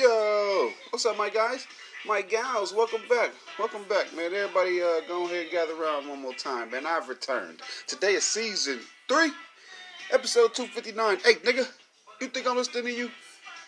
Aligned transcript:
Yo, 0.00 0.70
what's 0.88 1.04
up, 1.04 1.18
my 1.18 1.28
guys? 1.28 1.66
My 2.06 2.22
gals, 2.22 2.72
welcome 2.72 3.02
back. 3.06 3.32
Welcome 3.58 3.82
back, 3.86 4.06
man. 4.16 4.32
Everybody, 4.32 4.80
uh, 4.80 5.00
go 5.06 5.26
ahead 5.26 5.48
gather 5.50 5.74
around 5.74 6.08
one 6.08 6.22
more 6.22 6.32
time, 6.32 6.70
man. 6.70 6.86
I've 6.86 7.10
returned. 7.10 7.60
Today 7.86 8.14
is 8.14 8.24
season 8.24 8.80
three, 9.08 9.30
episode 10.10 10.54
259. 10.54 11.18
Hey, 11.22 11.34
nigga, 11.44 11.68
you 12.18 12.28
think 12.28 12.46
I'm 12.46 12.56
listening 12.56 12.84
to 12.84 12.92
you? 12.92 13.10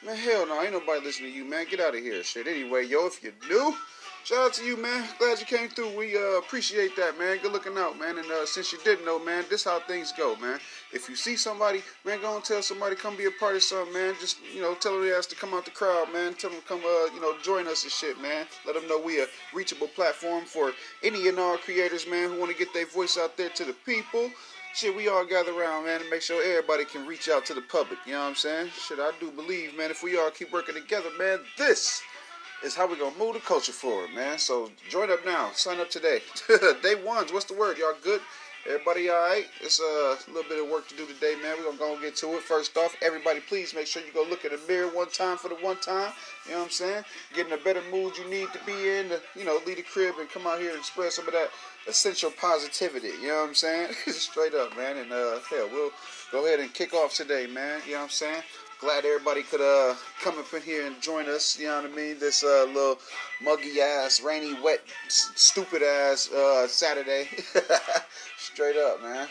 Man, 0.07 0.17
hell 0.17 0.47
no, 0.47 0.63
ain't 0.63 0.73
nobody 0.73 1.05
listening 1.05 1.33
to 1.33 1.37
you, 1.37 1.45
man. 1.45 1.67
Get 1.69 1.81
out 1.81 1.95
of 1.95 2.01
here, 2.01 2.23
shit. 2.23 2.47
Anyway, 2.47 2.87
yo, 2.87 3.09
if 3.09 3.23
you're 3.23 3.35
new, 3.51 3.77
shout 4.25 4.39
out 4.39 4.55
to 4.55 4.65
you, 4.65 4.79
man. 4.79 5.07
Glad 5.19 5.39
you 5.39 5.45
came 5.45 5.69
through. 5.69 5.95
We 5.99 6.17
uh, 6.17 6.39
appreciate 6.39 6.97
that, 6.97 7.19
man. 7.19 7.41
Good 7.43 7.53
looking 7.53 7.77
out, 7.77 7.99
man. 7.99 8.17
And 8.17 8.31
uh, 8.31 8.47
since 8.47 8.73
you 8.73 8.79
didn't 8.85 9.05
know, 9.05 9.23
man, 9.23 9.45
this 9.51 9.65
how 9.65 9.81
things 9.81 10.15
go, 10.17 10.35
man. 10.37 10.59
If 10.93 11.09
you 11.09 11.17
see 11.17 11.37
somebody, 11.37 11.83
man, 12.05 12.21
go 12.21 12.37
and 12.37 12.45
tell 12.45 12.63
somebody 12.63 12.97
come 12.97 13.17
be 13.17 13.25
a 13.25 13.31
part 13.31 13.57
of 13.57 13.63
something, 13.63 13.95
man. 13.95 14.15
Just 14.21 14.39
you 14.55 14.61
know, 14.61 14.75
tell 14.75 15.01
they 15.01 15.13
ask 15.13 15.31
to 15.31 15.37
come 15.37 15.55
out 15.55 15.65
the 15.65 15.71
crowd, 15.71 16.13
man. 16.13 16.35
Tell 16.35 16.51
them 16.51 16.61
come, 16.69 16.81
uh, 16.81 17.15
you 17.15 17.21
know, 17.21 17.35
join 17.43 17.67
us 17.67 17.85
and 17.85 17.93
shit, 17.93 18.21
man. 18.21 18.47
Let 18.67 18.75
them 18.75 18.87
know 18.89 19.01
we 19.01 19.21
a 19.21 19.27
reachable 19.55 19.89
platform 19.89 20.45
for 20.45 20.73
any 21.03 21.29
and 21.29 21.39
all 21.39 21.57
creators, 21.57 22.07
man, 22.07 22.31
who 22.31 22.39
want 22.39 22.53
to 22.53 22.59
get 22.59 22.73
their 22.75 22.87
voice 22.87 23.17
out 23.19 23.37
there 23.37 23.49
to 23.51 23.65
the 23.65 23.75
people. 23.87 24.31
Shit, 24.75 24.97
we 24.97 25.09
all 25.09 25.27
gather 25.27 25.53
around, 25.53 25.85
man, 25.85 26.01
and 26.01 26.11
make 26.11 26.23
sure 26.23 26.43
everybody 26.43 26.85
can 26.85 27.07
reach 27.07 27.29
out 27.29 27.45
to 27.47 27.55
the 27.55 27.61
public. 27.61 27.99
You 28.07 28.13
know 28.13 28.21
what 28.21 28.29
I'm 28.29 28.35
saying? 28.35 28.69
Shit, 28.69 28.99
I 28.99 29.13
do 29.21 29.31
believe, 29.31 29.77
man, 29.77 29.91
if 29.91 30.03
we 30.03 30.19
all 30.19 30.31
keep 30.31 30.53
working 30.53 30.75
together, 30.75 31.11
man, 31.19 31.41
this 31.59 32.03
is 32.65 32.75
how 32.75 32.87
we 32.87 32.97
gonna 32.97 33.17
move 33.19 33.35
the 33.35 33.41
culture 33.41 33.73
forward, 33.73 34.11
man. 34.15 34.39
So 34.39 34.71
join 34.89 35.11
up 35.11 35.25
now. 35.27 35.51
Sign 35.53 35.81
up 35.81 35.91
today. 35.91 36.21
Day 36.83 36.95
ones. 36.95 37.33
What's 37.33 37.47
the 37.47 37.55
word? 37.55 37.77
Y'all 37.79 37.95
good? 38.03 38.21
Everybody 38.65 39.09
all 39.09 39.21
right? 39.21 39.47
It's 39.61 39.81
a 39.81 40.17
little 40.29 40.49
bit 40.49 40.63
of 40.63 40.71
work 40.71 40.87
to 40.89 40.97
do 40.97 41.05
today, 41.07 41.35
man. 41.43 41.57
We're 41.59 41.65
going 41.65 41.79
to 41.79 41.79
go 41.79 41.93
and 41.95 42.03
get 42.03 42.15
to 42.17 42.29
it. 42.35 42.43
First 42.43 42.77
off, 42.77 42.95
everybody, 43.03 43.41
please 43.41 43.75
make 43.75 43.89
sure 43.89 44.03
you 44.03 44.13
go 44.13 44.25
look 44.29 44.45
in 44.45 44.53
the 44.53 44.61
mirror 44.69 44.87
one 44.87 45.09
time 45.09 45.37
for 45.37 45.49
the 45.49 45.57
one 45.57 45.79
time. 45.81 46.13
You 46.47 46.53
know 46.53 46.59
what 46.59 46.65
I'm 46.67 46.71
saying? 46.71 47.05
Get 47.35 47.49
in 47.49 47.53
a 47.55 47.57
better 47.57 47.83
mood 47.91 48.17
you 48.17 48.29
need 48.31 48.53
to 48.53 48.61
be 48.65 48.73
in 48.73 49.09
to, 49.09 49.21
you 49.35 49.45
know, 49.45 49.59
leave 49.67 49.79
the 49.79 49.83
crib 49.83 50.15
and 50.21 50.31
come 50.31 50.47
out 50.47 50.61
here 50.61 50.75
and 50.75 50.85
spread 50.85 51.11
some 51.11 51.27
of 51.27 51.33
that 51.33 51.51
essential 51.89 52.31
positivity. 52.31 53.11
You 53.21 53.29
know 53.29 53.41
what 53.41 53.49
I'm 53.49 53.55
saying? 53.55 53.93
Straight 54.07 54.55
up, 54.55 54.77
man. 54.77 54.97
And, 54.97 55.11
uh, 55.11 55.41
hell, 55.51 55.69
we'll 55.73 55.91
go 56.31 56.47
ahead 56.47 56.61
and 56.61 56.73
kick 56.73 56.95
off 56.95 57.15
today, 57.15 57.49
man. 57.49 57.81
You 57.85 57.93
know 57.93 57.99
what 57.99 58.05
I'm 58.05 58.11
saying? 58.11 58.43
Glad 58.83 59.05
everybody 59.05 59.45
could 59.45 59.61
uh 59.61 59.95
come 60.21 60.39
up 60.41 60.53
in 60.53 60.61
here 60.61 60.85
and 60.87 61.01
join 61.01 61.29
us. 61.29 61.57
You 61.59 61.69
know 61.69 61.83
what 61.83 61.93
I 61.93 61.95
mean? 61.95 62.19
This 62.19 62.43
uh 62.43 62.65
little 62.67 62.99
muggy 63.41 63.81
ass, 63.81 64.21
rainy, 64.21 64.61
wet, 64.61 64.81
s- 65.07 65.31
stupid 65.37 65.83
ass 65.85 66.31
uh 66.33 66.67
Saturday. 66.67 67.29
Straight 68.39 68.77
up, 68.77 69.01
man. 69.01 69.29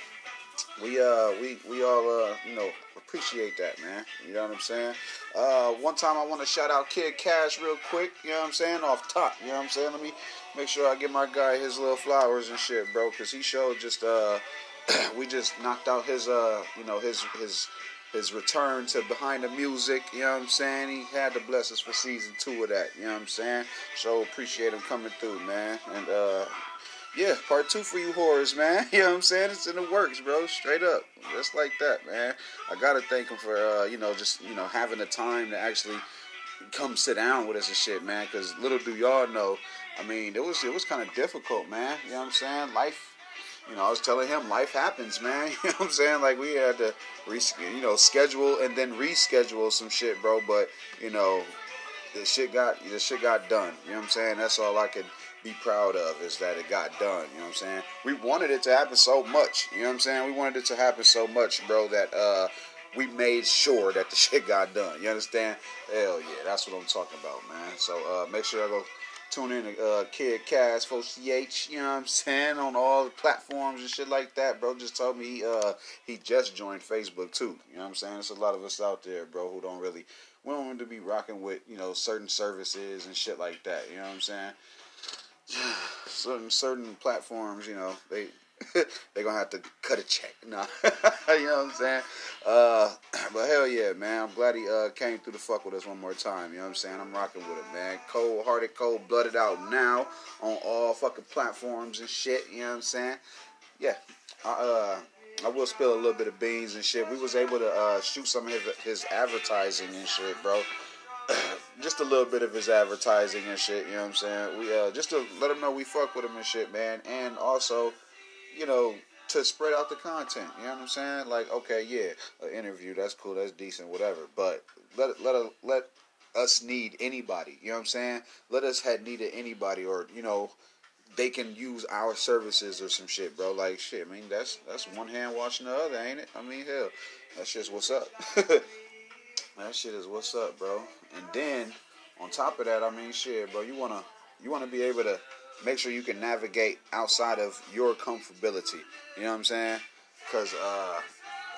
We 0.82 1.02
uh 1.02 1.32
we 1.42 1.58
we 1.70 1.84
all 1.84 2.24
uh 2.24 2.34
you 2.48 2.56
know 2.56 2.70
appreciate 2.96 3.58
that, 3.58 3.78
man. 3.82 4.06
You 4.26 4.36
know 4.36 4.44
what 4.44 4.52
I'm 4.54 4.60
saying? 4.62 4.96
Uh, 5.36 5.72
one 5.74 5.96
time 5.96 6.16
I 6.16 6.26
want 6.26 6.40
to 6.40 6.48
shout 6.48 6.72
out 6.72 6.90
Kid 6.90 7.18
Cash 7.18 7.60
real 7.60 7.78
quick. 7.90 8.12
You 8.24 8.30
know 8.30 8.40
what 8.40 8.48
I'm 8.48 8.54
saying? 8.54 8.82
Off 8.84 9.14
top. 9.14 9.34
You 9.42 9.48
know 9.48 9.56
what 9.56 9.64
I'm 9.64 9.70
saying? 9.70 9.92
Let 9.92 10.02
me 10.02 10.14
make 10.56 10.70
sure 10.70 10.90
I 10.90 10.96
give 10.96 11.12
my 11.12 11.28
guy 11.28 11.58
his 11.58 11.78
little 11.78 11.98
flowers 11.98 12.50
and 12.50 12.58
shit, 12.58 12.86
bro, 12.94 13.10
because 13.12 13.30
he 13.32 13.42
showed 13.42 13.82
just 13.82 14.02
uh 14.02 14.40
we 15.18 15.28
just 15.28 15.54
knocked 15.62 15.90
out 15.90 16.06
his 16.06 16.30
uh 16.30 16.64
you 16.78 16.86
know 16.86 17.02
his 17.02 17.22
his 17.38 17.68
his 18.12 18.34
return 18.34 18.86
to 18.88 19.02
behind 19.08 19.44
the 19.44 19.50
music, 19.50 20.04
you 20.14 20.20
know 20.20 20.34
what 20.34 20.42
I'm 20.42 20.48
saying? 20.48 20.90
He 20.90 21.04
had 21.16 21.34
to 21.34 21.40
bless 21.42 21.72
us 21.72 21.80
for 21.80 21.94
season 21.94 22.34
two 22.38 22.64
of 22.64 22.70
that, 22.70 22.90
you 22.98 23.06
know 23.06 23.14
what 23.14 23.22
I'm 23.22 23.28
saying? 23.28 23.66
So 23.96 24.24
appreciate 24.24 24.74
him 24.74 24.80
coming 24.82 25.12
through, 25.20 25.40
man. 25.42 25.80
And 25.94 26.10
uh 26.10 26.46
yeah, 27.16 27.36
part 27.48 27.70
two 27.70 27.84
for 27.84 27.98
you 27.98 28.14
whores, 28.14 28.56
man. 28.56 28.88
You 28.94 29.00
know 29.00 29.10
what 29.10 29.16
I'm 29.16 29.22
saying? 29.22 29.52
It's 29.52 29.68
in 29.68 29.76
the 29.76 29.88
works, 29.92 30.22
bro. 30.22 30.46
Straight 30.48 30.84
up. 30.84 31.02
Just 31.34 31.56
like 31.56 31.72
that, 31.80 32.06
man. 32.06 32.34
I 32.70 32.80
gotta 32.80 33.02
thank 33.02 33.30
him 33.30 33.38
for 33.38 33.56
uh, 33.56 33.86
you 33.86 33.98
know, 33.98 34.14
just, 34.14 34.42
you 34.44 34.56
know, 34.56 34.66
having 34.66 35.00
the 35.00 35.06
time 35.06 35.50
to 35.52 35.60
actually 35.60 35.98
come 36.72 36.96
sit 36.96 37.16
down 37.16 37.48
with 37.48 37.58
us 37.58 37.68
and 37.68 37.78
shit, 37.78 38.04
man. 38.04 38.28
Cause 38.32 38.54
little 38.60 38.78
do 38.80 38.96
y'all 38.96 39.28
know, 39.28 39.58
I 40.00 40.04
mean, 40.04 40.36
it 40.36 40.44
was 40.44 40.64
it 40.64 40.74
was 40.74 40.86
kind 40.86 41.02
of 41.02 41.14
difficult, 41.16 41.70
man. 41.70 41.98
You 42.06 42.12
know 42.12 42.20
what 42.20 42.26
I'm 42.28 42.32
saying? 42.32 42.74
Life 42.74 43.11
you 43.72 43.78
know, 43.78 43.86
I 43.86 43.90
was 43.90 44.02
telling 44.02 44.28
him 44.28 44.50
life 44.50 44.74
happens, 44.74 45.22
man. 45.22 45.52
You 45.64 45.70
know 45.70 45.76
what 45.78 45.86
I'm 45.88 45.92
saying? 45.92 46.22
Like 46.22 46.38
we 46.38 46.56
had 46.56 46.78
to, 46.80 46.94
res- 47.26 47.54
you 47.74 47.82
know, 47.82 47.96
schedule 47.96 48.60
and 48.62 48.78
then 48.78 48.94
reschedule 48.94 49.72
some 49.72 49.90
shit, 49.90 50.22
bro. 50.22 50.42
But 50.46 50.70
you 51.02 51.10
know, 51.10 51.44
the 52.14 52.26
shit 52.26 52.52
got 52.52 52.84
the 52.84 53.00
shit 53.00 53.22
got 53.22 53.50
done. 53.50 53.74
You 53.86 53.92
know 53.92 53.98
what 53.98 54.04
I'm 54.04 54.10
saying? 54.10 54.38
That's 54.38 54.60
all 54.60 54.78
I 54.78 54.88
could 54.88 55.06
be 55.44 55.54
proud 55.64 55.96
of 55.96 56.22
is 56.22 56.38
that 56.40 56.58
it 56.58 56.70
got 56.70 56.92
done. 57.00 57.26
You 57.32 57.38
know 57.38 57.44
what 57.44 57.48
I'm 57.48 57.54
saying? 57.54 57.82
We 58.06 58.14
wanted 58.14 58.52
it 58.52 58.62
to 58.64 58.76
happen 58.76 58.98
so 58.98 59.24
much. 59.24 59.70
You 59.74 59.84
know 59.84 59.88
what 59.88 59.94
I'm 59.94 60.00
saying? 60.00 60.32
We 60.32 60.38
wanted 60.38 60.58
it 60.58 60.66
to 60.66 60.76
happen 60.76 61.06
so 61.06 61.26
much, 61.28 61.66
bro, 61.66 61.88
that 61.88 62.14
uh, 62.14 62.50
we 62.98 63.08
made 63.08 63.48
sure 63.48 63.94
that 63.94 64.10
the 64.10 64.16
shit 64.28 64.48
got 64.48 64.74
done. 64.74 65.02
You 65.02 65.10
understand? 65.10 65.56
Hell 65.92 66.20
yeah, 66.20 66.44
that's 66.44 66.68
what 66.68 66.78
I'm 66.78 66.86
talking 66.88 67.20
about, 67.22 67.40
man. 67.48 67.72
So 67.78 67.96
uh, 67.96 68.30
make 68.30 68.44
sure 68.44 68.66
I 68.66 68.68
go 68.68 68.84
tune 69.32 69.52
in 69.52 69.64
to 69.64 69.86
uh, 69.86 70.04
Kid 70.12 70.46
Cass 70.46 70.86
for 70.86 71.02
CH, 71.02 71.70
you 71.70 71.80
know 71.80 71.90
what 71.90 71.98
I'm 71.98 72.08
saying, 72.08 72.58
on 72.58 72.76
all 72.76 73.06
the 73.06 73.10
platforms 73.12 73.82
and 73.82 73.90
shit 73.90 74.10
like 74.10 74.36
that, 74.36 74.60
bro. 74.60 74.76
Just 74.76 74.98
told 74.98 75.18
me 75.18 75.38
he, 75.38 75.46
uh, 75.46 75.74
he 76.06 76.18
just 76.18 76.56
joined 76.56 76.82
Facebook 76.82 77.32
too. 77.32 77.58
You 77.70 77.78
know 77.78 77.84
what 77.84 77.88
I'm 77.88 77.96
saying? 77.96 78.14
There's 78.14 78.30
a 78.30 78.36
lot 78.36 78.56
of 78.56 78.64
us 78.64 78.82
out 78.82 79.04
there, 79.04 79.26
bro, 79.26 79.50
who 79.52 79.62
don't 79.62 79.80
really 79.80 80.06
we 80.44 80.54
don't 80.54 80.66
want 80.66 80.80
to 80.80 80.86
be 80.86 81.00
rocking 81.00 81.42
with, 81.42 81.62
you 81.70 81.78
know, 81.78 81.94
certain 81.94 82.28
services 82.28 83.06
and 83.06 83.16
shit 83.16 83.40
like 83.40 83.64
that. 83.64 83.84
You 83.90 83.98
know 83.98 84.04
what 84.04 84.14
I'm 84.14 84.22
saying? 84.22 84.52
certain 86.08 86.50
certain 86.50 86.96
platforms, 87.00 87.68
you 87.68 87.76
know, 87.76 87.94
they 88.10 88.28
they're 89.14 89.24
gonna 89.24 89.38
have 89.38 89.50
to 89.52 89.62
cut 89.82 90.00
a 90.00 90.04
check. 90.04 90.34
No, 90.48 90.66
you 91.30 91.46
know 91.46 91.58
what 91.58 91.66
I'm 91.68 91.72
saying? 91.72 92.02
Uh, 92.46 92.94
but 93.34 93.48
hell 93.48 93.68
yeah, 93.68 93.94
man! 93.94 94.24
I'm 94.24 94.36
glad 94.36 94.56
he 94.56 94.68
uh, 94.68 94.90
came 94.90 95.20
through 95.20 95.34
the 95.34 95.40
fuck 95.40 95.64
with 95.66 95.76
us 95.76 95.86
one 95.86 96.00
more 96.00 96.14
time. 96.14 96.52
You 96.52 96.58
know 96.58 96.64
what 96.64 96.70
I'm 96.70 96.76
saying? 96.76 97.00
I'm 97.00 97.14
rocking 97.14 97.42
with 97.48 97.58
it, 97.58 97.74
man. 97.74 98.00
Cold 98.10 98.44
hearted, 98.44 98.76
cold 98.76 99.08
blooded 99.08 99.36
out 99.36 99.72
now 99.72 100.08
on 100.42 100.58
all 100.66 100.94
fucking 100.94 101.26
platforms 101.32 102.00
and 102.00 102.10
shit. 102.10 102.46
You 102.52 102.62
know 102.62 102.70
what 102.70 102.76
I'm 102.76 102.82
saying? 102.82 103.18
Yeah, 103.80 103.96
I, 104.44 104.50
uh, 104.50 105.00
I 105.46 105.50
will 105.50 105.66
spill 105.66 105.94
a 105.94 105.96
little 105.96 106.14
bit 106.14 106.28
of 106.28 106.40
beans 106.40 106.76
and 106.76 106.84
shit. 106.84 107.10
We 107.10 107.18
was 107.18 107.36
able 107.36 107.60
to 107.60 107.70
uh, 107.70 108.02
shoot 108.02 108.28
some 108.28 108.48
of 108.48 108.54
his, 108.54 108.76
his 108.84 109.06
advertising 109.12 109.90
and 109.96 110.08
shit, 110.08 110.36
bro. 110.44 110.62
just 111.82 112.00
a 112.00 112.04
little 112.04 112.26
bit 112.26 112.44
of 112.44 112.54
his 112.54 112.70
advertising 112.70 113.44
and 113.50 113.58
shit. 113.58 113.88
You 113.88 113.94
know 113.94 114.02
what 114.02 114.08
I'm 114.10 114.16
saying? 114.16 114.60
We 114.60 114.76
uh, 114.76 114.92
just 114.92 115.10
to 115.12 115.26
let 115.40 115.52
him 115.52 115.62
know 115.62 115.72
we 115.72 115.84
fuck 115.84 116.16
with 116.16 116.26
him 116.26 116.36
and 116.36 116.46
shit, 116.46 116.72
man. 116.72 117.02
And 117.10 117.38
also 117.38 117.94
you 118.58 118.66
know, 118.66 118.96
to 119.30 119.46
spread 119.46 119.74
out 119.74 119.90
the 119.90 119.96
content. 119.96 120.50
You 120.58 120.66
know 120.66 120.74
what 120.74 120.82
I'm 120.82 120.88
saying? 120.88 121.28
Like, 121.28 121.52
okay, 121.52 121.86
yeah, 121.88 122.12
an 122.46 122.54
interview, 122.54 122.94
that's 122.94 123.14
cool, 123.14 123.36
that's 123.36 123.52
decent, 123.52 123.88
whatever. 123.88 124.22
But 124.36 124.64
let 124.98 125.22
let 125.22 125.36
let 125.64 125.84
us 126.36 126.62
need 126.62 126.98
anybody. 127.00 127.58
You 127.62 127.70
know 127.70 127.76
what 127.76 127.80
I'm 127.82 127.86
saying? 127.86 128.22
Let 128.50 128.64
us 128.64 128.82
had 128.82 129.04
needed 129.04 129.32
anybody, 129.34 129.86
or 129.86 130.08
you 130.14 130.22
know, 130.22 130.52
they 131.16 131.30
can 131.30 131.56
use 131.56 131.86
our 131.86 132.16
services 132.16 132.82
or 132.82 132.90
some 132.90 133.08
shit, 133.08 133.38
bro. 133.38 133.54
Like 133.54 133.80
shit. 133.80 134.08
I 134.08 134.12
mean, 134.14 134.24
that's 134.30 134.60
that's 134.68 134.86
one 134.96 135.08
hand 135.08 135.36
washing 135.36 135.66
the 135.66 135.76
other, 135.76 135.98
ain't 135.98 136.20
it? 136.20 136.30
I 136.38 136.42
mean, 136.42 136.66
hell, 136.66 136.90
that's 137.38 137.54
just 137.54 137.72
what's 137.72 137.90
up. 137.90 138.10
that 138.36 138.64
shit 139.76 139.94
is 139.94 140.08
what's 140.08 140.36
up, 140.36 140.60
bro. 140.60 140.82
And 141.16 141.26
then 141.34 141.72
on 142.20 142.30
top 142.30 142.60
of 142.60 142.66
that, 142.66 142.84
I 142.84 142.90
mean, 142.90 143.12
shit, 143.12 143.52
bro. 143.52 143.62
You 143.62 143.76
wanna 143.76 144.04
you 144.44 144.52
wanna 144.52 144.68
be 144.68 144.82
able 144.82 145.04
to 145.04 145.20
make 145.66 145.78
sure 145.78 145.92
you 145.92 146.04
can 146.04 146.20
navigate 146.20 146.80
outside 146.94 147.40
of 147.40 147.62
your 147.74 147.94
comfortability. 147.94 148.82
You 149.18 149.24
know 149.24 149.30
what 149.30 149.38
I'm 149.38 149.44
saying? 149.44 149.80
Because 150.26 150.54
uh, 150.54 151.00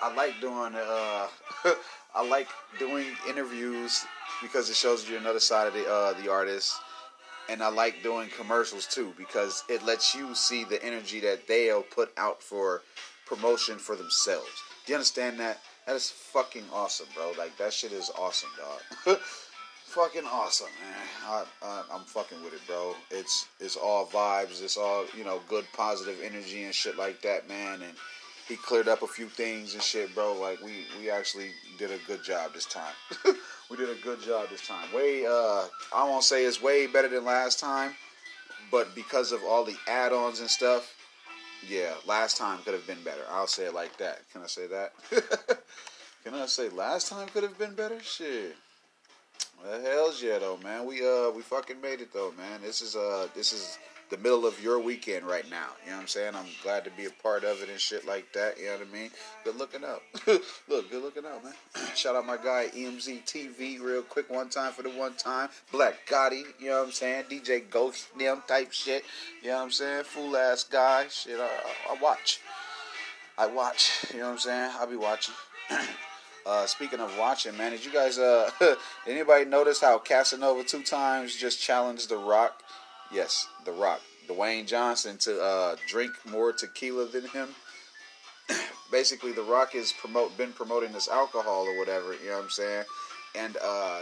I 0.01 0.13
like 0.13 0.39
doing 0.41 0.73
uh, 0.75 1.27
I 2.15 2.27
like 2.27 2.47
doing 2.79 3.05
interviews 3.27 4.05
because 4.41 4.69
it 4.69 4.75
shows 4.75 5.09
you 5.09 5.17
another 5.17 5.39
side 5.39 5.67
of 5.67 5.73
the 5.73 5.85
uh, 5.89 6.13
the 6.21 6.31
artist, 6.31 6.73
and 7.49 7.61
I 7.61 7.69
like 7.69 8.03
doing 8.03 8.29
commercials 8.37 8.87
too 8.87 9.13
because 9.17 9.63
it 9.69 9.83
lets 9.83 10.13
you 10.13 10.35
see 10.35 10.63
the 10.63 10.83
energy 10.83 11.19
that 11.21 11.47
they'll 11.47 11.83
put 11.83 12.11
out 12.17 12.41
for 12.41 12.81
promotion 13.25 13.77
for 13.77 13.95
themselves. 13.95 14.49
Do 14.85 14.91
you 14.91 14.97
understand 14.97 15.39
that? 15.39 15.59
That 15.87 15.95
is 15.95 16.09
fucking 16.09 16.63
awesome, 16.73 17.07
bro. 17.15 17.33
Like 17.37 17.57
that 17.57 17.73
shit 17.73 17.91
is 17.91 18.11
awesome, 18.17 18.49
dog. 18.57 19.17
fucking 19.93 20.25
awesome, 20.25 20.69
man. 20.81 21.07
I, 21.27 21.43
I, 21.61 21.83
I'm 21.93 22.01
fucking 22.01 22.43
with 22.43 22.53
it, 22.53 22.65
bro. 22.65 22.95
It's 23.11 23.47
it's 23.59 23.75
all 23.75 24.07
vibes. 24.07 24.63
It's 24.63 24.77
all 24.77 25.05
you 25.15 25.23
know, 25.23 25.39
good 25.47 25.65
positive 25.73 26.17
energy 26.23 26.63
and 26.63 26.73
shit 26.73 26.97
like 26.97 27.21
that, 27.21 27.47
man. 27.47 27.81
And 27.83 27.93
he 28.47 28.55
cleared 28.55 28.87
up 28.87 29.03
a 29.03 29.07
few 29.07 29.27
things 29.27 29.75
and 29.75 29.83
shit, 29.83 30.13
bro. 30.15 30.33
Like 30.33 30.61
we 30.61 30.85
we 30.99 31.11
actually 31.11 31.51
did 31.77 31.91
a 31.91 31.97
good 32.07 32.23
job 32.23 32.53
this 32.53 32.65
time. 32.65 32.93
we 33.69 33.77
did 33.77 33.89
a 33.89 34.01
good 34.01 34.21
job 34.21 34.49
this 34.49 34.67
time. 34.67 34.91
Way 34.93 35.25
uh, 35.27 35.65
I 35.93 36.03
won't 36.09 36.23
say 36.23 36.45
it's 36.45 36.61
way 36.61 36.87
better 36.87 37.07
than 37.07 37.23
last 37.23 37.59
time, 37.59 37.93
but 38.71 38.95
because 38.95 39.31
of 39.31 39.41
all 39.43 39.63
the 39.63 39.75
add-ons 39.87 40.39
and 40.39 40.49
stuff, 40.49 40.95
yeah, 41.69 41.93
last 42.07 42.37
time 42.37 42.59
could 42.65 42.73
have 42.73 42.87
been 42.87 43.03
better. 43.03 43.21
I'll 43.29 43.47
say 43.47 43.65
it 43.65 43.75
like 43.75 43.95
that. 43.97 44.21
Can 44.31 44.41
I 44.41 44.47
say 44.47 44.65
that? 44.67 44.93
Can 46.23 46.33
I 46.33 46.47
say 46.47 46.69
last 46.69 47.09
time 47.09 47.27
could 47.27 47.43
have 47.43 47.59
been 47.59 47.75
better? 47.75 47.99
Shit. 48.01 48.55
Well, 49.63 49.81
hell's 49.81 50.21
yeah, 50.21 50.39
though, 50.39 50.59
man. 50.61 50.85
We 50.85 51.07
uh 51.07 51.31
we 51.31 51.41
fucking 51.41 51.79
made 51.79 52.01
it 52.01 52.11
though, 52.11 52.33
man. 52.37 52.61
This 52.61 52.81
is 52.81 52.95
uh 52.95 53.27
this 53.33 53.53
is 53.53 53.77
the 54.09 54.17
middle 54.17 54.45
of 54.45 54.61
your 54.61 54.79
weekend 54.79 55.25
right 55.25 55.49
now. 55.49 55.67
You 55.85 55.91
know 55.91 55.97
what 55.97 56.01
I'm 56.01 56.07
saying? 56.07 56.35
I'm 56.35 56.45
glad 56.61 56.83
to 56.83 56.91
be 56.91 57.05
a 57.05 57.09
part 57.09 57.45
of 57.45 57.63
it 57.63 57.69
and 57.69 57.79
shit 57.79 58.05
like 58.05 58.31
that. 58.33 58.59
You 58.59 58.65
know 58.65 58.79
what 58.79 58.87
I 58.89 58.93
mean? 58.93 59.09
Good 59.45 59.55
looking 59.55 59.85
up. 59.85 60.01
Look, 60.67 60.91
good 60.91 61.01
looking 61.01 61.25
up, 61.25 61.43
man. 61.43 61.53
Shout 61.95 62.15
out 62.15 62.25
my 62.25 62.35
guy 62.35 62.67
EMZ 62.75 63.23
TV 63.23 63.79
real 63.79 64.01
quick 64.01 64.29
one 64.29 64.49
time 64.49 64.73
for 64.73 64.83
the 64.83 64.89
one 64.89 65.13
time. 65.13 65.47
Black 65.71 66.05
Gotti, 66.07 66.43
you 66.59 66.67
know 66.69 66.79
what 66.79 66.87
I'm 66.87 66.91
saying? 66.91 67.25
DJ 67.29 67.69
Ghost 67.69 68.07
them 68.17 68.43
type 68.47 68.73
shit. 68.73 69.05
You 69.41 69.49
know 69.49 69.57
what 69.57 69.63
I'm 69.63 69.71
saying? 69.71 70.03
Fool 70.03 70.35
ass 70.35 70.65
guy. 70.65 71.07
Shit, 71.09 71.39
I, 71.39 71.45
I, 71.45 71.95
I 71.95 72.01
watch. 72.01 72.41
I 73.37 73.47
watch. 73.47 74.05
You 74.11 74.19
know 74.19 74.25
what 74.25 74.31
I'm 74.33 74.39
saying? 74.39 74.71
I'll 74.77 74.87
be 74.87 74.97
watching. 74.97 75.35
Uh, 76.45 76.65
speaking 76.65 76.99
of 76.99 77.17
watching, 77.17 77.55
man, 77.57 77.71
did 77.71 77.85
you 77.85 77.91
guys 77.91 78.17
uh 78.17 78.49
anybody 79.07 79.45
notice 79.45 79.79
how 79.79 79.97
Casanova 79.97 80.63
two 80.63 80.83
times 80.83 81.35
just 81.35 81.61
challenged 81.61 82.09
The 82.09 82.17
Rock? 82.17 82.61
Yes, 83.11 83.47
The 83.65 83.71
Rock, 83.71 84.01
Dwayne 84.27 84.67
Johnson 84.67 85.17
to 85.19 85.41
uh, 85.41 85.75
drink 85.87 86.11
more 86.29 86.51
tequila 86.51 87.05
than 87.05 87.27
him. 87.27 87.49
Basically, 88.91 89.31
The 89.31 89.43
Rock 89.43 89.71
has 89.73 89.93
promote 89.93 90.37
been 90.37 90.51
promoting 90.51 90.91
this 90.91 91.07
alcohol 91.07 91.65
or 91.65 91.77
whatever. 91.77 92.13
You 92.13 92.29
know 92.29 92.37
what 92.37 92.43
I'm 92.43 92.49
saying? 92.49 92.83
And 93.35 93.57
uh, 93.63 94.01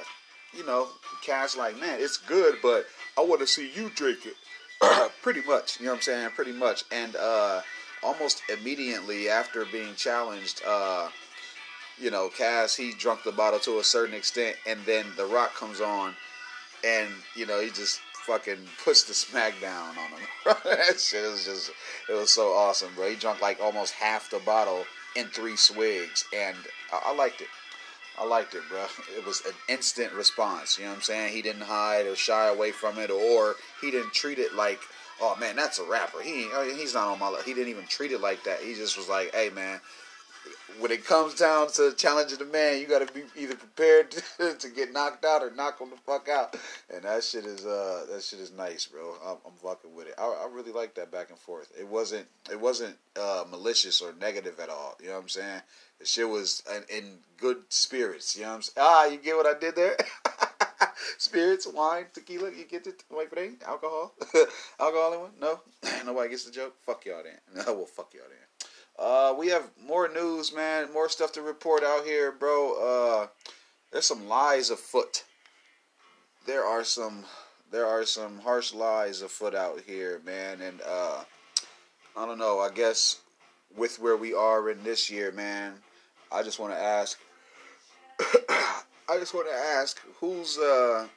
you 0.54 0.66
know, 0.66 0.88
Cass 1.24 1.56
like, 1.56 1.80
man, 1.80 2.00
it's 2.00 2.18
good, 2.18 2.56
but 2.64 2.88
I 3.18 3.22
want 3.22 3.42
to 3.42 3.48
see 3.48 3.70
you 3.76 3.92
drink 3.96 4.20
it. 4.26 4.34
Pretty 5.22 5.42
much, 5.42 5.80
you 5.80 5.86
know 5.86 5.92
what 5.92 5.98
I'm 5.98 6.02
saying? 6.02 6.30
Pretty 6.32 6.54
much, 6.54 6.86
and 6.92 7.16
uh, 7.16 7.62
almost 8.02 8.42
immediately 8.50 9.30
after 9.30 9.66
being 9.66 9.94
challenged, 9.96 10.64
uh 10.68 11.10
you 12.00 12.12
know, 12.12 12.30
Cass 12.30 12.76
he 12.76 12.94
drunk 12.94 13.24
the 13.24 13.32
bottle 13.32 13.60
to 13.60 13.80
a 13.80 13.84
certain 13.84 14.16
extent, 14.16 14.56
and 14.66 14.80
then 14.86 15.06
The 15.18 15.26
Rock 15.26 15.54
comes 15.56 15.82
on, 15.82 16.16
and 16.84 17.10
you 17.36 17.46
know 17.46 17.60
he 17.60 17.70
just 17.70 18.00
fucking 18.26 18.60
puts 18.84 19.04
the 19.04 19.14
smack 19.14 19.60
down 19.60 19.90
on 19.90 20.12
him. 20.12 20.28
that 20.64 21.00
shit 21.00 21.30
was 21.30 21.46
just 21.46 21.72
it 22.10 22.14
was 22.14 22.32
so 22.32 22.54
awesome, 22.54 22.90
bro. 22.96 23.10
He 23.10 23.16
drunk 23.16 23.42
like 23.42 23.60
almost 23.62 23.94
half 23.94 24.30
the 24.30 24.40
bottle 24.40 24.86
in 25.16 25.28
three 25.28 25.56
swigs, 25.56 26.26
and 26.36 26.58
I, 26.92 27.02
I 27.08 27.16
liked 27.16 27.42
it. 27.42 27.48
I 28.18 28.26
liked 28.26 28.54
it, 28.54 28.62
bro. 28.70 28.86
It 29.18 29.26
was 29.26 29.42
an 29.46 29.54
instant 29.68 30.14
response. 30.14 30.78
You 30.78 30.86
know 30.86 30.92
what 30.92 30.98
I'm 30.98 31.02
saying? 31.02 31.34
He 31.34 31.42
didn't 31.42 31.64
hide 31.64 32.06
or 32.06 32.16
shy 32.16 32.50
away 32.50 32.72
from 32.72 33.00
it, 33.00 33.10
or 33.10 33.56
he 33.82 33.90
didn't 33.90 34.14
treat 34.14 34.38
it 34.38 34.54
like, 34.54 34.80
oh 35.22 35.36
man, 35.40 35.56
that's 35.56 35.80
a 35.80 35.84
rapper. 35.84 36.22
He 36.22 36.48
oh, 36.52 36.72
he's 36.76 36.94
not 36.94 37.08
on 37.08 37.20
my. 37.20 37.42
He 37.46 37.54
didn't 37.54 37.70
even 37.70 37.86
treat 37.88 38.12
it 38.12 38.22
like 38.22 38.44
that. 38.44 38.60
He 38.60 38.76
just 38.76 38.98
was 38.98 39.10
like, 39.10 39.34
hey 39.34 39.50
man, 39.50 39.80
when 40.80 40.92
it 40.92 41.06
comes 41.06 41.36
down 41.36 41.72
to 41.74 41.94
challenging 41.96 42.40
the 42.40 42.46
man, 42.46 42.80
you 42.80 42.88
got 42.88 43.06
to 43.08 43.14
be 43.14 43.24
either 43.36 43.56
prepared 43.56 44.12
to, 44.38 44.56
to, 44.56 44.70
get 44.70 44.92
knocked 44.92 45.24
out 45.26 45.44
or 45.44 45.52
knock 45.52 45.80
him 45.80 45.90
the 45.90 45.98
fuck 45.98 46.28
out. 46.28 46.56
And 46.94 47.04
that 47.04 47.24
shit 47.24 47.46
is 47.46 47.66
uh 47.66 48.06
that 48.12 48.24
shit 48.24 48.40
is 48.40 48.52
nice, 48.52 48.86
bro. 48.86 49.16
I'm, 49.26 49.38
I'm 49.46 49.54
fucking 49.62 49.94
with 49.94 50.08
it. 50.08 50.16
I, 50.18 50.24
I, 50.24 50.48
really 50.52 50.72
like 50.72 50.96
that 50.96 51.12
back 51.12 51.30
and 51.30 51.38
forth. 51.38 51.72
It 51.80 51.88
wasn't 51.88 52.28
it 52.50 52.60
wasn't 52.60 52.96
uh, 53.20 53.44
malicious 53.50 54.02
or 54.02 54.14
negative 54.20 54.60
at 54.60 54.70
all. 54.70 54.98
You 55.02 55.08
know 55.08 55.16
what 55.16 55.24
I'm 55.24 55.30
saying? 55.30 55.62
The 56.00 56.06
shit 56.06 56.28
was 56.28 56.64
in, 56.76 56.98
in 56.98 57.18
good 57.38 57.58
spirits. 57.70 58.36
You 58.36 58.44
know 58.44 58.50
what 58.50 58.56
I'm 58.56 58.62
saying? 58.64 58.88
Ah, 58.88 59.06
you 59.06 59.18
get 59.18 59.36
what 59.36 59.46
I 59.46 59.60
did 59.60 59.76
there? 59.76 59.98
spirits, 61.18 61.68
wine, 61.68 62.06
tequila. 62.14 62.50
You 62.52 62.66
get 62.66 62.88
it? 62.88 63.04
Wait 63.12 63.30
for 63.30 63.36
that? 63.36 63.52
Alcohol? 63.68 64.14
Alcohol 64.80 65.14
in 65.14 65.20
one? 65.20 65.32
No, 65.40 65.60
nobody 66.06 66.30
gets 66.30 66.46
the 66.46 66.52
joke. 66.52 66.76
Fuck 66.86 67.06
y'all 67.06 67.24
then. 67.24 67.66
Well, 67.66 67.86
fuck 67.86 68.14
y'all 68.14 68.24
then. 68.28 68.38
Uh, 69.02 69.34
we 69.36 69.48
have 69.48 69.68
more 69.88 70.08
news, 70.08 70.54
man. 70.54 70.94
More 70.94 71.10
stuff 71.10 71.32
to 71.34 71.42
report 71.42 71.84
out 71.84 72.06
here, 72.06 72.32
bro. 72.32 73.24
Uh, 73.24 73.28
there's 73.92 74.06
some 74.06 74.28
lies 74.28 74.70
afoot. 74.70 75.24
There 76.46 76.64
are 76.64 76.84
some, 76.84 77.26
there 77.72 77.88
are 77.88 78.06
some 78.06 78.40
harsh 78.40 78.76
lies 78.76 79.24
afoot 79.24 79.56
out 79.56 79.82
here, 79.88 80.22
man. 80.24 80.62
And 80.62 80.82
uh, 80.88 81.24
I 82.16 82.26
don't 82.28 82.38
know. 82.38 82.60
I 82.60 82.70
guess 82.70 83.22
with 83.76 83.98
where 83.98 84.18
we 84.18 84.36
are 84.36 84.70
in 84.70 84.84
this 84.84 85.10
year, 85.10 85.32
man, 85.32 85.74
I 86.32 86.44
just 86.44 86.60
want 86.60 86.74
to 86.74 86.80
ask. 86.80 87.20
I 89.10 89.18
just 89.18 89.34
want 89.34 89.48
to 89.48 89.56
ask 89.56 90.00
who's 90.20 90.58
uh 90.58 91.08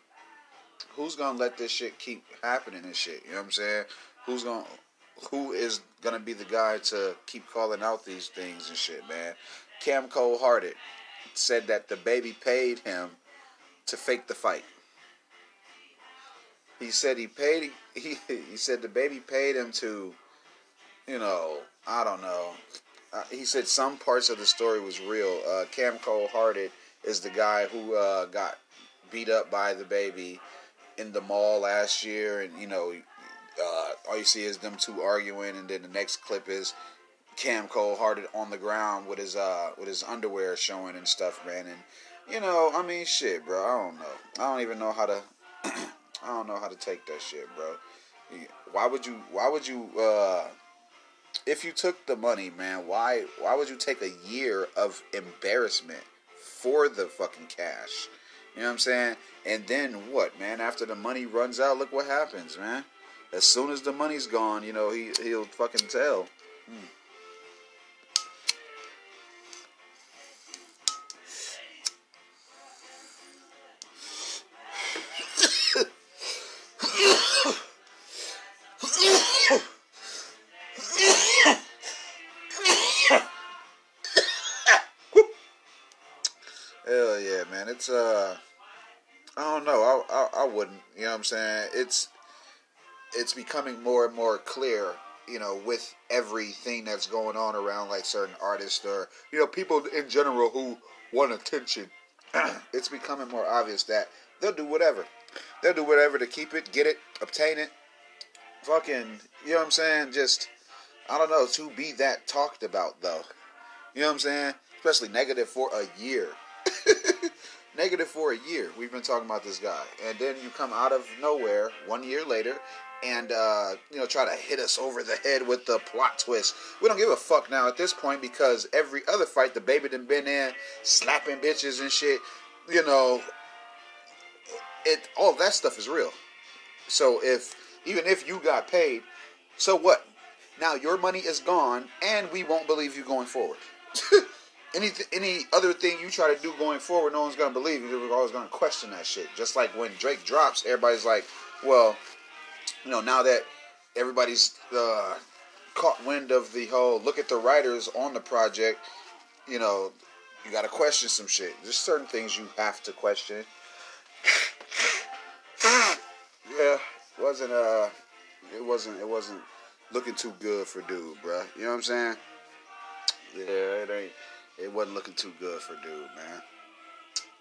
who's 0.97 1.17
gonna 1.17 1.39
let 1.39 1.59
this 1.59 1.71
shit 1.71 1.99
keep 1.99 2.25
happening 2.43 2.83
and 2.83 2.97
shit. 2.97 3.23
You 3.25 3.33
know 3.33 3.39
what 3.39 3.45
I'm 3.45 3.53
saying? 3.53 3.85
Who's 4.27 4.43
gonna 4.43 4.65
who 5.31 5.53
is 5.53 5.81
gonna 6.03 6.19
be 6.19 6.33
the 6.33 6.45
guy 6.45 6.79
to 6.79 7.15
keep 7.27 7.49
calling 7.51 7.83
out 7.83 8.05
these 8.05 8.29
things 8.29 8.69
and 8.69 8.77
shit, 8.77 9.07
man. 9.09 9.35
Cam 9.81 10.09
Cole 10.09 10.39
Hearted 10.39 10.75
said 11.35 11.67
that 11.67 11.89
DaBaby 11.89 12.41
paid 12.41 12.79
him 12.81 13.11
to 13.87 13.97
fake 13.97 14.27
the 14.27 14.35
fight. 14.35 14.65
He 16.79 16.91
said 16.91 17.19
he 17.19 17.27
paid 17.27 17.71
he 17.95 18.19
he 18.27 18.57
said 18.57 18.83
DaBaby 18.83 19.27
paid 19.27 19.57
him 19.57 19.73
to, 19.73 20.15
you 21.07 21.19
know, 21.19 21.59
I 21.87 22.05
don't 22.05 22.23
know. 22.23 22.51
Uh, 23.13 23.23
he 23.31 23.45
said 23.45 23.69
some 23.69 23.97
parts 23.97 24.29
of 24.29 24.39
the 24.39 24.47
story 24.47 24.81
was 24.81 25.01
real. 25.01 25.41
Uh, 25.49 25.65
Cam 25.71 25.99
Cole 25.99 26.29
Hearted 26.33 26.71
is 27.05 27.21
the 27.21 27.31
guy 27.31 27.67
who 27.67 27.95
uh, 27.95 28.27
got 28.27 28.59
beat 29.11 29.29
up 29.29 29.51
by 29.51 29.75
DaBaby 29.75 30.41
in 30.99 31.13
the 31.13 31.21
mall 31.21 31.61
last 31.61 32.05
year, 32.05 32.41
and 32.41 32.59
you 32.59 32.67
know 32.67 32.93
uh, 33.63 33.89
all 34.09 34.19
you 34.19 34.25
see 34.25 34.45
is 34.45 34.59
them 34.59 34.77
two 34.77 35.01
arguing, 35.01 35.57
and 35.57 35.69
then 35.69 35.83
the 35.83 35.89
next 35.89 36.19
clip 36.19 36.49
is 36.49 36.75
Cam 37.37 37.69
Cole 37.69 37.97
Hearted 37.97 38.27
on 38.35 38.51
the 38.51 38.59
ground 38.59 39.07
with 39.07 39.19
his 39.19 39.37
uh 39.37 39.71
with 39.79 39.89
his 39.89 40.03
underwear 40.03 40.57
showing 40.57 40.97
and 40.97 41.07
stuff, 41.07 41.45
man. 41.47 41.67
And 41.67 41.79
you 42.31 42.41
know, 42.41 42.71
I 42.75 42.83
mean, 42.83 43.05
shit, 43.05 43.45
bro. 43.45 43.63
I 43.63 43.85
don't 43.85 43.99
know. 43.99 44.45
I 44.45 44.53
don't 44.53 44.61
even 44.63 44.79
know 44.79 44.93
how 44.93 45.07
to. 45.07 45.23
I 45.65 46.29
don't 46.29 46.49
know 46.49 46.59
how 46.59 46.69
to 46.69 46.77
take 46.77 47.07
that 47.07 47.21
shit, 47.21 47.47
bro. 47.57 47.75
Why 48.73 48.87
would 48.87 49.07
you? 49.07 49.21
Why 49.31 49.49
would 49.49 49.67
you? 49.67 49.91
uh 50.01 50.47
If 51.47 51.65
you 51.65 51.73
took 51.73 52.07
the 52.07 52.17
money, 52.17 52.51
man, 52.57 52.87
why? 52.87 53.27
Why 53.41 53.57
would 53.57 53.69
you 53.69 53.77
take 53.77 54.03
a 54.03 54.13
year 54.27 54.69
of 54.77 55.03
embarrassment 55.13 56.05
for 56.37 56.89
the 56.89 57.07
fucking 57.07 57.47
cash? 57.47 58.09
You 58.55 58.63
know 58.63 58.69
what 58.69 58.73
I'm 58.75 58.79
saying? 58.79 59.17
And 59.45 59.67
then 59.67 60.13
what, 60.13 60.39
man? 60.39 60.61
After 60.61 60.87
the 60.87 60.95
money 60.95 61.27
runs 61.27 61.59
out, 61.59 61.77
look 61.77 61.93
what 61.93 62.07
happens, 62.07 62.57
man 62.57 62.85
as 63.35 63.45
soon 63.45 63.71
as 63.71 63.83
the 63.83 63.93
money's 63.93 64.27
gone, 64.27 64.63
you 64.63 64.73
know, 64.73 64.91
he 64.91 65.11
he'll 65.23 65.45
fucking 65.45 65.89
tell. 65.89 66.27
Hmm. 66.67 66.87
Hell 86.87 87.19
yeah, 87.19 87.45
man! 87.51 87.69
It's 87.69 87.89
uh, 87.89 88.37
I 89.37 89.43
don't 89.43 89.65
know. 89.65 89.83
I, 89.83 90.15
I 90.15 90.43
I 90.43 90.47
wouldn't. 90.47 90.81
You 90.97 91.05
know 91.05 91.11
what 91.11 91.17
I'm 91.17 91.25
saying? 91.25 91.71
It's 91.75 92.09
it's 93.17 93.35
becoming 93.35 93.83
more 93.83 94.07
and 94.07 94.15
more 94.15 94.39
clear 94.39 94.95
you 95.29 95.39
know, 95.39 95.61
with 95.65 95.95
everything 96.11 96.85
that's 96.85 97.07
going 97.07 97.37
on 97.37 97.57
around 97.57 97.89
like 97.89 98.05
certain 98.05 98.35
artists 98.43 98.85
or, 98.85 99.09
you 99.33 99.39
know, 99.39 99.47
people 99.47 99.85
in 99.97 100.09
general 100.09 100.51
who 100.51 100.77
want 101.13 101.33
attention, 101.33 101.89
it's 102.73 102.89
becoming 102.89 103.29
more 103.29 103.47
obvious 103.47 103.85
that 103.85 104.09
they'll 104.41 104.53
do 104.53 104.67
whatever. 104.67 105.07
They'll 105.63 105.75
do 105.75 105.85
whatever 105.85 106.19
to 106.19 106.27
keep 106.27 106.55
it, 106.55 106.71
get 106.73 106.87
it, 106.87 106.99
obtain 107.23 107.59
it. 107.59 107.71
Fucking, 108.63 109.21
you 109.45 109.53
know 109.53 109.59
what 109.59 109.65
I'm 109.67 109.71
saying? 109.71 110.13
Just, 110.13 110.49
I 111.09 111.19
don't 111.19 111.31
know, 111.31 111.47
to 111.47 111.71
be 111.77 111.93
that 111.93 112.27
talked 112.27 112.63
about 112.63 113.01
though. 113.01 113.23
You 113.95 114.03
know 114.03 114.09
what 114.09 114.15
I'm 114.15 114.19
saying? 114.19 114.55
Especially 114.79 115.09
negative 115.09 115.49
for 115.49 115.71
a 115.75 116.01
year. 116.01 116.29
negative 117.77 118.09
for 118.09 118.33
a 118.33 118.39
year. 118.49 118.71
We've 118.79 118.93
been 118.93 119.03
talking 119.03 119.27
about 119.27 119.45
this 119.45 119.59
guy. 119.59 119.83
And 120.07 120.19
then 120.19 120.37
you 120.43 120.51
come 120.51 120.73
out 120.73 120.93
of 120.93 121.07
nowhere 121.21 121.71
one 121.87 122.03
year 122.03 122.25
later 122.25 122.57
and 123.03 123.33
uh, 123.33 123.73
you 123.91 123.99
know 123.99 124.07
try 124.07 124.25
to 124.25 124.41
hit 124.41 124.59
us 124.59 124.79
over 124.79 125.03
the 125.03 125.17
head 125.17 125.47
with 125.47 125.67
the 125.67 125.79
plot 125.91 126.19
twist. 126.19 126.55
We 126.81 126.89
don't 126.89 126.99
give 126.99 127.11
a 127.11 127.17
fuck 127.17 127.51
now 127.51 127.69
at 127.69 127.77
this 127.77 127.93
point 127.93 128.23
because 128.23 128.67
every 128.73 129.03
other 129.13 129.27
fight 129.27 129.55
DaBaby 129.55 129.91
done 129.91 130.07
been 130.07 130.27
in, 130.27 130.53
slapping 130.83 131.37
bitches 131.37 131.81
and 131.81 131.91
shit. 131.91 132.21
You 132.69 132.85
know, 132.87 133.21
it 134.85 135.09
all 135.19 135.35
that 135.35 135.55
stuff 135.55 135.79
is 135.79 135.89
real. 135.89 136.11
So 136.89 137.21
if 137.23 137.55
even 137.85 138.07
if 138.07 138.27
you 138.27 138.41
got 138.43 138.69
paid, 138.69 139.03
so 139.57 139.77
what? 139.77 140.07
Now 140.61 140.75
your 140.75 140.97
money 140.97 141.21
is 141.21 141.41
gone, 141.41 141.87
and 142.03 142.31
we 142.31 142.45
won't 142.45 142.67
believe 142.67 142.97
you 142.97 143.05
going 143.05 143.27
forward. 143.27 143.59
any 144.75 144.91
any 145.13 145.41
other 145.53 145.73
thing 145.73 145.99
you 146.01 146.11
try 146.11 146.33
to 146.35 146.41
do 146.41 146.53
going 146.59 146.81
forward, 146.81 147.13
no 147.13 147.23
one's 147.23 147.37
gonna 147.37 147.53
believe 147.53 147.83
you. 147.83 147.91
They're 147.91 148.17
always 148.17 148.33
gonna 148.33 148.49
question 148.49 148.91
that 148.91 149.07
shit. 149.07 149.29
Just 149.37 149.57
like 149.57 149.77
when 149.79 149.91
Drake 149.99 150.25
drops, 150.25 150.65
everybody's 150.65 151.05
like, 151.05 151.25
"Well, 151.65 151.97
you 152.85 152.91
know, 152.91 153.01
now 153.01 153.23
that 153.23 153.45
everybody's 153.97 154.55
uh, 154.77 155.15
caught 155.75 156.05
wind 156.07 156.31
of 156.31 156.53
the 156.53 156.67
whole 156.67 157.01
look 157.01 157.19
at 157.19 157.29
the 157.29 157.37
writers 157.37 157.89
on 157.95 158.15
the 158.15 158.21
project, 158.21 158.79
you 159.49 159.59
know, 159.59 159.93
you 160.45 160.53
got 160.53 160.63
to 160.63 160.69
question 160.69 161.09
some 161.09 161.27
shit. 161.27 161.55
There's 161.63 161.77
certain 161.77 162.07
things 162.07 162.37
you 162.37 162.47
have 162.57 162.83
to 162.85 162.93
question. 162.93 163.45
yeah, 165.65 166.77
wasn't 167.21 167.53
uh 167.53 167.89
it 168.55 168.65
wasn't 168.65 168.99
it 169.01 169.09
wasn't 169.09 169.41
looking 169.93 170.15
too 170.15 170.33
good 170.41 170.67
for 170.67 170.83
dude, 170.83 171.17
bruh. 171.23 171.45
You 171.57 171.63
know 171.63 171.71
what 171.71 171.77
I'm 171.77 171.83
saying? 171.83 172.17
Yeah, 173.37 173.45
it 173.45 173.91
ain't. 173.91 174.13
It 174.63 174.73
wasn't 174.73 174.95
looking 174.95 175.15
too 175.15 175.33
good 175.41 175.61
for 175.61 175.75
dude, 175.83 176.09
man. 176.17 176.43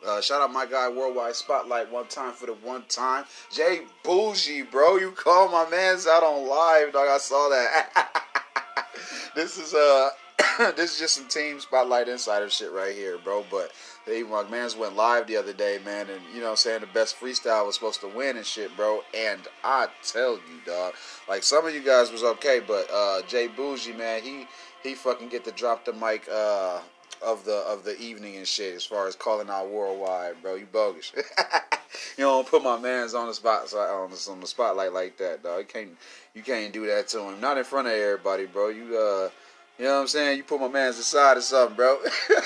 Uh, 0.06 0.20
shout 0.22 0.42
out 0.42 0.52
my 0.52 0.66
guy 0.66 0.90
Worldwide 0.90 1.36
Spotlight 1.36 1.92
one 1.92 2.08
time 2.08 2.34
for 2.34 2.46
the 2.46 2.54
one 2.54 2.84
time. 2.90 3.26
Jay 3.52 3.82
Bougie, 4.04 4.64
bro. 4.64 4.98
You 4.98 5.12
call 5.12 5.50
my 5.50 5.70
man's 5.70 6.08
out 6.08 6.24
on 6.24 6.48
live, 6.48 6.94
dog. 6.94 7.08
I 7.08 7.18
saw 7.18 7.50
that. 7.50 8.26
this 9.36 9.58
is 9.58 9.74
uh 9.74 10.10
this 10.76 10.94
is 10.94 11.00
just 11.00 11.16
some 11.16 11.28
team 11.28 11.60
spotlight 11.60 12.08
insider 12.08 12.50
shit 12.50 12.72
right 12.72 12.96
here, 12.96 13.18
bro. 13.18 13.46
But 13.50 13.72
they 14.06 14.24
my 14.24 14.44
man's 14.50 14.76
went 14.76 14.96
live 14.96 15.28
the 15.28 15.38
other 15.38 15.54
day, 15.54 15.80
man, 15.86 16.10
and 16.10 16.22
you 16.34 16.42
know 16.42 16.52
I'm 16.52 16.56
saying 16.56 16.82
the 16.82 16.88
best 16.88 17.20
freestyle 17.20 17.66
was 17.66 17.76
supposed 17.76 18.02
to 18.02 18.08
win 18.08 18.38
and 18.38 18.46
shit, 18.46 18.76
bro. 18.76 19.02
And 19.16 19.42
I 19.64 19.88
tell 20.04 20.34
you, 20.34 20.62
dog, 20.66 20.94
like 21.30 21.44
some 21.44 21.66
of 21.66 21.74
you 21.74 21.82
guys 21.82 22.12
was 22.12 22.24
okay, 22.24 22.60
but 22.66 22.90
uh 22.92 23.22
Jay 23.28 23.48
Bougie, 23.48 23.94
man, 23.94 24.22
he 24.22 24.48
he 24.84 24.96
fucking 24.96 25.30
get 25.30 25.46
to 25.46 25.52
drop 25.52 25.86
the 25.86 25.94
mic 25.94 26.28
uh 26.32 26.80
of 27.22 27.46
the 27.46 27.58
of 27.68 27.84
the 27.84 27.98
evening 28.00 28.38
and 28.38 28.48
shit 28.48 28.76
as 28.76 28.86
far 28.86 29.08
as 29.08 29.16
calling 29.16 29.50
out 29.50 29.70
worldwide, 29.70 30.42
bro. 30.42 30.56
You 30.56 30.68
bogus. 30.72 31.12
you 32.18 32.24
don't 32.24 32.48
put 32.48 32.64
my 32.64 32.80
man's 32.80 33.14
on 33.14 33.28
the 33.28 33.34
spot 33.34 33.74
on 33.74 34.12
the, 34.12 34.28
on 34.32 34.40
the 34.40 34.48
spotlight 34.48 34.94
like 34.94 35.18
that, 35.18 35.44
dog. 35.44 35.60
You 35.60 35.66
can't 35.66 35.98
you 36.34 36.42
can't 36.42 36.74
do 36.74 36.86
that 36.88 37.08
to 37.10 37.22
him. 37.22 37.40
Not 37.40 37.58
in 37.58 37.64
front 37.64 37.88
of 37.88 37.94
everybody, 37.94 38.46
bro. 38.46 38.70
You 38.70 38.98
uh 38.98 39.30
you 39.78 39.86
know 39.86 39.96
what 39.96 40.02
I'm 40.02 40.08
saying? 40.08 40.38
You 40.38 40.44
put 40.44 40.62
my 40.62 40.68
man's 40.68 41.00
aside 41.00 41.38
or 41.38 41.42
something, 41.42 41.76
bro. 41.76 41.98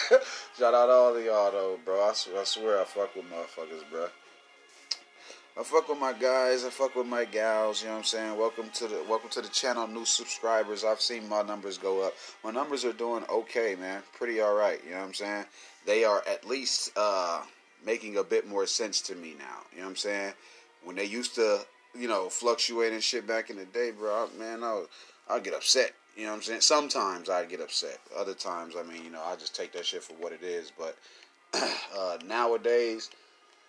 Shout 0.57 0.73
out 0.73 0.89
all 0.89 1.15
of 1.15 1.23
y'all 1.23 1.51
though, 1.51 1.79
bro. 1.83 2.01
I 2.01 2.09
I 2.09 2.43
swear 2.43 2.81
I 2.81 2.85
fuck 2.85 3.15
with 3.15 3.25
motherfuckers, 3.25 3.89
bro. 3.91 4.07
I 5.59 5.63
fuck 5.63 5.89
with 5.89 5.97
my 5.97 6.13
guys. 6.13 6.63
I 6.63 6.69
fuck 6.69 6.95
with 6.95 7.07
my 7.07 7.25
gals. 7.25 7.81
You 7.81 7.87
know 7.87 7.93
what 7.93 7.99
I'm 7.99 8.03
saying? 8.03 8.37
Welcome 8.37 8.69
to 8.75 8.87
the 8.87 9.03
welcome 9.09 9.31
to 9.31 9.41
the 9.41 9.47
channel, 9.47 9.87
new 9.87 10.05
subscribers. 10.05 10.83
I've 10.83 11.01
seen 11.01 11.27
my 11.27 11.41
numbers 11.41 11.79
go 11.79 12.05
up. 12.05 12.13
My 12.43 12.51
numbers 12.51 12.85
are 12.85 12.93
doing 12.93 13.23
okay, 13.27 13.75
man. 13.79 14.03
Pretty 14.13 14.39
all 14.39 14.53
right. 14.53 14.79
You 14.85 14.91
know 14.91 14.97
what 14.97 15.05
I'm 15.07 15.13
saying? 15.15 15.45
They 15.87 16.03
are 16.03 16.21
at 16.29 16.45
least 16.45 16.91
uh, 16.95 17.41
making 17.83 18.17
a 18.17 18.23
bit 18.23 18.47
more 18.47 18.67
sense 18.67 19.01
to 19.03 19.15
me 19.15 19.33
now. 19.39 19.63
You 19.71 19.79
know 19.79 19.85
what 19.85 19.89
I'm 19.89 19.95
saying? 19.95 20.33
When 20.83 20.95
they 20.95 21.05
used 21.05 21.33
to, 21.35 21.65
you 21.97 22.07
know, 22.07 22.29
fluctuate 22.29 22.93
and 22.93 23.01
shit 23.01 23.25
back 23.25 23.49
in 23.49 23.57
the 23.57 23.65
day, 23.65 23.89
bro, 23.89 24.29
man, 24.37 24.63
I'll 24.63 24.85
I'll 25.27 25.41
get 25.41 25.55
upset. 25.55 25.93
You 26.15 26.25
know 26.25 26.29
what 26.29 26.35
I'm 26.35 26.43
saying? 26.43 26.61
Sometimes 26.61 27.29
I 27.29 27.45
get 27.45 27.61
upset. 27.61 27.97
Other 28.15 28.35
times, 28.35 28.75
I 28.77 28.83
mean, 28.83 29.03
you 29.03 29.09
know, 29.09 29.23
I 29.23 29.35
just 29.35 29.55
take 29.55 29.71
that 29.73 29.87
shit 29.87 30.03
for 30.03 30.13
what 30.13 30.33
it 30.33 30.43
is. 30.43 30.71
But 30.77 30.97
uh, 31.97 32.19
nowadays 32.27 33.09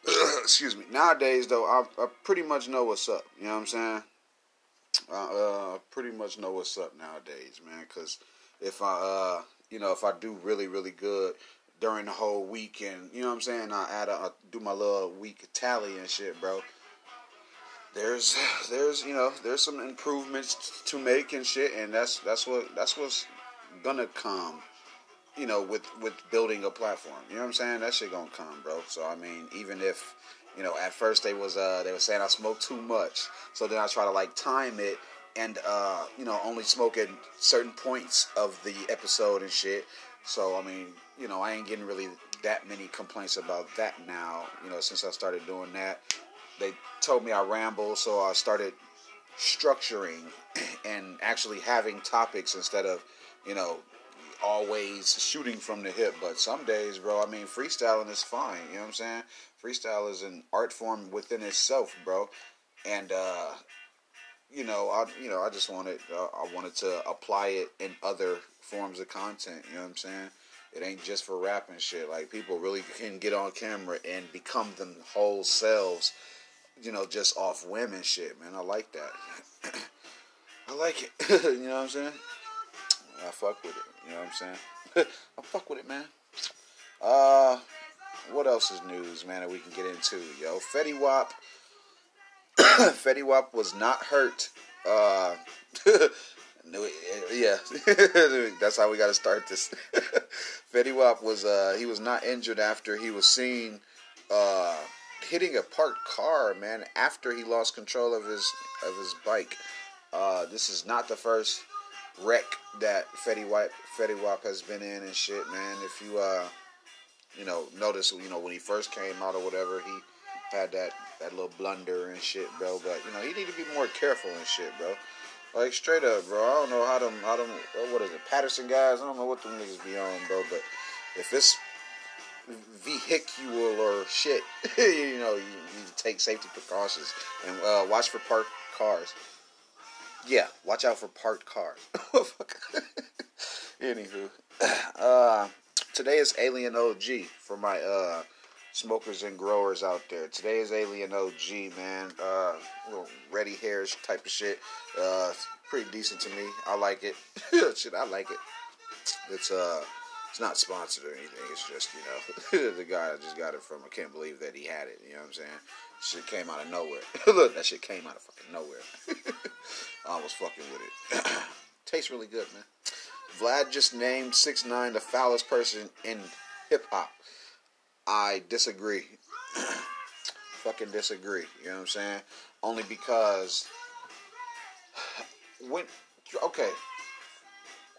excuse 0.43 0.77
me. 0.77 0.85
Nowadays, 0.91 1.47
though, 1.47 1.65
I, 1.65 1.85
I, 2.01 2.07
pretty 2.25 2.43
much 2.43 2.69
know 2.69 2.85
what's 2.85 3.09
up. 3.09 3.25
You 3.39 3.45
know 3.45 3.55
what 3.55 3.61
I'm 3.61 3.67
saying? 3.67 4.03
I 5.13 5.75
uh, 5.75 5.79
pretty 5.91 6.17
much 6.17 6.39
know 6.39 6.53
what's 6.53 6.77
up 6.79 6.97
nowadays, 6.99 7.61
man. 7.67 7.85
Because 7.89 8.19
if 8.61 8.83
I, 8.83 8.95
uh, 9.01 9.43
you 9.71 9.79
know, 9.79 9.93
if 9.93 10.05
I 10.05 10.13
do 10.19 10.33
really, 10.43 10.67
really 10.67 10.91
good 10.91 11.35
during 11.81 12.07
the 12.07 12.13
whole 12.13 12.45
week, 12.45 12.83
and 12.83 13.11
you 13.13 13.23
know 13.23 13.29
what 13.29 13.35
I'm 13.35 13.41
saying, 13.41 13.73
I 13.73 13.87
add, 13.91 14.09
a, 14.09 14.13
I 14.13 14.29
do 14.51 14.61
my 14.61 14.73
little 14.73 15.11
week 15.13 15.47
tally 15.53 15.99
and 15.99 16.09
shit, 16.09 16.41
bro. 16.41 16.61
There's, 17.95 18.37
there's, 18.71 19.05
you 19.05 19.15
know, 19.15 19.33
there's 19.43 19.63
some 19.63 19.81
improvements 19.81 20.83
to 20.87 20.99
make 20.99 21.33
and 21.33 21.47
shit, 21.47 21.73
and 21.75 21.93
that's 21.93 22.19
that's 22.21 22.47
what 22.47 22.75
that's 22.75 22.97
what's 22.97 23.27
gonna 23.83 24.07
come 24.07 24.61
you 25.39 25.47
know, 25.47 25.63
with 25.63 25.87
with 26.03 26.15
building 26.31 26.65
a 26.65 26.71
platform. 26.71 27.21
You 27.29 27.37
know 27.37 27.43
what 27.43 27.49
I'm 27.49 27.53
saying? 27.53 27.81
That 27.81 27.95
shit 27.95 28.11
gonna 28.11 28.31
come, 28.31 28.61
bro. 28.63 28.81
So 28.89 29.07
I 29.07 29.15
mean, 29.15 29.49
even 29.55 29.81
if 29.81 30.15
you 30.57 30.63
know, 30.63 30.77
at 30.79 30.93
first 30.93 31.23
they 31.23 31.35
was 31.35 31.57
uh 31.57 31.83
they 31.85 31.93
were 31.93 31.99
saying 31.99 32.21
I 32.21 32.27
smoke 32.27 32.61
too 32.61 32.81
much, 32.81 33.29
so 33.55 33.67
then 33.67 33.79
I 33.79 33.87
try 33.87 34.05
to 34.05 34.11
like 34.11 34.35
time 34.35 34.81
it 34.81 34.99
and 35.37 35.59
uh 35.67 36.05
you 36.19 36.25
know 36.25 36.41
only 36.45 36.65
smoke 36.65 36.99
at 36.99 37.09
certain 37.39 37.73
points 37.73 38.29
of 38.37 38.59
the 38.65 38.75
episode 38.89 39.43
and 39.43 39.51
shit. 39.51 39.87
So 40.25 40.57
I 40.57 40.63
mean, 40.63 40.89
you 41.21 41.29
know, 41.29 41.41
I 41.41 41.53
ain't 41.53 41.69
getting 41.69 41.87
really 41.87 42.09
that 42.43 42.69
many 42.69 42.89
complaints 42.89 43.37
about 43.37 43.69
that 43.77 43.95
now. 44.07 44.45
You 44.65 44.71
know, 44.71 44.81
since 44.81 45.05
I 45.05 45.11
started 45.11 45.47
doing 45.47 45.73
that, 45.73 46.01
they 46.59 46.73
told 47.01 47.25
me 47.25 47.33
I 47.33 47.43
ramble, 47.43 47.97
so 47.97 48.21
I 48.21 48.33
started 48.33 48.73
structuring 49.39 50.23
and 50.85 51.17
actually 51.23 51.61
having 51.61 52.01
topics 52.01 52.57
instead 52.57 52.85
of 52.85 53.05
you 53.47 53.55
know 53.55 53.79
always 54.45 55.21
shooting 55.21 55.57
from 55.57 55.83
the 55.83 55.91
hip, 55.91 56.15
but 56.21 56.39
some 56.39 56.65
days, 56.65 56.99
bro, 56.99 57.23
I 57.23 57.27
mean, 57.27 57.47
freestyling 57.47 58.11
is 58.11 58.23
fine. 58.23 58.61
You 58.69 58.75
know 58.75 58.81
what 58.81 58.87
I'm 58.89 58.93
saying? 58.93 59.23
Freestyle 59.63 60.11
is 60.11 60.23
an 60.23 60.45
art 60.53 60.73
form 60.73 61.11
within 61.11 61.43
itself, 61.43 61.97
bro. 62.05 62.29
And 62.87 63.11
uh, 63.13 63.51
you 64.51 64.65
know, 64.65 64.91
I 64.91 65.07
you 65.21 65.29
know, 65.29 65.43
I 65.43 65.51
just 65.51 65.69
wanted 65.69 65.99
uh, 66.15 66.27
I 66.27 66.47
wanted 66.55 66.75
to 66.77 67.09
apply 67.09 67.49
it 67.49 67.69
in 67.81 67.93
other 68.03 68.39
forms 68.61 69.01
of 69.01 69.09
content. 69.09 69.65
You 69.69 69.77
know 69.77 69.83
what 69.83 69.91
I'm 69.91 69.97
saying? 69.97 70.31
It 70.75 70.83
ain't 70.83 71.03
just 71.03 71.25
for 71.25 71.39
rap 71.39 71.69
and 71.71 71.81
shit. 71.81 72.09
Like 72.09 72.31
people 72.31 72.59
really 72.59 72.83
can 72.99 73.19
get 73.19 73.33
on 73.33 73.51
camera 73.53 73.99
and 74.09 74.31
become 74.33 74.73
them 74.77 74.97
whole 75.13 75.43
selves. 75.43 76.13
You 76.81 76.93
know, 76.93 77.07
just 77.07 77.37
off 77.37 77.67
women 77.67 78.03
shit, 78.03 78.41
man. 78.41 78.55
I 78.55 78.61
like 78.61 78.93
that. 78.93 79.75
I 80.69 80.75
like 80.75 81.03
it. 81.03 81.11
you 81.43 81.67
know 81.67 81.75
what 81.75 81.83
I'm 81.83 81.89
saying? 81.89 82.13
I 83.27 83.31
fuck 83.31 83.63
with 83.65 83.77
it. 83.77 83.98
You 84.09 84.15
know 84.15 84.21
what 84.21 84.29
I'm 84.29 84.35
saying? 84.35 85.07
I 85.39 85.43
fuck 85.43 85.69
with 85.69 85.81
it, 85.81 85.89
man. 85.89 86.05
Uh, 87.03 87.59
what 88.33 88.47
else 88.47 88.71
is 88.71 88.81
news, 88.89 89.27
man, 89.27 89.41
that 89.41 89.51
we 89.51 89.59
can 89.59 89.73
get 89.73 89.87
into? 89.87 90.17
Yo, 90.41 90.59
Fetty 90.75 90.99
Wap. 90.99 91.33
Fetty 92.59 93.23
Wap 93.23 93.55
was 93.55 93.75
not 93.75 93.99
hurt. 93.99 94.49
Uh, 94.89 95.35
yeah, 97.33 97.57
that's 98.61 98.79
how 98.79 98.91
we 98.91 98.97
got 98.97 99.09
to 99.09 99.15
start 99.15 99.47
this. 99.49 99.73
Fetty 100.73 100.95
Wap 100.95 101.23
was 101.23 101.45
uh, 101.45 101.77
he 101.79 101.87
was 101.87 102.01
not 102.01 102.25
injured 102.25 102.59
after 102.59 102.97
he 102.97 103.11
was 103.11 103.27
seen 103.27 103.81
uh, 104.31 104.77
hitting 105.29 105.57
a 105.57 105.63
parked 105.63 106.05
car, 106.05 106.55
man. 106.55 106.85
After 106.97 107.37
he 107.37 107.45
lost 107.45 107.75
control 107.75 108.15
of 108.15 108.25
his 108.25 108.51
of 108.87 108.97
his 108.97 109.15
bike. 109.25 109.57
Uh, 110.11 110.47
this 110.47 110.71
is 110.71 110.87
not 110.87 111.07
the 111.07 111.17
first 111.17 111.61
wreck 112.23 112.45
that 112.81 113.07
Fetty 113.27 113.49
Wap 113.49 113.69
Fetty 113.99 114.21
Wap 114.23 114.43
has 114.45 114.63
been 114.63 114.83
in 114.83 115.03
and 115.03 115.15
shit, 115.15 115.47
man. 115.51 115.77
If 115.85 116.03
you 116.05 116.19
uh, 116.19 116.47
you 117.39 117.45
know, 117.45 117.65
notice, 117.79 118.13
you 118.13 118.29
know, 118.29 118.39
when 118.39 118.53
he 118.53 118.59
first 118.59 118.93
came 118.93 119.15
out 119.23 119.35
or 119.35 119.45
whatever, 119.45 119.81
he 119.81 119.99
had 120.51 120.73
that 120.73 120.93
that 121.21 121.33
little 121.33 121.51
blunder 121.59 122.11
and 122.11 122.21
shit, 122.21 122.49
bro. 122.59 122.81
But 122.85 123.01
you 123.07 123.13
know, 123.13 123.21
he 123.21 123.39
need 123.39 123.49
to 123.49 123.57
be 123.57 123.65
more 123.75 123.87
careful 123.89 124.31
and 124.31 124.47
shit, 124.47 124.73
bro. 124.79 124.95
Like 125.55 125.73
straight 125.73 126.05
up, 126.05 126.27
bro. 126.29 126.43
I 126.43 126.55
don't 126.55 126.71
know 126.71 126.87
how 126.87 126.99
them, 126.99 127.15
how 127.23 127.37
them, 127.37 127.49
what 127.91 128.03
is 128.03 128.11
it, 128.11 128.21
Paterson 128.31 128.69
guys? 128.69 129.01
I 129.01 129.05
don't 129.05 129.17
know 129.17 129.25
what 129.25 129.43
them 129.43 129.53
niggas 129.53 129.85
be 129.85 129.97
on, 129.97 130.19
bro. 130.29 130.43
But 130.51 130.61
if 131.17 131.33
it's 131.33 131.57
vehicular 132.83 133.77
or 133.79 134.05
shit, 134.09 134.43
you 134.79 135.19
know, 135.19 135.35
you 135.35 135.43
need 135.77 135.87
to 135.87 136.03
take 136.03 136.21
safety 136.21 136.49
precautions 136.53 137.13
and 137.47 137.57
uh, 137.65 137.87
watch 137.89 138.11
for 138.11 138.19
parked 138.21 138.51
cars. 138.77 139.15
Yeah, 140.27 140.47
watch 140.65 140.85
out 140.85 140.99
for 140.99 141.09
parked 141.09 141.47
cars. 141.47 141.79
Anywho, 143.81 144.31
uh, 144.99 145.49
today 145.95 146.17
is 146.17 146.35
Alien 146.39 146.75
OG 146.77 147.27
for 147.39 147.57
my 147.57 147.79
uh, 147.79 148.23
smokers 148.73 149.23
and 149.23 149.39
growers 149.39 149.83
out 149.83 150.03
there. 150.11 150.29
Today 150.29 150.59
is 150.59 150.73
Alien 150.73 151.13
OG, 151.13 151.77
man. 151.77 152.11
Uh, 152.23 152.55
little 152.89 153.07
ready 153.31 153.55
hairs 153.55 153.97
type 154.03 154.25
of 154.25 154.31
shit. 154.31 154.59
Uh, 155.01 155.33
pretty 155.71 155.91
decent 155.91 156.21
to 156.21 156.31
me. 156.31 156.45
I 156.67 156.77
like 156.77 157.05
it. 157.05 157.15
shit, 157.77 157.95
I 157.95 158.05
like 158.07 158.31
it. 158.31 158.39
It's 159.31 159.51
uh, 159.51 159.83
it's 160.31 160.41
not 160.41 160.57
sponsored 160.57 161.05
or 161.05 161.13
anything. 161.13 161.41
It's 161.51 161.69
just 161.69 161.91
you 161.95 162.61
know 162.61 162.71
the 162.77 162.85
guy 162.85 163.11
I 163.13 163.17
just 163.17 163.37
got 163.37 163.55
it 163.55 163.63
from. 163.63 163.79
I 163.85 163.89
can't 163.89 164.13
believe 164.13 164.41
that 164.41 164.55
he 164.55 164.67
had 164.67 164.89
it. 164.89 165.01
You 165.07 165.15
know 165.15 165.21
what 165.21 165.29
I'm 165.29 165.33
saying? 165.33 165.49
Shit 166.03 166.27
came 166.27 166.51
out 166.51 166.65
of 166.65 166.71
nowhere. 166.71 167.01
Look, 167.27 167.55
that 167.55 167.67
shit 167.67 167.83
came 167.83 168.07
out 168.07 168.17
of 168.17 168.23
fucking 168.23 168.53
nowhere. 168.53 168.81
I 170.09 170.21
was 170.21 170.33
fucking 170.33 170.65
with 170.73 171.27
it. 171.27 171.43
Tastes 171.87 172.11
really 172.11 172.27
good, 172.27 172.47
man. 172.55 172.65
Vlad 173.39 173.71
just 173.71 173.95
named 173.95 174.35
six 174.35 174.65
nine 174.65 174.93
the 174.93 175.01
foulest 175.01 175.49
person 175.49 175.89
in 176.05 176.19
hip 176.71 176.85
hop. 176.91 177.11
I 178.07 178.43
disagree. 178.49 179.05
fucking 180.59 180.91
disagree. 180.91 181.45
You 181.63 181.69
know 181.69 181.75
what 181.75 181.81
I'm 181.81 181.87
saying? 181.87 182.21
Only 182.63 182.83
because 182.89 183.67
when 185.69 185.85
okay, 186.45 186.71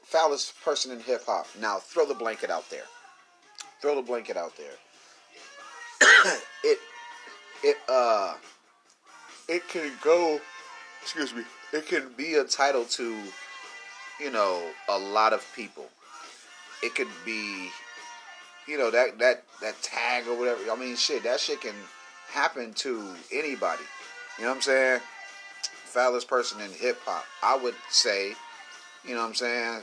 foulest 0.09 0.59
person 0.63 0.91
in 0.91 0.99
hip 0.99 1.25
hop. 1.25 1.47
Now 1.59 1.77
throw 1.77 2.05
the 2.05 2.13
blanket 2.13 2.49
out 2.49 2.69
there. 2.69 2.85
Throw 3.81 3.95
the 3.95 4.01
blanket 4.01 4.37
out 4.37 4.53
there. 4.57 4.75
it 6.63 6.79
it 7.63 7.77
uh 7.87 8.35
it 9.47 9.67
can 9.67 9.91
go 10.03 10.39
excuse 11.01 11.33
me 11.33 11.43
it 11.73 11.87
can 11.87 12.09
be 12.15 12.35
a 12.35 12.43
title 12.43 12.85
to 12.85 13.15
you 14.19 14.31
know 14.31 14.61
a 14.87 14.97
lot 14.97 15.33
of 15.33 15.45
people 15.55 15.85
it 16.81 16.95
could 16.95 17.09
be 17.25 17.69
you 18.67 18.77
know 18.77 18.89
that 18.89 19.19
that 19.19 19.43
that 19.61 19.81
tag 19.81 20.25
or 20.27 20.37
whatever 20.37 20.59
i 20.71 20.75
mean 20.75 20.95
shit 20.95 21.23
that 21.23 21.37
shit 21.37 21.59
can 21.59 21.75
happen 22.29 22.71
to 22.73 23.13
anybody 23.33 23.83
you 24.37 24.45
know 24.45 24.51
what 24.51 24.55
i'm 24.55 24.61
saying 24.61 25.01
foulest 25.89 26.27
person 26.27 26.61
in 26.61 26.71
hip 26.71 26.99
hop. 27.03 27.25
I 27.41 27.57
would 27.57 27.75
say, 27.89 28.33
you 29.03 29.15
know 29.15 29.21
what 29.21 29.29
I'm 29.29 29.35
saying? 29.35 29.81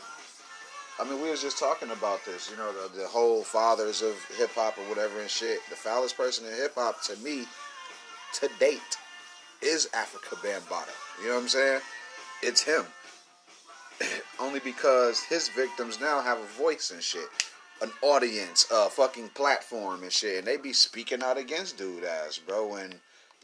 I 0.99 1.05
mean, 1.05 1.21
we 1.21 1.31
was 1.31 1.43
just 1.43 1.59
talking 1.59 1.91
about 1.91 2.25
this, 2.25 2.51
you 2.51 2.57
know, 2.57 2.73
the, 2.73 3.01
the 3.01 3.07
whole 3.07 3.45
fathers 3.45 4.01
of 4.01 4.15
hip 4.39 4.51
hop 4.55 4.79
or 4.79 4.89
whatever 4.89 5.21
and 5.21 5.29
shit. 5.29 5.61
The 5.69 5.77
foulest 5.77 6.17
person 6.17 6.47
in 6.47 6.55
hip 6.55 6.75
hop 6.75 7.03
to 7.03 7.17
me, 7.17 7.45
to 8.35 8.49
date, 8.59 8.97
is 9.61 9.89
Afrika 9.93 10.37
Bambaataa. 10.37 11.21
You 11.21 11.29
know 11.29 11.35
what 11.35 11.43
I'm 11.43 11.49
saying? 11.49 11.81
It's 12.43 12.63
him. 12.63 12.85
Only 14.41 14.61
because 14.61 15.23
his 15.23 15.49
victims 15.51 16.01
now 16.01 16.23
have 16.23 16.39
a 16.39 16.61
voice 16.61 16.91
and 16.91 17.03
shit, 17.03 17.29
an 17.83 17.91
audience, 18.01 18.67
a 18.73 18.89
fucking 18.89 19.29
platform 19.31 20.03
and 20.03 20.13
shit, 20.13 20.39
and 20.39 20.47
they 20.47 20.57
be 20.57 20.73
speaking 20.73 21.23
out 21.23 21.37
against 21.37 21.77
dude 21.77 22.05
ass, 22.05 22.39
bro. 22.39 22.77
And 22.77 22.95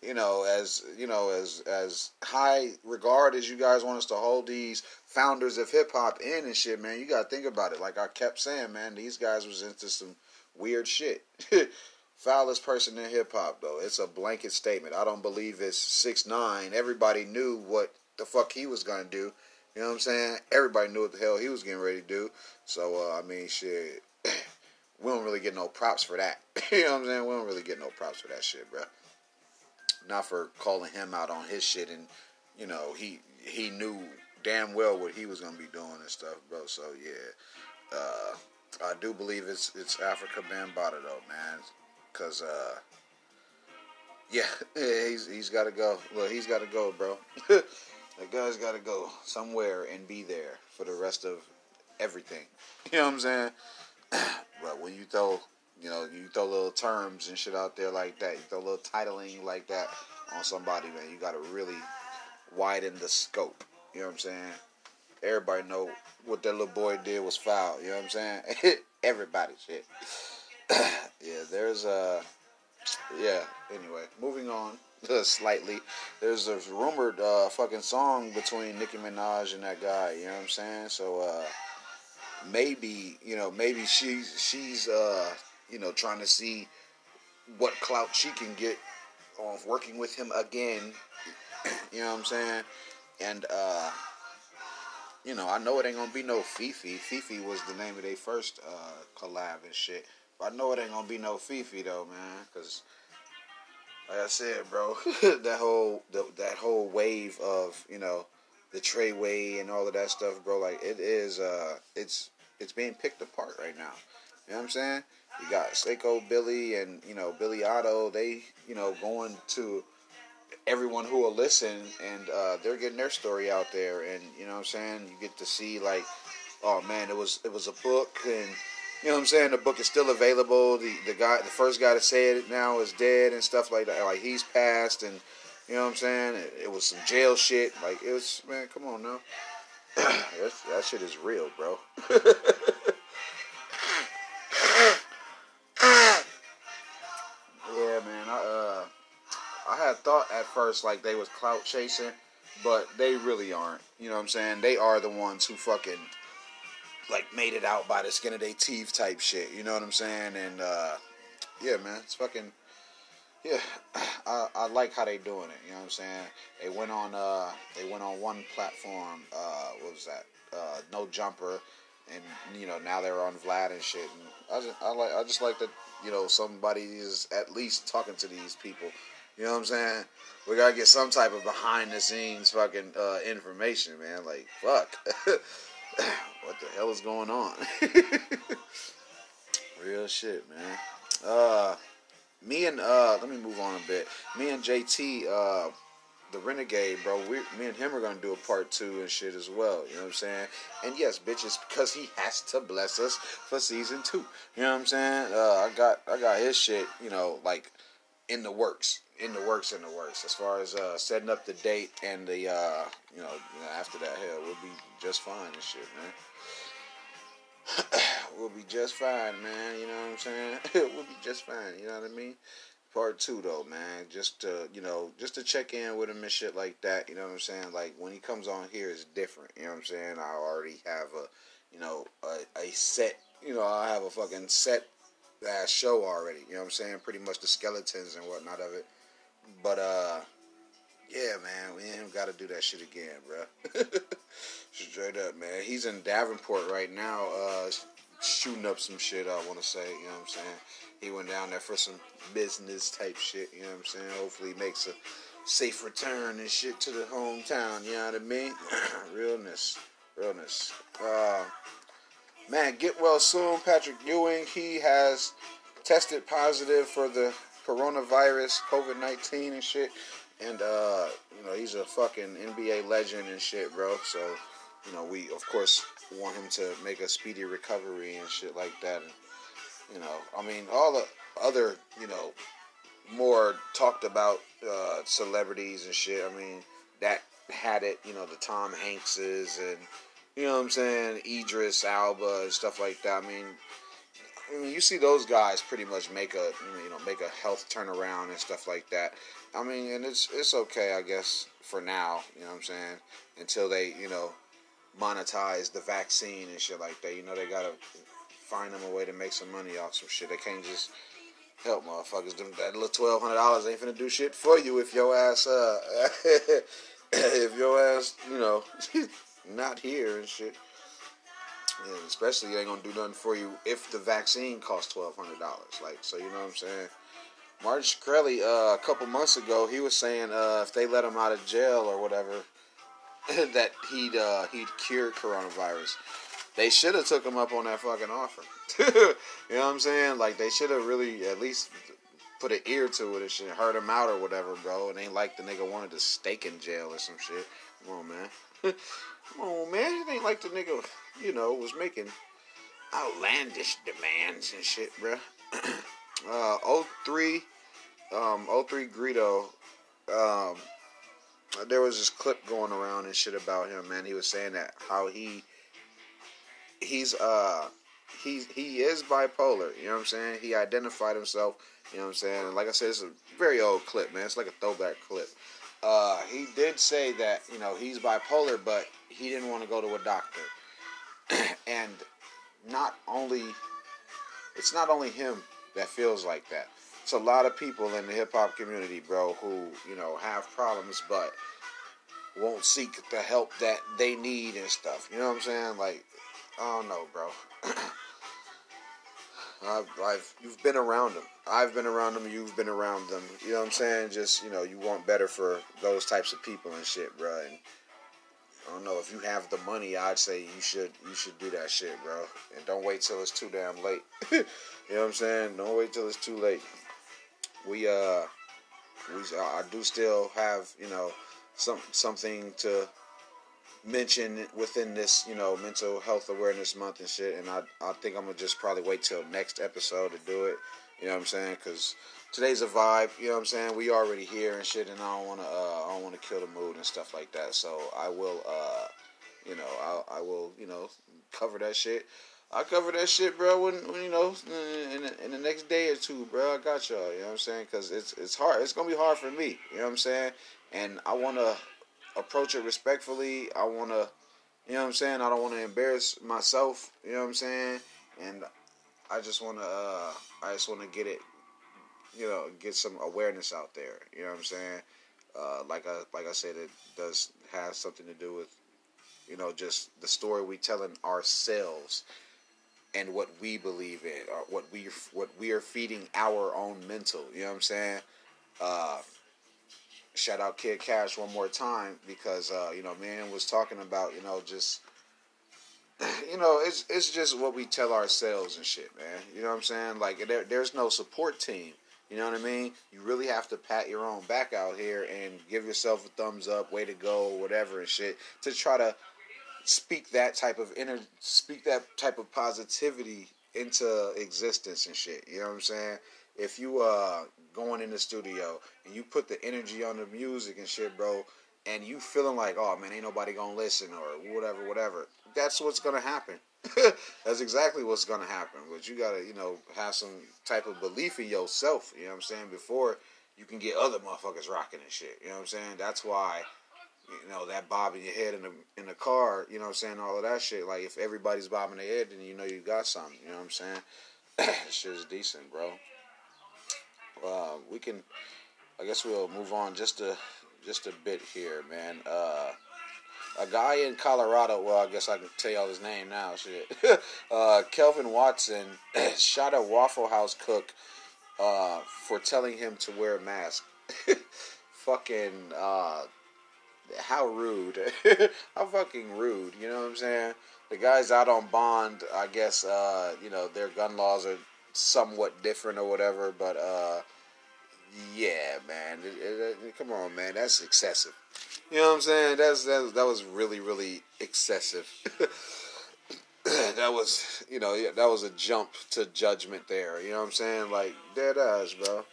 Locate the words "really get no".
25.25-25.69, 27.47-27.89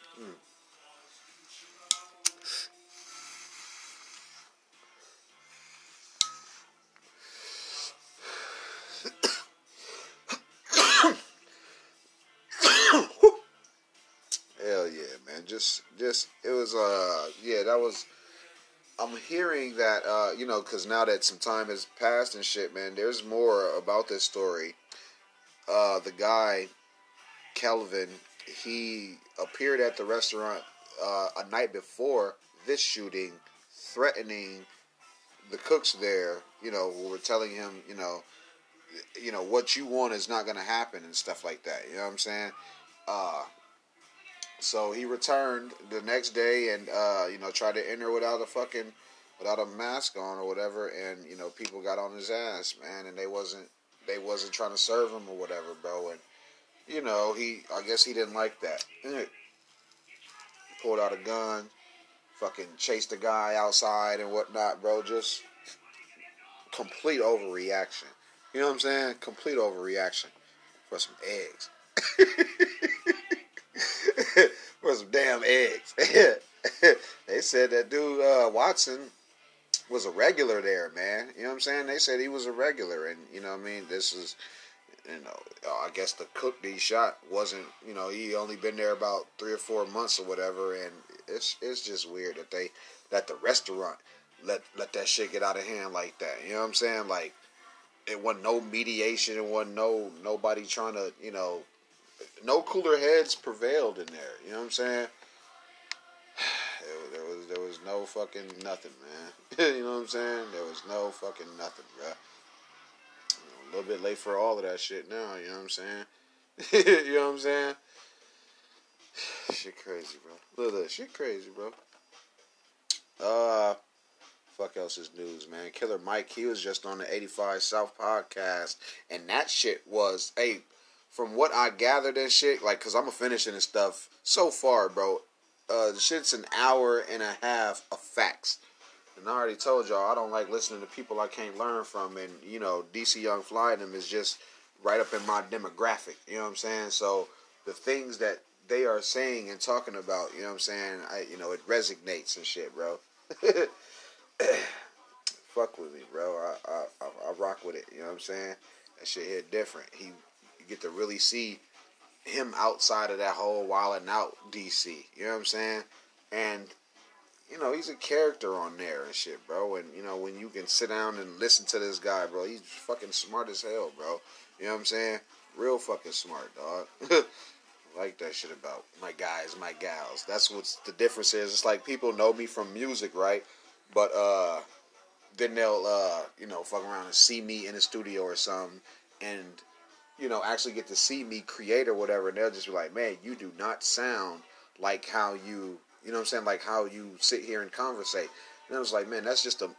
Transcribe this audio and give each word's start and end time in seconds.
Just 15.50 15.82
just 15.98 16.28
it 16.44 16.52
was 16.52 16.76
uh 16.76 17.30
yeah, 17.44 17.64
that 17.64 17.80
was 17.80 18.06
I'm 19.00 19.18
hearing 19.18 19.76
that 19.78 20.06
uh 20.06 20.32
you 20.38 20.46
know 20.46 20.62
cuz 20.62 20.86
now 20.86 21.06
that 21.06 21.24
some 21.24 21.40
time 21.40 21.68
has 21.68 21.88
passed 22.00 22.36
and 22.36 22.46
shit, 22.46 22.74
man, 22.74 22.96
there's 22.96 23.24
more 23.24 23.76
about 23.76 24.08
this 24.08 24.24
story. 24.24 24.76
Uh 25.68 26.00
the 26.00 26.12
guy 26.12 26.70
Kelvin, 27.56 28.10
he 28.64 29.16
appeared 29.42 29.82
at 29.82 29.98
the 29.98 30.06
restaurant 30.06 30.62
uh, 31.04 31.28
a 31.38 31.50
night 31.50 31.74
before 31.74 32.36
this 32.66 32.80
shooting 32.80 33.34
threatening 33.72 34.66
the 35.52 35.58
cooks 35.58 35.94
there, 35.94 36.38
you 36.62 36.72
know, 36.72 36.92
who 36.92 37.10
were 37.10 37.18
telling 37.18 37.52
him, 37.52 37.82
you 37.88 37.96
know, 37.96 38.24
you 39.22 39.32
know 39.32 39.44
what 39.44 39.76
you 39.76 39.86
want 39.86 40.14
is 40.14 40.30
not 40.30 40.46
going 40.46 40.58
to 40.58 40.64
happen 40.64 41.04
and 41.04 41.16
stuff 41.16 41.44
like 41.44 41.64
that. 41.64 41.84
You 41.90 41.98
know 41.98 42.04
what 42.04 42.12
I'm 42.12 42.18
saying? 42.18 42.52
Uh, 43.08 43.44
so 44.60 44.91
he 44.91 45.06
returned 45.06 45.72
the 45.89 46.02
next 46.02 46.32
day 46.32 46.74
and 46.74 46.89
uh, 46.89 47.28
you 47.32 47.38
know 47.38 47.52
tried 47.52 47.76
to 47.76 47.91
enter 47.91 48.12
without 48.12 48.41
a 48.41 48.45
fucking 48.45 48.93
without 49.39 49.60
a 49.60 49.65
mask 49.65 50.17
on 50.17 50.38
or 50.38 50.48
whatever, 50.48 50.89
and 50.89 51.26
you 51.26 51.38
know 51.38 51.50
people 51.50 51.82
got 51.82 51.98
on 51.98 52.13
his 52.13 52.30
ass, 52.30 52.76
man, 52.82 53.06
and 53.06 53.17
they 53.17 53.28
wasn't 53.28 53.67
they 54.08 54.17
wasn't 54.17 54.52
trying 54.52 54.72
to 54.72 54.78
serve 54.78 55.12
him 55.12 55.24
or 55.30 55.38
whatever, 55.38 55.74
bro, 55.82 56.10
and 56.10 56.19
you 56.88 57.02
know 57.02 57.34
he 57.34 57.62
I 57.74 57.82
guess 57.84 58.04
he 58.04 58.13
didn't 58.13 58.34
like 58.34 58.60
that. 58.62 58.86
Pulled 60.82 61.00
out 61.00 61.13
a 61.13 61.17
gun, 61.17 61.65
fucking 62.39 62.67
chased 62.78 63.10
the 63.10 63.17
guy 63.17 63.56
outside 63.58 64.19
and 64.19 64.32
whatnot, 64.32 64.82
bro. 64.82 65.02
Just 65.02 65.41
complete 66.72 67.22
overreaction. 67.22 68.06
You 68.54 68.62
know 68.62 68.67
what 68.67 68.74
I'm 68.74 68.80
saying? 68.80 69.15
Complete 69.19 69.58
overreaction 69.58 70.28
for 70.89 71.00
some 71.00 71.15
eggs. 71.28 71.69
for 74.89 74.95
some 74.95 75.12
damn 75.12 75.43
eggs. 75.43 75.93
they 77.28 77.41
said 77.41 77.71
that 77.71 77.89
dude 77.89 78.21
uh, 78.21 78.49
Watson 78.49 78.99
was 79.89 80.06
a 80.06 80.12
regular 80.12 80.62
there, 80.62 80.91
man. 80.95 81.28
You 81.36 81.43
know 81.43 81.49
what 81.49 81.54
I'm 81.56 81.60
saying? 81.60 81.88
They 81.88 81.97
said 81.97 82.19
he 82.19 82.28
was 82.28 82.45
a 82.45 82.52
regular, 82.52 83.08
and 83.08 83.19
you 83.34 83.41
know 83.41 83.52
what 83.52 83.62
I 83.62 83.63
mean. 83.63 83.84
This 83.89 84.13
is, 84.13 84.36
you 85.06 85.23
know, 85.23 85.39
I 85.67 85.89
guess 85.93 86.13
the 86.13 86.28
cook 86.34 86.56
he 86.63 86.78
shot 86.78 87.17
wasn't, 87.32 87.65
you 87.88 87.93
know, 87.93 88.10
he 88.10 88.36
only 88.36 88.56
been 88.56 88.75
there 88.75 88.93
about 88.93 89.28
three 89.38 89.54
or 89.54 89.58
four 89.58 89.86
months 89.86 90.19
or 90.19 90.23
whatever, 90.23 90.75
and 90.75 90.91
it's 91.28 91.58
it's 91.62 91.86
just 91.86 92.10
weird 92.10 92.38
that 92.38 92.52
they 92.52 92.69
that 93.12 93.28
the 93.28 93.36
restaurant 93.43 93.97
let 94.43 94.62
let 94.78 94.93
that 94.93 95.08
shit 95.08 95.32
get 95.32 95.43
out 95.43 95.58
of 95.58 95.65
hand 95.65 95.93
like 95.93 96.17
that. 96.19 96.38
You 96.45 96.54
know 96.54 96.62
what 96.62 96.67
I'm 96.67 96.73
saying? 96.73 97.08
Like 97.08 97.34
it 98.08 98.21
wasn't 98.21 98.43
no 98.43 98.60
mediation. 98.60 99.38
It 99.38 99.45
wasn't 99.45 99.75
no 99.75 100.10
nobody 100.23 100.65
trying 100.65 100.93
to, 100.93 101.13
you 101.21 101.32
know, 101.32 101.62
no 102.43 102.62
cooler 102.62 102.97
heads 102.97 103.36
prevailed 103.36 103.99
in 103.99 104.06
there. 104.08 104.36
You 104.45 104.52
know 104.52 104.58
what 104.60 104.65
I'm 104.65 104.71
saying? 104.71 105.08
There, 107.12 107.23
was 107.23 107.47
there 107.47 107.60
was 107.60 107.80
no 107.86 108.06
fucking 108.06 108.63
nothing, 108.63 108.91
man. 109.02 109.67
you 109.75 109.84
know 109.84 109.93
what 109.93 110.02
I'm 110.02 110.08
saying? 110.08 110.45
There 110.54 110.63
was 110.63 110.82
no 110.88 111.10
fucking 111.10 111.58
nothing, 111.58 111.86
bro. 111.97 112.08
a 112.08 113.75
little 113.75 113.91
bit 113.91 114.02
late 114.02 114.17
for 114.17 114.38
all 114.38 114.58
of 114.58 114.63
that 114.63 114.80
shit 114.80 115.10
now. 115.10 115.36
You 115.36 115.49
know 115.49 115.56
what 115.56 115.62
I'm 115.62 115.69
saying? 115.69 116.06
you 117.06 117.13
know 117.13 117.28
what 117.28 117.34
I'm 117.34 117.39
saying? 117.39 117.75
shit 119.52 119.75
crazy, 119.84 120.17
bro. 120.23 120.34
Look 120.65 120.73
at 120.73 120.84
that 120.84 120.91
shit 120.91 121.13
crazy, 121.13 121.49
bro. 121.54 121.71
Uh 123.19 123.75
fuck 124.60 124.75
else 124.75 124.97
is 124.97 125.12
news, 125.17 125.47
man. 125.49 125.71
Killer 125.71 125.97
Mike, 125.97 126.30
he 126.30 126.45
was 126.45 126.62
just 126.62 126.86
on 126.86 126.97
the 126.97 127.15
85 127.15 127.63
South 127.63 127.97
podcast, 127.97 128.75
and 129.10 129.30
that 129.30 129.49
shit 129.49 129.84
was, 129.88 130.34
hey, 130.36 130.60
from 131.10 131.36
what 131.36 131.54
I 131.54 131.69
gathered 131.69 132.17
and 132.17 132.32
shit, 132.32 132.63
like, 132.63 132.80
cause 132.80 132.95
I'm 132.95 133.10
finishing 133.12 133.54
this 133.54 133.63
stuff 133.63 134.10
so 134.24 134.50
far, 134.52 134.89
bro. 134.89 135.22
Uh, 135.69 135.91
the 135.91 136.00
shit's 136.00 136.34
an 136.34 136.45
hour 136.58 137.04
and 137.12 137.22
a 137.22 137.36
half 137.41 137.86
of 137.91 138.00
facts. 138.00 138.60
And 139.17 139.28
I 139.28 139.32
already 139.32 139.56
told 139.56 139.89
y'all 139.89 140.12
I 140.12 140.15
don't 140.15 140.32
like 140.32 140.50
listening 140.50 140.82
to 140.82 140.88
people 140.88 141.19
I 141.19 141.28
can't 141.28 141.58
learn 141.58 141.84
from, 141.84 142.17
and 142.17 142.32
you 142.48 142.60
know, 142.60 142.86
DC 142.93 143.22
Young 143.22 143.41
Fly 143.41 143.76
them 143.76 143.93
is 143.93 144.08
just 144.08 144.39
right 144.82 145.00
up 145.00 145.13
in 145.13 145.26
my 145.26 145.41
demographic. 145.41 146.15
You 146.28 146.36
know 146.36 146.43
what 146.43 146.50
I'm 146.50 146.56
saying? 146.56 146.91
So 146.91 147.28
the 147.65 147.74
things 147.74 148.17
that 148.19 148.39
they 148.67 148.86
are 148.86 149.02
saying 149.02 149.50
and 149.50 149.60
talking 149.60 149.95
about, 149.95 150.30
you 150.34 150.41
know 150.41 150.48
what 150.48 150.54
I'm 150.54 150.60
saying? 150.60 151.00
I, 151.12 151.26
you 151.30 151.38
know, 151.38 151.52
it 151.52 151.67
resonates 151.67 152.38
and 152.38 152.45
shit, 152.45 152.74
bro. 152.74 153.00
fuck 155.50 155.78
with 155.78 155.93
me, 155.93 156.02
bro. 156.12 156.54
I, 156.67 156.72
I, 156.72 156.86
I, 157.28 157.34
rock 157.38 157.65
with 157.65 157.76
it. 157.76 157.86
You 157.91 158.00
know 158.00 158.06
what 158.06 158.13
I'm 158.13 158.19
saying? 158.19 158.56
That 158.98 159.08
shit 159.08 159.28
hit 159.28 159.52
different. 159.52 159.88
He 159.93 160.12
get 160.70 160.82
to 160.82 160.90
really 160.90 161.18
see 161.18 161.60
him 162.24 162.54
outside 162.58 163.10
of 163.10 163.18
that 163.18 163.34
whole 163.34 163.66
wild 163.66 164.02
and 164.02 164.10
out 164.10 164.38
DC. 164.52 164.86
You 165.16 165.26
know 165.26 165.32
what 165.32 165.38
I'm 165.38 165.46
saying? 165.46 165.84
And 166.32 166.66
you 167.50 167.60
know 167.60 167.74
he's 167.74 167.90
a 167.90 167.96
character 167.96 168.54
on 168.56 168.78
there 168.78 169.06
and 169.06 169.16
shit, 169.16 169.46
bro. 169.48 169.76
And 169.76 169.86
you 169.96 170.04
know 170.04 170.18
when 170.18 170.40
you 170.40 170.50
can 170.50 170.68
sit 170.68 170.90
down 170.90 171.18
and 171.18 171.40
listen 171.40 171.66
to 171.68 171.80
this 171.80 172.00
guy, 172.00 172.26
bro, 172.28 172.46
he's 172.46 172.62
fucking 172.62 173.12
smart 173.12 173.50
as 173.50 173.62
hell, 173.62 173.92
bro. 173.98 174.22
You 174.60 174.66
know 174.66 174.74
what 174.74 174.80
I'm 174.80 174.86
saying? 174.86 175.20
Real 175.58 175.78
fucking 175.78 176.12
smart, 176.12 176.52
dog. 176.56 177.26
like 177.98 178.18
that 178.20 178.36
shit 178.36 178.52
about 178.52 178.86
my 179.02 179.12
guys, 179.14 179.56
my 179.60 179.74
gals. 179.74 180.24
That's 180.28 180.52
what's 180.52 180.76
the 180.86 180.92
difference 180.94 181.34
is. 181.34 181.52
It's 181.52 181.66
like 181.66 181.86
people 181.86 182.14
know 182.14 182.34
me 182.34 182.46
from 182.46 182.74
music, 182.74 183.16
right? 183.16 183.44
But 183.94 184.12
uh, 184.16 184.60
then 185.38 185.56
they'll 185.56 185.86
uh, 185.88 186.22
you 186.40 186.48
know 186.48 186.64
fuck 186.64 186.84
around 186.84 187.06
and 187.06 187.16
see 187.16 187.42
me 187.42 187.68
in 187.68 187.76
the 187.76 187.82
studio 187.82 188.22
or 188.22 188.36
something, 188.36 188.82
and 189.22 189.46
you 190.20 190.30
know 190.30 190.42
actually 190.44 190.74
get 190.74 190.88
to 190.88 190.96
see 190.96 191.24
me 191.24 191.42
create 191.42 191.88
or 191.88 191.94
whatever, 191.94 192.30
and 192.30 192.38
they'll 192.38 192.52
just 192.52 192.68
be 192.68 192.74
like, 192.74 192.94
man, 192.94 193.18
you 193.24 193.36
do 193.36 193.52
not 193.58 193.84
sound 193.84 194.42
like 194.80 195.08
how 195.08 195.34
you 195.34 195.78
you 196.04 196.12
know 196.12 196.18
what 196.18 196.20
I'm 196.22 196.26
saying, 196.26 196.46
like 196.46 196.64
how 196.64 196.86
you 196.86 197.12
sit 197.20 197.44
here 197.44 197.62
and 197.62 197.72
conversate. 197.72 198.30
And 198.68 198.78
I 198.78 198.80
was 198.80 198.94
like, 198.94 199.10
man, 199.10 199.24
that's 199.24 199.44
just 199.44 199.62
a 199.62 199.70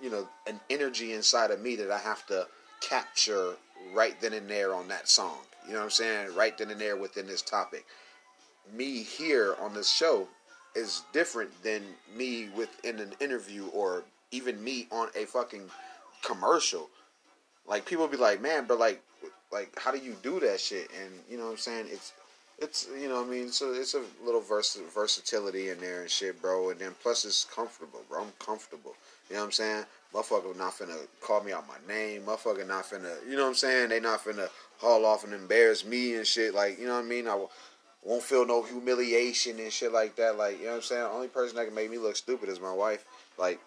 you 0.00 0.10
know 0.10 0.28
an 0.46 0.60
energy 0.70 1.12
inside 1.12 1.50
of 1.50 1.60
me 1.60 1.76
that 1.76 1.90
I 1.90 1.98
have 1.98 2.26
to 2.26 2.46
capture 2.80 3.54
right 3.94 4.20
then 4.20 4.32
and 4.32 4.48
there 4.48 4.74
on 4.74 4.88
that 4.88 5.08
song. 5.08 5.38
You 5.66 5.74
know 5.74 5.78
what 5.78 5.84
I'm 5.84 5.90
saying? 5.90 6.34
Right 6.34 6.56
then 6.56 6.70
and 6.70 6.80
there 6.80 6.96
within 6.96 7.26
this 7.26 7.42
topic. 7.42 7.84
Me 8.72 9.02
here 9.02 9.56
on 9.60 9.74
this 9.74 9.90
show 9.90 10.28
is 10.74 11.02
different 11.12 11.50
than 11.62 11.82
me 12.16 12.48
within 12.56 12.98
an 12.98 13.12
interview 13.20 13.66
or 13.68 14.04
even 14.30 14.62
me 14.62 14.88
on 14.90 15.08
a 15.14 15.24
fucking 15.26 15.70
commercial. 16.22 16.88
Like 17.66 17.84
people 17.84 18.08
be 18.08 18.16
like, 18.16 18.40
man, 18.40 18.64
but 18.66 18.78
like, 18.78 19.02
like 19.52 19.72
how 19.78 19.90
do 19.92 19.98
you 19.98 20.16
do 20.22 20.40
that 20.40 20.60
shit? 20.60 20.88
And 21.00 21.10
you 21.30 21.36
know 21.36 21.44
what 21.44 21.52
I'm 21.52 21.58
saying? 21.58 21.86
It's, 21.90 22.12
it's 22.58 22.88
you 23.00 23.08
know 23.08 23.22
I 23.22 23.26
mean. 23.26 23.50
So 23.50 23.72
it's 23.72 23.94
a 23.94 24.02
little 24.24 24.40
vers- 24.40 24.80
versatility 24.94 25.70
in 25.70 25.80
there 25.80 26.02
and 26.02 26.10
shit, 26.10 26.40
bro. 26.40 26.70
And 26.70 26.80
then 26.80 26.94
plus 27.02 27.24
it's 27.24 27.44
comfortable, 27.44 28.00
bro. 28.08 28.22
I'm 28.22 28.32
comfortable. 28.38 28.94
You 29.28 29.36
know 29.36 29.42
what 29.42 29.46
I'm 29.46 29.52
saying? 29.52 29.84
Motherfucker 30.12 30.56
not 30.56 30.74
finna 30.74 30.96
call 31.20 31.42
me 31.42 31.52
out 31.52 31.64
my 31.66 31.92
name. 31.92 32.22
Motherfucker 32.22 32.66
not 32.66 32.84
finna, 32.84 33.14
you 33.26 33.34
know 33.34 33.42
what 33.44 33.48
I'm 33.48 33.54
saying? 33.54 33.88
They 33.88 33.98
not 33.98 34.22
finna 34.22 34.48
haul 34.78 35.06
off 35.06 35.24
and 35.24 35.32
embarrass 35.32 35.86
me 35.86 36.16
and 36.16 36.26
shit. 36.26 36.54
Like, 36.54 36.78
you 36.78 36.86
know 36.86 36.96
what 36.96 37.04
I 37.04 37.08
mean? 37.08 37.26
I 37.26 37.42
won't 38.04 38.22
feel 38.22 38.44
no 38.44 38.62
humiliation 38.62 39.58
and 39.58 39.72
shit 39.72 39.90
like 39.90 40.16
that. 40.16 40.36
Like, 40.36 40.58
you 40.58 40.64
know 40.64 40.72
what 40.72 40.76
I'm 40.76 40.82
saying? 40.82 41.02
The 41.02 41.10
only 41.10 41.28
person 41.28 41.56
that 41.56 41.64
can 41.64 41.74
make 41.74 41.90
me 41.90 41.96
look 41.96 42.16
stupid 42.16 42.50
is 42.50 42.60
my 42.60 42.72
wife. 42.72 43.06
Like, 43.38 43.58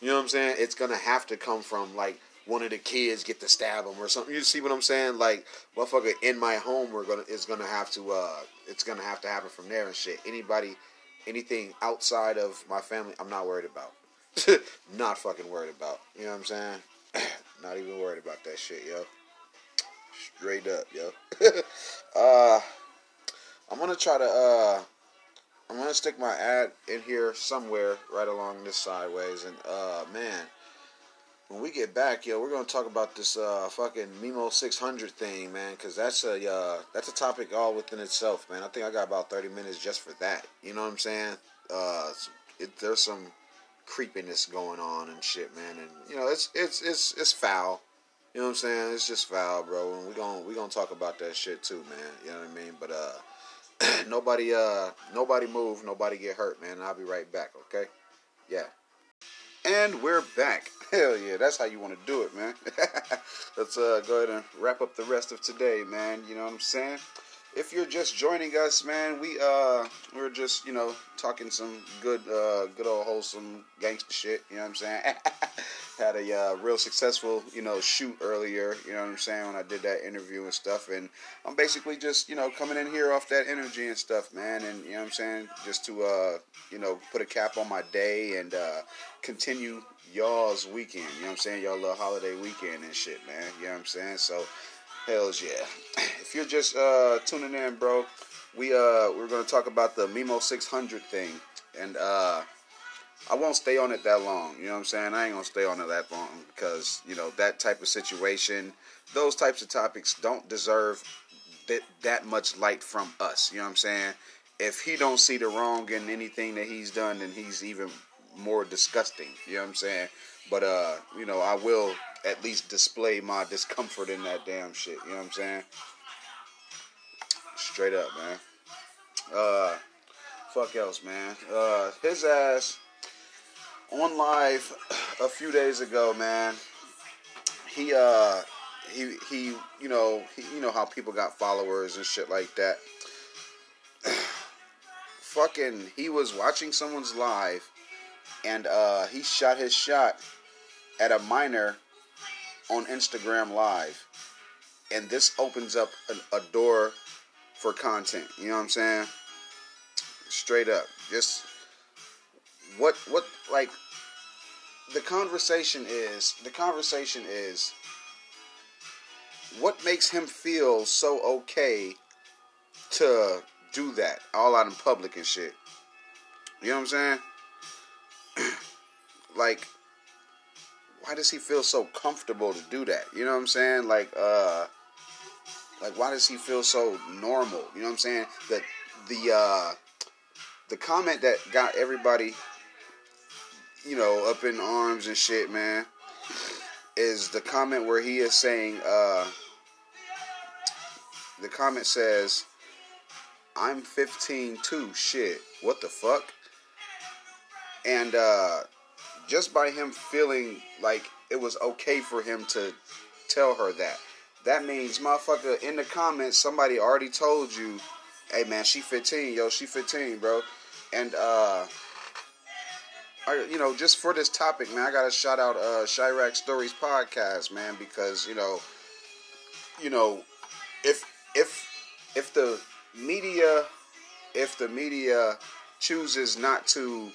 you 0.00 0.08
know 0.08 0.16
what 0.16 0.22
I'm 0.22 0.28
saying? 0.28 0.56
It's 0.58 0.74
gonna 0.74 0.96
have 0.96 1.26
to 1.28 1.36
come 1.36 1.62
from 1.62 1.94
like 1.94 2.20
one 2.46 2.62
of 2.62 2.70
the 2.70 2.78
kids 2.78 3.24
get 3.24 3.40
to 3.40 3.48
stab 3.48 3.84
him 3.84 3.94
or 3.98 4.08
something. 4.08 4.34
You 4.34 4.42
see 4.42 4.60
what 4.60 4.72
I'm 4.72 4.82
saying? 4.82 5.18
Like, 5.18 5.46
motherfucker 5.76 6.12
in 6.22 6.38
my 6.38 6.56
home, 6.56 6.92
we're 6.92 7.04
gonna 7.04 7.22
is 7.28 7.44
gonna 7.44 7.66
have 7.66 7.90
to 7.92 8.10
uh, 8.12 8.40
it's 8.66 8.84
gonna 8.84 9.02
have 9.02 9.20
to 9.22 9.28
happen 9.28 9.48
from 9.48 9.68
there 9.68 9.86
and 9.86 9.94
shit. 9.94 10.20
Anybody, 10.26 10.76
anything 11.26 11.72
outside 11.82 12.38
of 12.38 12.62
my 12.68 12.80
family, 12.80 13.14
I'm 13.20 13.30
not 13.30 13.46
worried 13.46 13.66
about. 13.66 13.92
not 14.96 15.18
fucking 15.18 15.48
worried 15.50 15.74
about. 15.76 16.00
You 16.16 16.24
know 16.24 16.30
what 16.30 16.38
I'm 16.38 16.44
saying? 16.44 16.78
not 17.62 17.76
even 17.78 17.98
worried 17.98 18.22
about 18.22 18.42
that 18.44 18.58
shit, 18.58 18.84
yo. 18.86 19.04
Straight 20.36 20.66
up, 20.66 20.84
yo. 20.94 21.10
uh, 22.16 22.60
I'm 23.70 23.78
gonna 23.78 23.96
try 23.96 24.18
to 24.18 24.24
uh, 24.24 24.82
I'm 25.70 25.76
gonna 25.76 25.94
stick 25.94 26.18
my 26.18 26.34
ad 26.34 26.72
in 26.88 27.00
here 27.02 27.32
somewhere 27.34 27.96
right 28.12 28.28
along 28.28 28.64
this 28.64 28.76
sideways, 28.76 29.44
and 29.44 29.56
uh, 29.68 30.04
man, 30.12 30.44
when 31.52 31.62
we 31.62 31.70
get 31.70 31.94
back, 31.94 32.26
yo, 32.26 32.40
we're 32.40 32.50
gonna 32.50 32.64
talk 32.64 32.86
about 32.86 33.14
this 33.14 33.36
uh 33.36 33.68
fucking 33.70 34.08
Memo 34.20 34.48
600 34.48 35.10
thing, 35.10 35.52
man, 35.52 35.72
because 35.72 35.94
that's 35.94 36.24
a 36.24 36.50
uh, 36.50 36.78
that's 36.94 37.08
a 37.08 37.14
topic 37.14 37.54
all 37.54 37.74
within 37.74 37.98
itself, 37.98 38.48
man. 38.50 38.62
I 38.62 38.68
think 38.68 38.86
I 38.86 38.90
got 38.90 39.06
about 39.06 39.30
30 39.30 39.48
minutes 39.50 39.78
just 39.78 40.00
for 40.00 40.12
that. 40.20 40.46
You 40.62 40.74
know 40.74 40.82
what 40.82 40.90
I'm 40.90 40.98
saying? 40.98 41.36
uh, 41.72 42.12
it, 42.58 42.76
there's 42.78 43.00
some 43.00 43.26
creepiness 43.86 44.46
going 44.46 44.80
on 44.80 45.10
and 45.10 45.22
shit, 45.22 45.54
man. 45.56 45.78
And 45.78 45.90
you 46.08 46.16
know, 46.16 46.28
it's 46.28 46.50
it's 46.54 46.82
it's 46.82 47.14
it's 47.14 47.32
foul. 47.32 47.82
You 48.34 48.40
know 48.40 48.46
what 48.46 48.50
I'm 48.52 48.56
saying? 48.56 48.94
It's 48.94 49.06
just 49.06 49.26
foul, 49.26 49.62
bro. 49.62 49.94
And 49.98 50.08
we 50.08 50.14
going 50.14 50.46
we 50.46 50.54
gonna 50.54 50.68
talk 50.68 50.90
about 50.90 51.18
that 51.18 51.36
shit 51.36 51.62
too, 51.62 51.84
man. 51.88 52.12
You 52.24 52.30
know 52.32 52.38
what 52.40 52.48
I 52.50 52.54
mean? 52.54 52.74
But 52.80 52.90
uh, 52.90 54.02
nobody 54.08 54.54
uh 54.54 54.90
nobody 55.14 55.46
move, 55.46 55.84
nobody 55.84 56.18
get 56.18 56.36
hurt, 56.36 56.60
man. 56.60 56.78
I'll 56.80 56.94
be 56.94 57.04
right 57.04 57.30
back. 57.30 57.50
Okay? 57.68 57.88
Yeah. 58.48 58.64
And 59.64 60.02
we're 60.02 60.24
back. 60.36 60.72
Hell 60.90 61.16
yeah, 61.16 61.36
that's 61.36 61.56
how 61.56 61.66
you 61.66 61.78
want 61.78 61.94
to 61.94 62.06
do 62.06 62.22
it, 62.22 62.34
man. 62.34 62.54
Let's 63.56 63.78
uh, 63.78 64.02
go 64.06 64.16
ahead 64.16 64.34
and 64.34 64.44
wrap 64.60 64.80
up 64.80 64.96
the 64.96 65.04
rest 65.04 65.30
of 65.30 65.40
today, 65.40 65.84
man. 65.86 66.22
You 66.28 66.34
know 66.34 66.44
what 66.44 66.54
I'm 66.54 66.60
saying? 66.60 66.98
If 67.54 67.72
you're 67.72 67.86
just 67.86 68.16
joining 68.16 68.56
us, 68.56 68.84
man, 68.84 69.20
we 69.20 69.38
uh 69.40 69.86
we're 70.14 70.30
just 70.30 70.66
you 70.66 70.72
know 70.72 70.94
talking 71.16 71.50
some 71.50 71.78
good 72.00 72.20
uh 72.28 72.66
good 72.76 72.86
old 72.86 73.06
wholesome 73.06 73.64
gangster 73.80 74.12
shit. 74.12 74.44
You 74.50 74.56
know 74.56 74.62
what 74.62 74.68
I'm 74.68 74.74
saying? 74.74 75.02
Had 75.98 76.16
a 76.16 76.34
uh, 76.36 76.54
real 76.56 76.78
successful 76.78 77.42
you 77.54 77.62
know 77.62 77.80
shoot 77.80 78.16
earlier. 78.20 78.76
You 78.86 78.94
know 78.94 79.02
what 79.02 79.10
I'm 79.10 79.18
saying 79.18 79.46
when 79.46 79.56
I 79.56 79.62
did 79.62 79.82
that 79.82 80.06
interview 80.06 80.44
and 80.44 80.54
stuff, 80.54 80.88
and 80.88 81.08
I'm 81.44 81.54
basically 81.54 81.96
just 81.96 82.28
you 82.28 82.36
know 82.36 82.50
coming 82.50 82.78
in 82.78 82.86
here 82.90 83.12
off 83.12 83.28
that 83.28 83.46
energy 83.48 83.88
and 83.88 83.98
stuff, 83.98 84.32
man. 84.34 84.62
And 84.64 84.84
you 84.84 84.92
know 84.92 84.98
what 84.98 85.04
I'm 85.06 85.12
saying 85.12 85.48
just 85.64 85.84
to 85.86 86.02
uh 86.02 86.38
you 86.70 86.78
know 86.78 86.98
put 87.12 87.20
a 87.20 87.26
cap 87.26 87.58
on 87.58 87.68
my 87.68 87.82
day 87.92 88.38
and 88.38 88.54
uh 88.54 88.80
continue 89.20 89.82
y'all's 90.12 90.66
weekend. 90.66 91.04
You 91.16 91.22
know 91.22 91.26
what 91.26 91.32
I'm 91.32 91.36
saying? 91.38 91.62
Y'all 91.62 91.76
little 91.76 91.94
holiday 91.94 92.34
weekend 92.36 92.84
and 92.84 92.94
shit, 92.94 93.18
man. 93.26 93.44
You 93.58 93.66
know 93.66 93.72
what 93.72 93.80
I'm 93.80 93.86
saying? 93.86 94.18
So 94.18 94.44
Hells 95.06 95.42
yeah. 95.42 95.66
If 96.20 96.32
you're 96.32 96.44
just 96.44 96.76
uh, 96.76 97.18
tuning 97.26 97.54
in, 97.54 97.74
bro, 97.74 98.04
we 98.56 98.72
uh 98.72 99.10
we're 99.16 99.26
gonna 99.28 99.42
talk 99.42 99.66
about 99.66 99.96
the 99.96 100.06
Memo 100.06 100.38
600 100.38 101.02
thing, 101.02 101.30
and 101.78 101.96
uh, 101.96 102.42
I 103.28 103.34
won't 103.34 103.56
stay 103.56 103.78
on 103.78 103.90
it 103.90 104.04
that 104.04 104.22
long. 104.22 104.54
You 104.58 104.66
know 104.66 104.72
what 104.72 104.78
I'm 104.78 104.84
saying? 104.84 105.14
I 105.14 105.24
ain't 105.24 105.32
gonna 105.32 105.44
stay 105.44 105.64
on 105.64 105.80
it 105.80 105.88
that 105.88 106.10
long 106.12 106.28
because 106.54 107.02
you 107.06 107.16
know 107.16 107.30
that 107.30 107.58
type 107.58 107.82
of 107.82 107.88
situation, 107.88 108.72
those 109.12 109.34
types 109.34 109.60
of 109.60 109.68
topics 109.68 110.14
don't 110.14 110.48
deserve 110.48 111.02
that 111.66 111.80
that 112.02 112.24
much 112.24 112.56
light 112.56 112.82
from 112.82 113.12
us. 113.18 113.50
You 113.50 113.58
know 113.58 113.64
what 113.64 113.70
I'm 113.70 113.76
saying? 113.76 114.12
If 114.60 114.82
he 114.82 114.96
don't 114.96 115.18
see 115.18 115.36
the 115.36 115.48
wrong 115.48 115.90
in 115.90 116.08
anything 116.08 116.54
that 116.54 116.66
he's 116.66 116.92
done, 116.92 117.18
then 117.18 117.32
he's 117.32 117.64
even 117.64 117.90
more 118.36 118.64
disgusting. 118.64 119.30
You 119.48 119.54
know 119.54 119.62
what 119.62 119.68
I'm 119.70 119.74
saying? 119.74 120.08
But 120.48 120.62
uh, 120.62 120.96
you 121.18 121.26
know, 121.26 121.40
I 121.40 121.56
will 121.56 121.92
at 122.24 122.42
least 122.42 122.68
display 122.68 123.20
my 123.20 123.44
discomfort 123.44 124.08
in 124.08 124.22
that 124.24 124.44
damn 124.46 124.72
shit. 124.72 124.98
You 125.04 125.10
know 125.10 125.16
what 125.16 125.24
I'm 125.26 125.32
saying? 125.32 125.62
Straight 127.56 127.94
up, 127.94 128.08
man. 128.18 128.38
Uh, 129.34 129.74
fuck 130.52 130.76
else, 130.76 131.02
man. 131.02 131.36
Uh, 131.52 131.90
his 132.02 132.24
ass 132.24 132.78
on 133.90 134.16
live 134.16 134.74
a 135.22 135.28
few 135.28 135.52
days 135.52 135.80
ago, 135.80 136.14
man. 136.14 136.54
He 137.74 137.92
uh, 137.94 138.42
he 138.90 139.16
he, 139.30 139.54
you 139.80 139.88
know, 139.88 140.22
he, 140.36 140.42
you 140.54 140.60
know 140.60 140.72
how 140.72 140.84
people 140.84 141.12
got 141.12 141.38
followers 141.38 141.96
and 141.96 142.04
shit 142.04 142.28
like 142.30 142.54
that. 142.56 142.78
Fucking, 145.20 145.84
he 145.96 146.08
was 146.10 146.34
watching 146.34 146.72
someone's 146.72 147.14
live, 147.14 147.66
and 148.44 148.66
uh, 148.66 149.06
he 149.06 149.22
shot 149.22 149.56
his 149.56 149.72
shot 149.74 150.16
at 151.00 151.10
a 151.10 151.18
minor 151.20 151.76
on 152.72 152.86
Instagram 152.86 153.52
Live, 153.52 154.06
and 154.90 155.08
this 155.10 155.32
opens 155.38 155.76
up 155.76 155.90
a, 156.10 156.36
a 156.36 156.40
door 156.52 156.92
for 157.54 157.72
content. 157.72 158.26
You 158.38 158.48
know 158.48 158.54
what 158.54 158.62
I'm 158.62 158.68
saying? 158.68 159.06
Straight 160.28 160.68
up, 160.68 160.86
just 161.10 161.44
what 162.78 162.96
what 163.10 163.24
like 163.52 163.70
the 164.94 165.00
conversation 165.00 165.84
is 165.86 166.34
the 166.42 166.50
conversation 166.50 167.22
is 167.28 167.72
what 169.60 169.84
makes 169.84 170.10
him 170.10 170.26
feel 170.26 170.86
so 170.86 171.20
okay 171.38 171.92
to 172.90 173.42
do 173.74 173.92
that 173.92 174.20
all 174.32 174.56
out 174.56 174.66
in 174.66 174.72
public 174.72 175.16
and 175.16 175.26
shit. 175.26 175.52
You 176.62 176.68
know 176.68 176.74
what 176.76 176.80
I'm 176.80 176.86
saying? 176.86 177.18
like 179.36 179.66
why 181.04 181.14
does 181.14 181.30
he 181.30 181.38
feel 181.38 181.62
so 181.62 181.84
comfortable 181.86 182.52
to 182.52 182.62
do 182.70 182.84
that? 182.84 183.04
You 183.14 183.24
know 183.24 183.32
what 183.32 183.38
I'm 183.38 183.46
saying? 183.46 183.88
Like, 183.88 184.12
uh, 184.18 184.66
like 185.80 185.98
why 185.98 186.10
does 186.10 186.28
he 186.28 186.36
feel 186.36 186.62
so 186.62 186.98
normal? 187.20 187.64
You 187.74 187.80
know 187.80 187.86
what 187.86 187.92
I'm 187.92 187.98
saying? 187.98 188.26
That 188.50 188.62
the 189.08 189.32
uh, 189.34 189.72
the 190.68 190.76
comment 190.76 191.22
that 191.22 191.36
got 191.52 191.74
everybody, 191.74 192.34
you 193.86 193.96
know, 193.96 194.30
up 194.30 194.44
in 194.44 194.60
arms 194.60 195.08
and 195.08 195.16
shit, 195.16 195.50
man, 195.50 195.86
is 196.96 197.28
the 197.28 197.40
comment 197.40 197.86
where 197.86 198.00
he 198.00 198.18
is 198.18 198.34
saying, 198.34 198.78
uh, 198.86 199.26
the 201.40 201.48
comment 201.48 201.86
says, 201.86 202.44
"I'm 203.56 203.82
15 203.82 204.58
too." 204.62 204.94
Shit, 204.94 205.40
what 205.62 205.80
the 205.80 205.88
fuck? 205.88 206.32
And 207.84 208.14
uh, 208.14 208.60
just 209.28 209.54
by 209.54 209.70
him 209.70 209.90
feeling 209.90 210.62
like 210.82 211.08
it 211.30 211.40
was 211.40 211.56
okay 211.62 212.00
for 212.00 212.22
him 212.22 212.44
to 212.46 212.72
tell 213.28 213.54
her 213.54 213.72
that. 213.72 213.98
That 214.44 214.64
means, 214.64 214.98
motherfucker, 214.98 215.62
in 215.62 215.76
the 215.76 215.84
comments, 215.84 216.36
somebody 216.36 216.78
already 216.78 217.08
told 217.08 217.54
you, 217.54 217.78
hey 218.32 218.44
man, 218.44 218.64
she 218.64 218.80
15, 218.80 219.34
yo, 219.34 219.48
she 219.48 219.66
15, 219.66 220.18
bro. 220.18 220.40
And, 220.92 221.14
uh, 221.14 221.66
I, 223.26 223.46
you 223.50 223.58
know, 223.58 223.74
just 223.74 223.98
for 223.98 224.12
this 224.12 224.28
topic, 224.28 224.68
man, 224.74 224.86
I 224.86 224.90
gotta 224.90 225.10
shout 225.10 225.38
out 225.38 225.56
uh 225.56 225.86
Chiraq 225.86 226.34
Stories 226.34 226.72
podcast, 226.72 227.52
man, 227.52 227.76
because 227.78 228.26
you 228.26 228.34
know, 228.34 228.58
you 229.80 229.90
know, 229.90 230.22
if 230.82 231.04
if 231.36 231.68
if 232.16 232.34
the 232.34 232.60
media, 232.98 233.64
if 234.34 234.58
the 234.58 234.68
media 234.68 235.34
chooses 235.78 236.36
not 236.36 236.66
to 236.68 237.12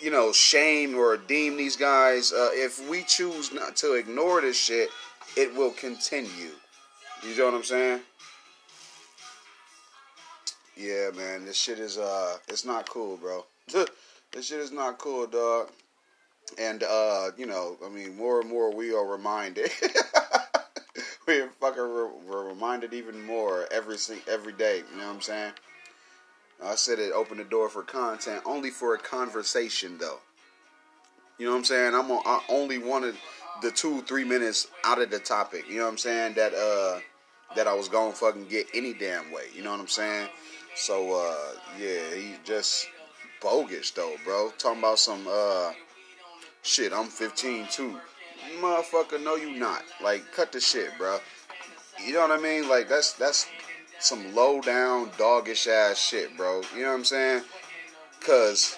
you 0.00 0.10
know, 0.10 0.32
shame 0.32 0.94
or 0.94 1.16
deem 1.16 1.56
these 1.56 1.76
guys. 1.76 2.32
Uh, 2.32 2.50
if 2.52 2.88
we 2.88 3.02
choose 3.02 3.52
not 3.52 3.76
to 3.76 3.94
ignore 3.94 4.40
this 4.40 4.56
shit, 4.56 4.90
it 5.36 5.54
will 5.54 5.72
continue. 5.72 6.50
You 7.22 7.36
know 7.36 7.46
what 7.46 7.54
I'm 7.54 7.64
saying? 7.64 8.00
Yeah, 10.76 11.10
man, 11.16 11.46
this 11.46 11.56
shit 11.56 11.78
is 11.78 11.96
uh, 11.96 12.36
it's 12.48 12.64
not 12.64 12.88
cool, 12.88 13.16
bro. 13.16 13.46
this 14.32 14.46
shit 14.46 14.60
is 14.60 14.72
not 14.72 14.98
cool, 14.98 15.26
dog. 15.26 15.70
And 16.58 16.82
uh, 16.82 17.30
you 17.36 17.46
know, 17.46 17.76
I 17.84 17.88
mean, 17.88 18.16
more 18.16 18.40
and 18.40 18.48
more 18.48 18.74
we 18.74 18.94
are 18.94 19.06
reminded. 19.06 19.70
we're 21.26 21.48
fucking 21.60 22.10
we're 22.28 22.48
reminded 22.48 22.92
even 22.92 23.24
more 23.24 23.66
every 23.72 23.96
every 24.28 24.52
day. 24.52 24.82
You 24.90 24.98
know 24.98 25.06
what 25.06 25.14
I'm 25.14 25.20
saying? 25.22 25.52
I 26.64 26.74
said 26.74 26.98
it 26.98 27.12
opened 27.12 27.40
the 27.40 27.44
door 27.44 27.68
for 27.68 27.82
content, 27.82 28.42
only 28.46 28.70
for 28.70 28.94
a 28.94 28.98
conversation 28.98 29.98
though. 29.98 30.20
You 31.38 31.46
know 31.46 31.52
what 31.52 31.58
I'm 31.58 31.64
saying? 31.64 31.94
I'm 31.94 32.10
on, 32.10 32.22
I 32.24 32.40
only 32.48 32.78
wanted 32.78 33.14
the 33.62 33.70
two 33.70 34.02
three 34.02 34.24
minutes 34.24 34.68
out 34.84 35.00
of 35.00 35.10
the 35.10 35.18
topic. 35.18 35.68
You 35.68 35.78
know 35.78 35.84
what 35.84 35.92
I'm 35.92 35.98
saying? 35.98 36.34
That 36.34 36.54
uh 36.54 37.00
that 37.54 37.66
I 37.66 37.74
was 37.74 37.88
gonna 37.88 38.12
fucking 38.12 38.46
get 38.46 38.66
any 38.74 38.94
damn 38.94 39.30
way. 39.30 39.44
You 39.54 39.62
know 39.62 39.70
what 39.70 39.80
I'm 39.80 39.88
saying? 39.88 40.28
So 40.74 41.14
uh 41.14 41.58
yeah, 41.78 42.14
he 42.14 42.34
just 42.44 42.88
bogus 43.40 43.90
though, 43.90 44.14
bro. 44.24 44.50
Talking 44.58 44.80
about 44.80 44.98
some 44.98 45.26
uh 45.28 45.72
shit. 46.62 46.92
I'm 46.92 47.06
15 47.06 47.68
too. 47.68 47.98
Motherfucker, 48.60 49.22
no, 49.22 49.36
you 49.36 49.58
not. 49.58 49.82
Like, 50.02 50.30
cut 50.32 50.52
the 50.52 50.60
shit, 50.60 50.90
bro. 50.98 51.18
You 52.04 52.14
know 52.14 52.20
what 52.20 52.30
I 52.30 52.42
mean? 52.42 52.68
Like 52.68 52.88
that's 52.88 53.12
that's 53.14 53.46
some 53.98 54.34
low 54.34 54.60
down, 54.60 55.10
doggish 55.18 55.66
ass 55.66 55.98
shit, 55.98 56.36
bro. 56.36 56.62
You 56.74 56.82
know 56.82 56.88
what 56.88 56.98
I'm 56.98 57.04
saying? 57.04 57.42
Because 58.18 58.76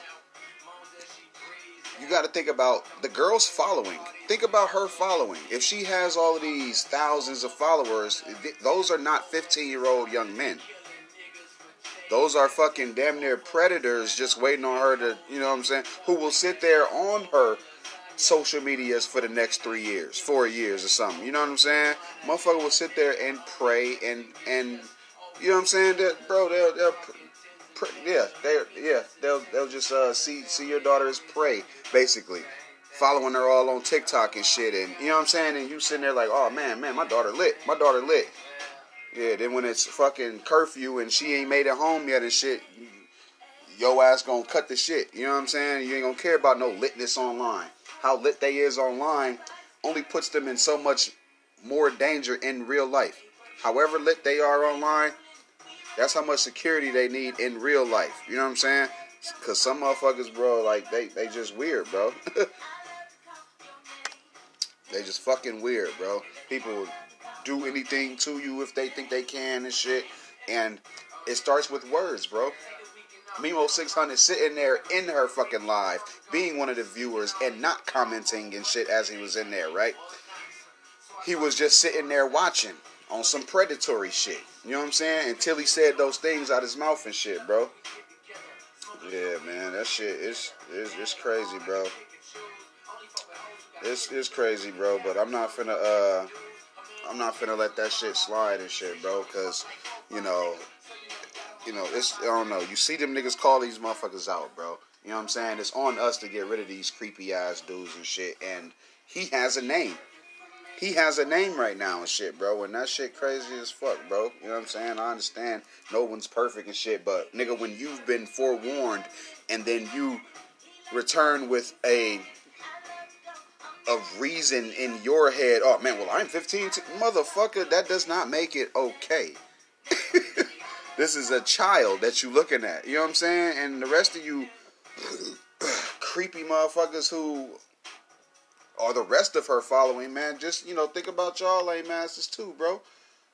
you 2.01 2.09
got 2.09 2.25
to 2.25 2.31
think 2.31 2.49
about 2.49 2.85
the 3.03 3.09
girl's 3.09 3.49
following. 3.49 3.99
Think 4.29 4.43
about 4.43 4.71
her 4.71 4.89
following. 4.89 5.41
If 5.51 5.63
she 5.63 5.85
has 5.85 6.17
all 6.17 6.37
of 6.37 6.43
these 6.43 6.85
thousands 6.85 7.45
of 7.45 7.53
followers, 7.53 8.23
those 8.63 8.91
are 8.91 8.99
not 8.99 9.31
15 9.31 9.69
year 9.69 9.87
old 9.87 10.13
young 10.13 10.37
men. 10.37 10.59
Those 12.11 12.37
are 12.37 12.49
fucking 12.49 12.95
damn 12.95 13.21
near 13.21 13.37
predators 13.37 14.15
just 14.15 14.41
waiting 14.41 14.65
on 14.65 14.81
her 14.81 14.97
to, 14.97 15.19
you 15.31 15.41
know 15.41 15.49
what 15.49 15.59
I'm 15.59 15.65
saying, 15.65 15.85
who 16.07 16.15
will 16.15 16.31
sit 16.31 16.61
there 16.61 16.87
on 16.89 17.25
her 17.33 17.59
social 18.17 18.63
medias 18.63 19.07
for 19.07 19.21
the 19.21 19.29
next 19.29 19.63
three 19.63 19.85
years, 19.85 20.19
four 20.19 20.47
years 20.47 20.85
or 20.85 20.89
something. 20.89 21.25
You 21.25 21.33
know 21.33 21.41
what 21.41 21.51
I'm 21.51 21.59
saying? 21.59 21.97
Motherfucker 22.25 22.63
will 22.63 22.71
sit 22.71 22.97
there 22.97 23.15
and 23.21 23.39
pray 23.59 23.97
and 24.05 24.25
and 24.47 24.81
you 25.41 25.49
know 25.49 25.55
what 25.55 25.61
I'm 25.61 25.67
saying? 25.67 25.97
That 25.99 26.17
bro, 26.27 26.49
they'll, 26.49 26.75
they'll 26.75 26.95
yeah, 28.05 28.27
they 28.43 28.59
yeah, 28.81 29.03
they'll 29.23 29.43
they'll 29.53 29.69
just 29.69 29.93
uh, 29.93 30.13
see 30.13 30.43
see 30.43 30.69
your 30.69 30.81
daughter 30.81 31.09
as 31.09 31.21
prey, 31.21 31.63
basically, 31.93 32.41
following 32.93 33.35
her 33.35 33.49
all 33.49 33.71
on 33.71 33.83
TikTok 33.83 34.37
and 34.37 34.45
shit, 34.45 34.75
and 34.75 34.95
you 35.01 35.09
know 35.09 35.15
what 35.15 35.21
I'm 35.21 35.27
saying? 35.27 35.57
And 35.57 35.71
you 35.71 35.81
sitting 35.81 36.03
there 36.03 36.13
like, 36.13 36.29
oh 36.31 36.51
man, 36.51 36.81
man, 36.81 36.97
my 36.97 37.07
daughter 37.07 37.31
lit, 37.31 37.57
my 37.67 37.77
daughter 37.77 38.01
lit. 38.01 38.29
Yeah, 39.17 39.37
then 39.37 39.55
when 39.55 39.65
it's 39.65 39.87
fucking 39.87 40.41
curfew 40.41 40.99
and 40.99 41.11
she 41.11 41.35
ain't 41.35 41.49
made 41.49 41.67
it 41.67 41.77
home 41.77 42.09
yet 42.09 42.23
and 42.23 42.33
shit, 42.33 42.63
yo 43.79 44.01
ass 44.01 44.23
gonna 44.23 44.45
cut 44.45 44.69
the 44.69 44.77
shit. 44.77 45.15
You 45.15 45.27
know 45.27 45.35
what 45.35 45.41
I'm 45.41 45.47
saying? 45.47 45.89
You 45.89 45.95
ain't 45.95 46.05
gonna 46.05 46.17
care 46.17 46.37
about 46.37 46.59
no 46.59 46.71
litness 46.71 47.17
online. 47.17 47.69
How 48.01 48.21
lit 48.21 48.41
they 48.41 48.57
is 48.57 48.79
online 48.79 49.39
only 49.85 50.03
puts 50.03 50.29
them 50.29 50.49
in 50.49 50.57
so 50.57 50.77
much 50.77 51.13
more 51.65 51.91
danger 51.91 52.35
in 52.35 52.67
real 52.67 52.87
life. 52.87 53.23
However 53.63 53.99
lit 53.99 54.25
they 54.25 54.41
are 54.41 54.65
online, 54.65 55.13
that's 55.99 56.15
how 56.15 56.25
much 56.25 56.39
security 56.39 56.91
they 56.91 57.09
need 57.09 57.41
in 57.41 57.61
real 57.61 57.87
life. 57.87 58.23
You 58.29 58.37
know 58.37 58.45
what 58.45 58.51
I'm 58.51 58.57
saying? 58.57 58.89
Cause 59.45 59.61
some 59.61 59.83
motherfuckers, 59.83 60.33
bro, 60.33 60.63
like 60.63 60.89
they 60.93 61.09
they 61.09 61.27
just 61.27 61.57
weird, 61.57 61.91
bro. 61.91 62.13
they 64.93 65.03
just 65.03 65.21
fucking 65.23 65.61
weird, 65.61 65.91
bro. 65.99 66.23
People 66.49 66.87
do 67.45 67.67
anything 67.67 68.17
to 68.19 68.39
you 68.39 68.63
if 68.63 68.75
they 68.75 68.89
think 68.89 69.11
they 69.11 69.25
can 69.25 69.65
and 69.65 69.75
shit. 69.75 70.05
And 70.49 70.81
it 71.27 71.35
starts 71.35 71.69
with 71.69 71.91
words, 71.91 72.27
bro. 72.27 72.53
Memo 73.41 73.67
600 73.67 74.19
sitting 74.19 74.55
there 74.55 74.79
in 74.95 75.07
her 75.07 75.29
fucking 75.29 75.67
live, 75.67 76.01
being 76.33 76.59
one 76.59 76.69
of 76.69 76.77
the 76.77 76.85
viewers 76.85 77.35
and 77.43 77.61
not 77.61 77.87
commenting 77.87 78.55
and 78.55 78.65
shit 78.65 78.89
as 78.89 79.09
he 79.09 79.17
was 79.17 79.37
in 79.37 79.51
there, 79.51 79.71
right? 79.71 79.95
He 81.27 81.35
was 81.35 81.55
just 81.55 81.81
sitting 81.81 82.09
there 82.09 82.27
watching 82.27 82.75
on 83.11 83.25
some 83.25 83.43
predatory 83.43 84.11
shit. 84.11 84.41
You 84.65 84.73
know 84.73 84.79
what 84.79 84.87
I'm 84.87 84.93
saying? 84.93 85.31
Until 85.31 85.57
he 85.57 85.67
said 85.67 85.97
those 85.97 86.19
things 86.19 86.51
out 86.51 86.63
his 86.63 86.77
mouth 86.77 87.05
and 87.07 87.15
shit, 87.15 87.47
bro. 87.47 87.69
Yeah, 89.11 89.37
man, 89.47 89.73
that 89.73 89.87
shit 89.87 90.17
is 90.21 90.53
is 90.73 90.93
it's 90.99 91.15
crazy, 91.15 91.59
bro. 91.65 91.85
It's 93.83 94.11
it's 94.13 94.29
crazy, 94.29 94.71
bro. 94.71 95.01
But 95.05 95.17
I'm 95.17 95.31
not 95.31 95.51
finna 95.51 95.77
uh, 95.81 96.27
I'm 97.09 97.19
not 97.19 97.35
finna 97.35 97.57
let 97.57 97.77
that 97.77 97.93
shit 97.93 98.17
slide 98.17 98.61
and 98.61 98.71
shit, 98.71 99.01
bro. 99.01 99.25
Cause 99.33 99.65
you 100.11 100.21
know, 100.21 100.57
you 101.67 101.73
know, 101.73 101.87
it's 101.93 102.19
I 102.21 102.25
don't 102.25 102.49
know. 102.49 102.61
You 102.61 102.77
see 102.77 102.97
them 102.97 103.15
niggas 103.15 103.39
call 103.39 103.61
these 103.61 103.79
motherfuckers 103.79 104.29
out, 104.29 104.55
bro. 104.55 104.79
You 105.05 105.11
know 105.11 105.17
what 105.17 105.23
I'm 105.23 105.29
saying? 105.29 105.59
It's 105.59 105.73
on 105.73 105.99
us 105.99 106.19
to 106.19 106.29
get 106.29 106.47
rid 106.47 106.61
of 106.61 106.69
these 106.69 106.91
creepy 106.91 107.33
ass 107.33 107.63
dudes 107.63 107.97
and 107.97 108.05
shit. 108.05 108.37
And 108.45 108.73
he 109.07 109.27
has 109.27 109.57
a 109.57 109.63
name. 109.63 109.95
He 110.79 110.93
has 110.95 111.19
a 111.19 111.25
name 111.25 111.59
right 111.59 111.77
now 111.77 111.99
and 112.01 112.09
shit, 112.09 112.39
bro. 112.39 112.63
And 112.63 112.75
that 112.75 112.89
shit 112.89 113.17
crazy 113.17 113.55
as 113.61 113.71
fuck, 113.71 113.99
bro. 114.09 114.31
You 114.41 114.49
know 114.49 114.55
what 114.55 114.61
I'm 114.61 114.67
saying? 114.67 114.99
I 114.99 115.11
understand 115.11 115.63
no 115.93 116.05
one's 116.05 116.29
perfect 116.29 116.69
and 116.69 116.77
shit, 116.77 117.05
but 117.05 117.33
nigga, 117.35 117.59
when 117.59 117.77
you've 117.77 118.07
been 118.07 118.27
forewarned 118.27 119.05
and 119.51 119.65
then 119.65 119.89
you 119.93 120.21
return 120.93 121.49
with 121.49 121.75
a 121.85 122.21
of 123.89 124.21
reason 124.21 124.71
in 124.79 125.03
your 125.03 125.31
head, 125.31 125.63
oh 125.65 125.79
man, 125.81 125.99
well 125.99 126.11
I'm 126.13 126.27
15, 126.27 126.71
t- 126.71 126.81
motherfucker, 126.99 127.69
that 127.71 127.89
does 127.89 128.07
not 128.07 128.31
make 128.31 128.55
it 128.55 128.71
okay. 128.77 129.33
this 130.97 131.17
is 131.17 131.31
a 131.31 131.41
child 131.41 132.03
that 132.03 132.23
you 132.23 132.31
looking 132.31 132.65
at. 132.65 132.87
You 132.87 132.95
know 132.95 133.01
what 133.01 133.09
I'm 133.09 133.15
saying? 133.15 133.59
And 133.59 133.83
the 133.83 133.87
rest 133.87 134.15
of 134.15 134.25
you 134.25 134.47
creepy 136.01 136.43
motherfuckers 136.45 137.11
who 137.11 137.49
are 138.81 138.95
the 138.95 139.03
rest 139.03 139.37
of 139.37 139.47
her 139.47 139.61
following, 139.61 140.13
man, 140.13 140.39
just 140.39 140.67
you 140.67 140.75
know, 140.75 140.87
think 140.87 141.09
about 141.09 141.41
y'all 141.41 141.67
lame 141.67 141.91
asses 141.91 142.27
too, 142.27 142.55
bro. 142.57 142.81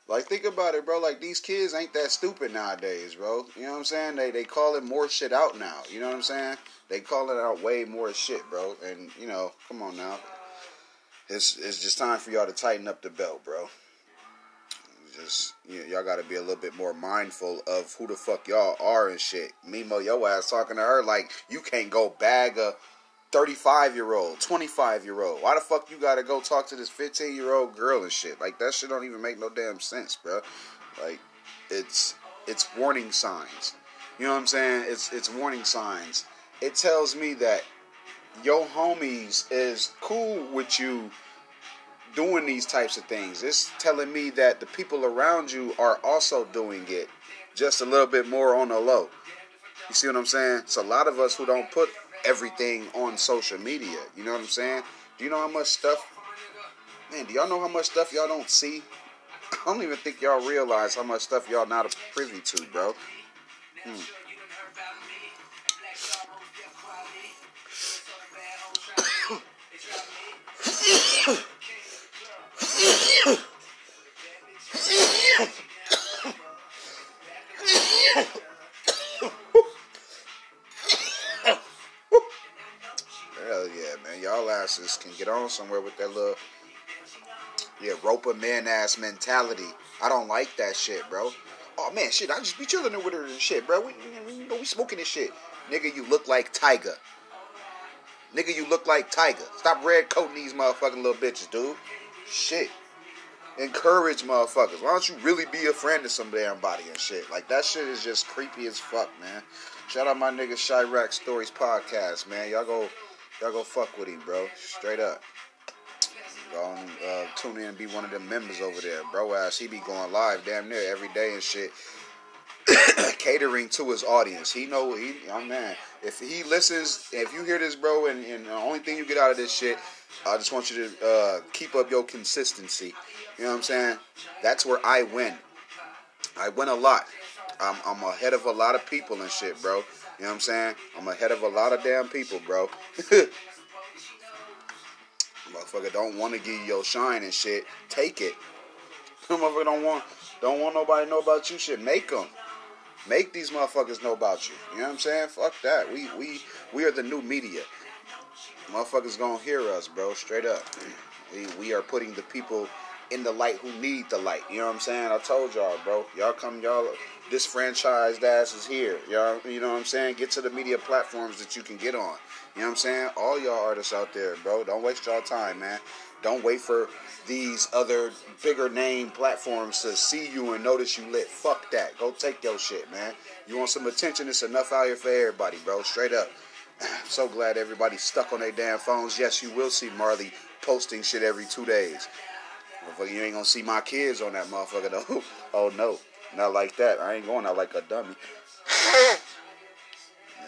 Like 0.07 0.25
think 0.25 0.45
about 0.45 0.75
it, 0.75 0.85
bro. 0.85 0.99
Like 1.01 1.21
these 1.21 1.41
kids 1.41 1.73
ain't 1.73 1.95
that 1.95 2.11
stupid 2.11 2.53
nowadays, 2.53 3.15
bro. 3.15 3.47
You 3.57 3.63
know 3.63 3.73
what 3.73 3.79
I'm 3.79 3.85
saying? 3.85 4.17
They 4.17 4.31
they 4.31 4.45
call 4.45 4.77
it 4.77 4.85
more 4.85 5.09
shit 5.09 5.33
out 5.33 5.59
now. 5.59 5.79
You 5.91 6.01
know 6.01 6.09
what 6.09 6.17
I'm 6.17 6.23
saying? 6.23 6.57
They 6.89 7.01
call 7.01 7.31
it 7.31 7.41
out 7.41 7.63
way 7.63 7.85
more 7.85 8.13
shit, 8.13 8.43
bro. 8.51 8.77
And 8.85 9.11
you 9.19 9.27
know, 9.27 9.53
come 9.69 9.83
on 9.83 9.97
now. 9.97 10.19
It's 11.29 11.57
it's 11.57 11.83
just 11.83 11.97
time 11.97 12.19
for 12.19 12.31
y'all 12.31 12.47
to 12.47 12.53
tighten 12.53 12.87
up 12.87 13.01
the 13.01 13.09
belt, 13.09 13.45
bro. 13.45 13.69
Just 15.17 15.55
you 15.67 15.81
know, 15.81 15.87
y'all 15.87 16.05
got 16.05 16.17
to 16.17 16.25
be 16.25 16.35
a 16.35 16.41
little 16.41 16.57
bit 16.57 16.77
more 16.77 16.93
mindful 16.93 17.63
of 17.67 17.95
who 17.95 18.07
the 18.07 18.15
fuck 18.15 18.47
y'all 18.47 18.77
are 18.81 19.09
and 19.09 19.21
shit. 19.21 19.53
Memo, 19.67 20.01
yo 20.01 20.27
ass 20.27 20.51
talking 20.51 20.77
to 20.77 20.83
her 20.83 21.03
like 21.03 21.31
you 21.49 21.61
can't 21.61 21.89
go 21.89 22.11
bag 22.19 22.59
a 22.59 22.75
35 23.35 23.97
year 23.97 24.15
old, 24.15 24.39
25 24.39 25.05
year 25.05 25.21
old. 25.21 25.43
Why 25.43 25.57
the 25.57 25.61
fuck 25.61 25.91
you 25.91 25.97
gotta 25.97 26.23
go 26.23 26.41
talk 26.41 26.69
to 26.69 26.77
this 26.77 26.89
15 26.89 27.35
year 27.35 27.53
old 27.53 27.77
girl 27.77 28.05
and 28.05 28.13
shit? 28.13 28.41
Like 28.41 28.61
that 28.61 28.73
shit 28.73 28.91
don't 28.91 29.05
even 29.05 29.21
make 29.21 29.41
no 29.41 29.49
damn 29.49 29.81
sense, 29.81 30.17
bro. 30.23 30.41
Like 31.03 31.19
it's 31.69 32.15
it's 32.47 32.69
warning 32.79 33.11
signs. 33.11 33.75
You 34.21 34.27
know 34.27 34.35
what 34.35 34.39
I'm 34.39 34.47
saying? 34.47 34.85
It's 34.87 35.13
it's 35.13 35.29
warning 35.29 35.65
signs. 35.65 36.27
It 36.61 36.77
tells 36.77 37.17
me 37.17 37.35
that 37.35 37.65
your 38.45 38.67
homies 38.67 39.51
is 39.51 39.95
cool 40.01 40.47
with 40.53 40.79
you 40.79 41.11
doing 42.15 42.47
these 42.47 42.65
types 42.65 42.97
of 42.97 43.05
things. 43.07 43.43
It's 43.43 43.73
telling 43.81 44.13
me 44.13 44.31
that 44.31 44.61
the 44.61 44.67
people 44.67 45.05
around 45.05 45.51
you 45.51 45.75
are 45.81 45.99
also 46.05 46.45
doing 46.53 46.85
it 46.87 47.09
just 47.57 47.81
a 47.81 47.85
little 47.85 48.07
bit 48.07 48.29
more 48.29 48.55
on 48.55 48.69
the 48.69 48.79
low. 48.79 49.09
You 49.89 49.95
see 49.97 50.07
what 50.07 50.17
I'm 50.17 50.25
saying? 50.25 50.61
It's 50.61 50.77
a 50.77 50.83
lot 50.83 51.09
of 51.09 51.19
us 51.19 51.35
who 51.35 51.47
don't 51.47 51.69
put 51.73 51.89
everything 52.25 52.87
on 52.95 53.17
social 53.17 53.59
media. 53.59 53.99
You 54.17 54.25
know 54.25 54.33
what 54.33 54.41
I'm 54.41 54.47
saying? 54.47 54.83
Do 55.19 55.25
you 55.25 55.31
know 55.31 55.39
how 55.39 55.49
much 55.49 55.67
stuff? 55.69 56.05
Man, 57.13 57.27
do 57.27 57.35
y'all 57.35 57.49
know 57.49 57.61
how 57.61 57.69
much 57.69 57.87
stuff 57.87 58.13
y'all 58.13 58.29
don't 58.29 58.51
see? 58.51 58.83
I 59.53 59.73
don't 59.73 59.83
even 59.83 59.97
think 59.97 60.21
y'all 60.21 60.47
realize 60.47 60.95
how 60.95 61.03
much 61.03 61.23
stuff 61.23 61.49
y'all 61.49 61.67
not 61.67 61.95
privy 62.15 62.41
to, 62.41 62.67
bro. 62.73 62.95
Hmm. 63.85 64.01
Can 85.01 85.13
get 85.19 85.29
on 85.29 85.49
somewhere 85.49 85.81
with 85.81 85.97
that 85.99 86.09
little 86.09 86.35
yeah, 87.83 87.95
roper 88.03 88.35
man 88.35 88.67
ass 88.67 88.99
mentality. 88.99 89.69
I 90.03 90.09
don't 90.09 90.29
like 90.29 90.57
that 90.57 90.77
shit, 90.77 91.03
bro. 91.11 91.31
Oh 91.79 91.93
man, 91.93 92.11
shit, 92.11 92.31
I 92.31 92.39
just 92.39 92.59
be 92.59 92.67
chilling 92.67 92.95
with 93.05 93.15
her 93.15 93.25
and 93.25 93.41
shit, 93.41 93.67
bro. 93.67 93.81
We, 93.81 93.95
we, 94.27 94.45
we 94.47 94.65
smoking 94.65 94.99
this 94.99 95.09
shit. 95.09 95.33
Nigga, 95.71 95.95
you 95.95 96.07
look 96.09 96.29
like 96.29 96.53
Tiger, 96.53 96.95
Nigga, 98.35 98.55
you 98.55 98.69
look 98.69 98.87
like 98.87 99.13
Tiger. 99.13 99.45
Stop 99.57 99.85
red 99.85 100.11
coating 100.11 100.35
these 100.35 100.53
motherfucking 100.53 100.97
little 100.97 101.15
bitches, 101.15 101.49
dude. 101.51 101.77
Shit. 102.29 102.69
Encourage 103.61 104.23
motherfuckers. 104.23 104.83
Why 104.83 104.91
don't 104.91 105.09
you 105.09 105.15
really 105.23 105.45
be 105.53 105.67
a 105.67 105.73
friend 105.73 106.03
to 106.03 106.09
some 106.09 106.33
damn 106.33 106.59
body 106.59 106.83
and 106.89 106.99
shit? 106.99 107.31
Like 107.31 107.47
that 107.49 107.65
shit 107.65 107.87
is 107.87 108.03
just 108.03 108.27
creepy 108.27 108.67
as 108.67 108.81
fuck, 108.81 109.09
man. 109.21 109.43
Shout 109.89 110.09
out 110.09 110.19
my 110.19 110.33
nigga 110.33 110.55
Chiraq 110.55 111.13
Stories 111.13 111.53
podcast, 111.53 112.29
man. 112.29 112.51
Y'all 112.51 112.65
go, 112.65 112.89
y'all 113.45 113.53
go 113.53 113.63
fuck 113.63 113.97
with 113.99 114.09
him, 114.09 114.23
bro. 114.25 114.47
Straight 114.57 115.01
up. 115.01 115.23
Go 116.51 116.63
on, 116.63 116.79
uh, 117.07 117.27
tune 117.37 117.59
in 117.59 117.65
and 117.65 117.79
be 117.79 117.87
one 117.87 118.05
of 118.05 118.11
them 118.11 118.27
members 118.27 118.61
over 118.63 118.81
there, 118.81 119.03
bro. 119.13 119.35
Ass, 119.35 119.59
he 119.59 119.67
be 119.67 119.81
going 119.81 120.11
live 120.13 120.43
damn 120.47 120.69
near 120.69 120.91
every 120.91 121.09
day 121.09 121.35
and 121.35 121.43
shit, 121.43 121.71
catering 123.19 123.69
to 123.71 123.91
his 123.91 124.03
audience. 124.03 124.51
He 124.51 124.65
know 124.67 124.97
he, 124.97 125.17
oh 125.31 125.45
man, 125.45 125.77
if 126.03 126.21
he 126.21 126.43
listens, 126.45 127.09
if 127.13 127.35
you 127.35 127.45
hear 127.45 127.59
this, 127.59 127.75
bro, 127.77 128.07
and, 128.07 128.25
and 128.25 128.47
the 128.47 128.55
only 128.55 128.79
thing 128.79 128.97
you 128.97 129.05
get 129.05 129.19
out 129.19 129.31
of 129.31 129.37
this 129.37 129.53
shit, 129.53 129.79
I 130.27 130.39
just 130.39 130.53
want 130.53 130.71
you 130.71 130.89
to 130.89 131.07
uh, 131.07 131.41
keep 131.53 131.75
up 131.75 131.91
your 131.91 132.05
consistency. 132.05 132.95
You 133.37 133.45
know 133.45 133.51
what 133.51 133.57
I'm 133.57 133.63
saying? 133.63 133.99
That's 134.43 134.65
where 134.65 134.79
I 134.85 135.03
win. 135.03 135.35
I 136.39 136.49
win 136.49 136.69
a 136.69 136.75
lot. 136.75 137.07
I'm, 137.61 137.77
I'm 137.87 138.03
ahead 138.03 138.33
of 138.33 138.45
a 138.47 138.51
lot 138.51 138.75
of 138.75 138.85
people 138.87 139.21
and 139.23 139.31
shit, 139.31 139.61
bro. 139.63 139.77
You 139.77 139.83
know 140.21 140.29
what 140.29 140.35
I'm 140.35 140.41
saying? 140.41 140.75
I'm 140.99 141.09
ahead 141.09 141.31
of 141.31 141.43
a 141.43 141.49
lot 141.49 141.73
of 141.73 141.83
damn 141.83 142.09
people, 142.09 142.41
bro. 142.47 142.69
Motherfucker 145.53 145.93
don't 145.93 146.17
want 146.19 146.35
to 146.35 146.39
give 146.39 146.49
you 146.55 146.65
your 146.67 146.85
shine 146.85 147.23
and 147.23 147.33
shit. 147.33 147.65
Take 147.89 148.21
it. 148.21 148.35
Motherfucker 149.29 149.65
don't 149.65 149.83
want 149.83 150.05
don't 150.41 150.61
want 150.61 150.75
nobody 150.75 151.09
know 151.09 151.21
about 151.21 151.51
you. 151.51 151.59
Shit, 151.59 151.81
make 151.81 152.11
them. 152.11 152.27
Make 153.09 153.33
these 153.33 153.51
motherfuckers 153.51 154.03
know 154.03 154.15
about 154.15 154.49
you. 154.49 154.55
You 154.73 154.79
know 154.79 154.85
what 154.85 154.93
I'm 154.93 154.99
saying? 154.99 155.29
Fuck 155.29 155.55
that. 155.63 155.93
We 155.93 156.09
we 156.19 156.41
we 156.73 156.85
are 156.85 156.91
the 156.91 157.03
new 157.03 157.23
media. 157.23 157.63
Motherfuckers 158.69 159.19
gonna 159.19 159.39
hear 159.39 159.61
us, 159.61 159.89
bro. 159.89 160.15
Straight 160.15 160.47
up. 160.47 160.63
We 161.33 161.47
we 161.59 161.75
are 161.75 161.83
putting 161.83 162.13
the 162.15 162.23
people 162.23 162.69
in 163.11 163.25
the 163.25 163.33
light 163.33 163.57
who 163.57 163.73
need 163.81 164.09
the 164.09 164.19
light. 164.19 164.43
You 164.51 164.59
know 164.59 164.67
what 164.67 164.75
I'm 164.75 164.81
saying? 164.81 165.11
I 165.11 165.19
told 165.19 165.55
y'all, 165.55 165.77
bro. 165.83 166.05
Y'all 166.17 166.33
come, 166.33 166.61
y'all. 166.61 166.87
This 167.31 167.47
franchised 167.47 168.23
ass 168.23 168.55
is 168.55 168.67
here. 168.67 168.99
Y'all, 169.11 169.41
you 169.45 169.61
know 169.61 169.73
what 169.73 169.79
I'm 169.79 169.85
saying? 169.85 170.17
Get 170.17 170.31
to 170.33 170.43
the 170.43 170.51
media 170.51 170.77
platforms 170.77 171.39
that 171.39 171.57
you 171.57 171.63
can 171.63 171.77
get 171.77 171.95
on. 171.95 172.17
You 172.55 172.61
know 172.61 172.67
what 172.67 172.71
I'm 172.73 172.77
saying? 172.77 173.11
All 173.17 173.41
y'all 173.41 173.65
artists 173.65 173.93
out 173.93 174.13
there, 174.13 174.37
bro. 174.43 174.63
Don't 174.63 174.83
waste 174.83 175.07
y'all 175.07 175.23
time, 175.23 175.61
man. 175.61 175.81
Don't 176.23 176.45
wait 176.45 176.61
for 176.61 176.89
these 177.27 177.69
other 177.73 178.13
bigger 178.43 178.69
name 178.69 179.11
platforms 179.11 179.81
to 179.83 179.97
see 179.97 180.31
you 180.31 180.55
and 180.55 180.63
notice 180.63 180.99
you 180.99 181.11
lit. 181.11 181.27
Fuck 181.27 181.71
that. 181.71 181.99
Go 181.99 182.13
take 182.13 182.43
your 182.45 182.59
shit, 182.59 182.91
man. 182.91 183.15
You 183.47 183.59
want 183.59 183.71
some 183.71 183.87
attention? 183.87 184.29
It's 184.29 184.43
enough 184.43 184.73
out 184.73 184.87
here 184.87 184.97
for 184.97 185.09
everybody, 185.09 185.59
bro. 185.65 185.83
Straight 185.83 186.13
up. 186.13 186.31
so 187.09 187.29
glad 187.29 187.57
everybody's 187.57 188.03
stuck 188.03 188.33
on 188.33 188.41
their 188.41 188.53
damn 188.53 188.79
phones. 188.79 189.19
Yes, 189.19 189.43
you 189.43 189.51
will 189.53 189.71
see 189.71 189.91
Marley 189.97 190.33
posting 190.63 191.03
shit 191.03 191.23
every 191.23 191.47
two 191.47 191.65
days. 191.65 192.09
You 192.99 193.23
ain't 193.23 193.33
gonna 193.33 193.45
see 193.45 193.63
my 193.63 193.81
kids 193.81 194.21
on 194.21 194.35
that 194.35 194.47
motherfucker 194.47 194.91
though. 194.91 195.23
oh 195.55 195.73
no, 195.77 195.99
not 196.37 196.53
like 196.53 196.77
that. 196.77 197.01
I 197.01 197.15
ain't 197.15 197.27
going 197.27 197.47
out 197.47 197.57
like 197.57 197.75
a 197.75 197.83
dummy. 197.83 198.15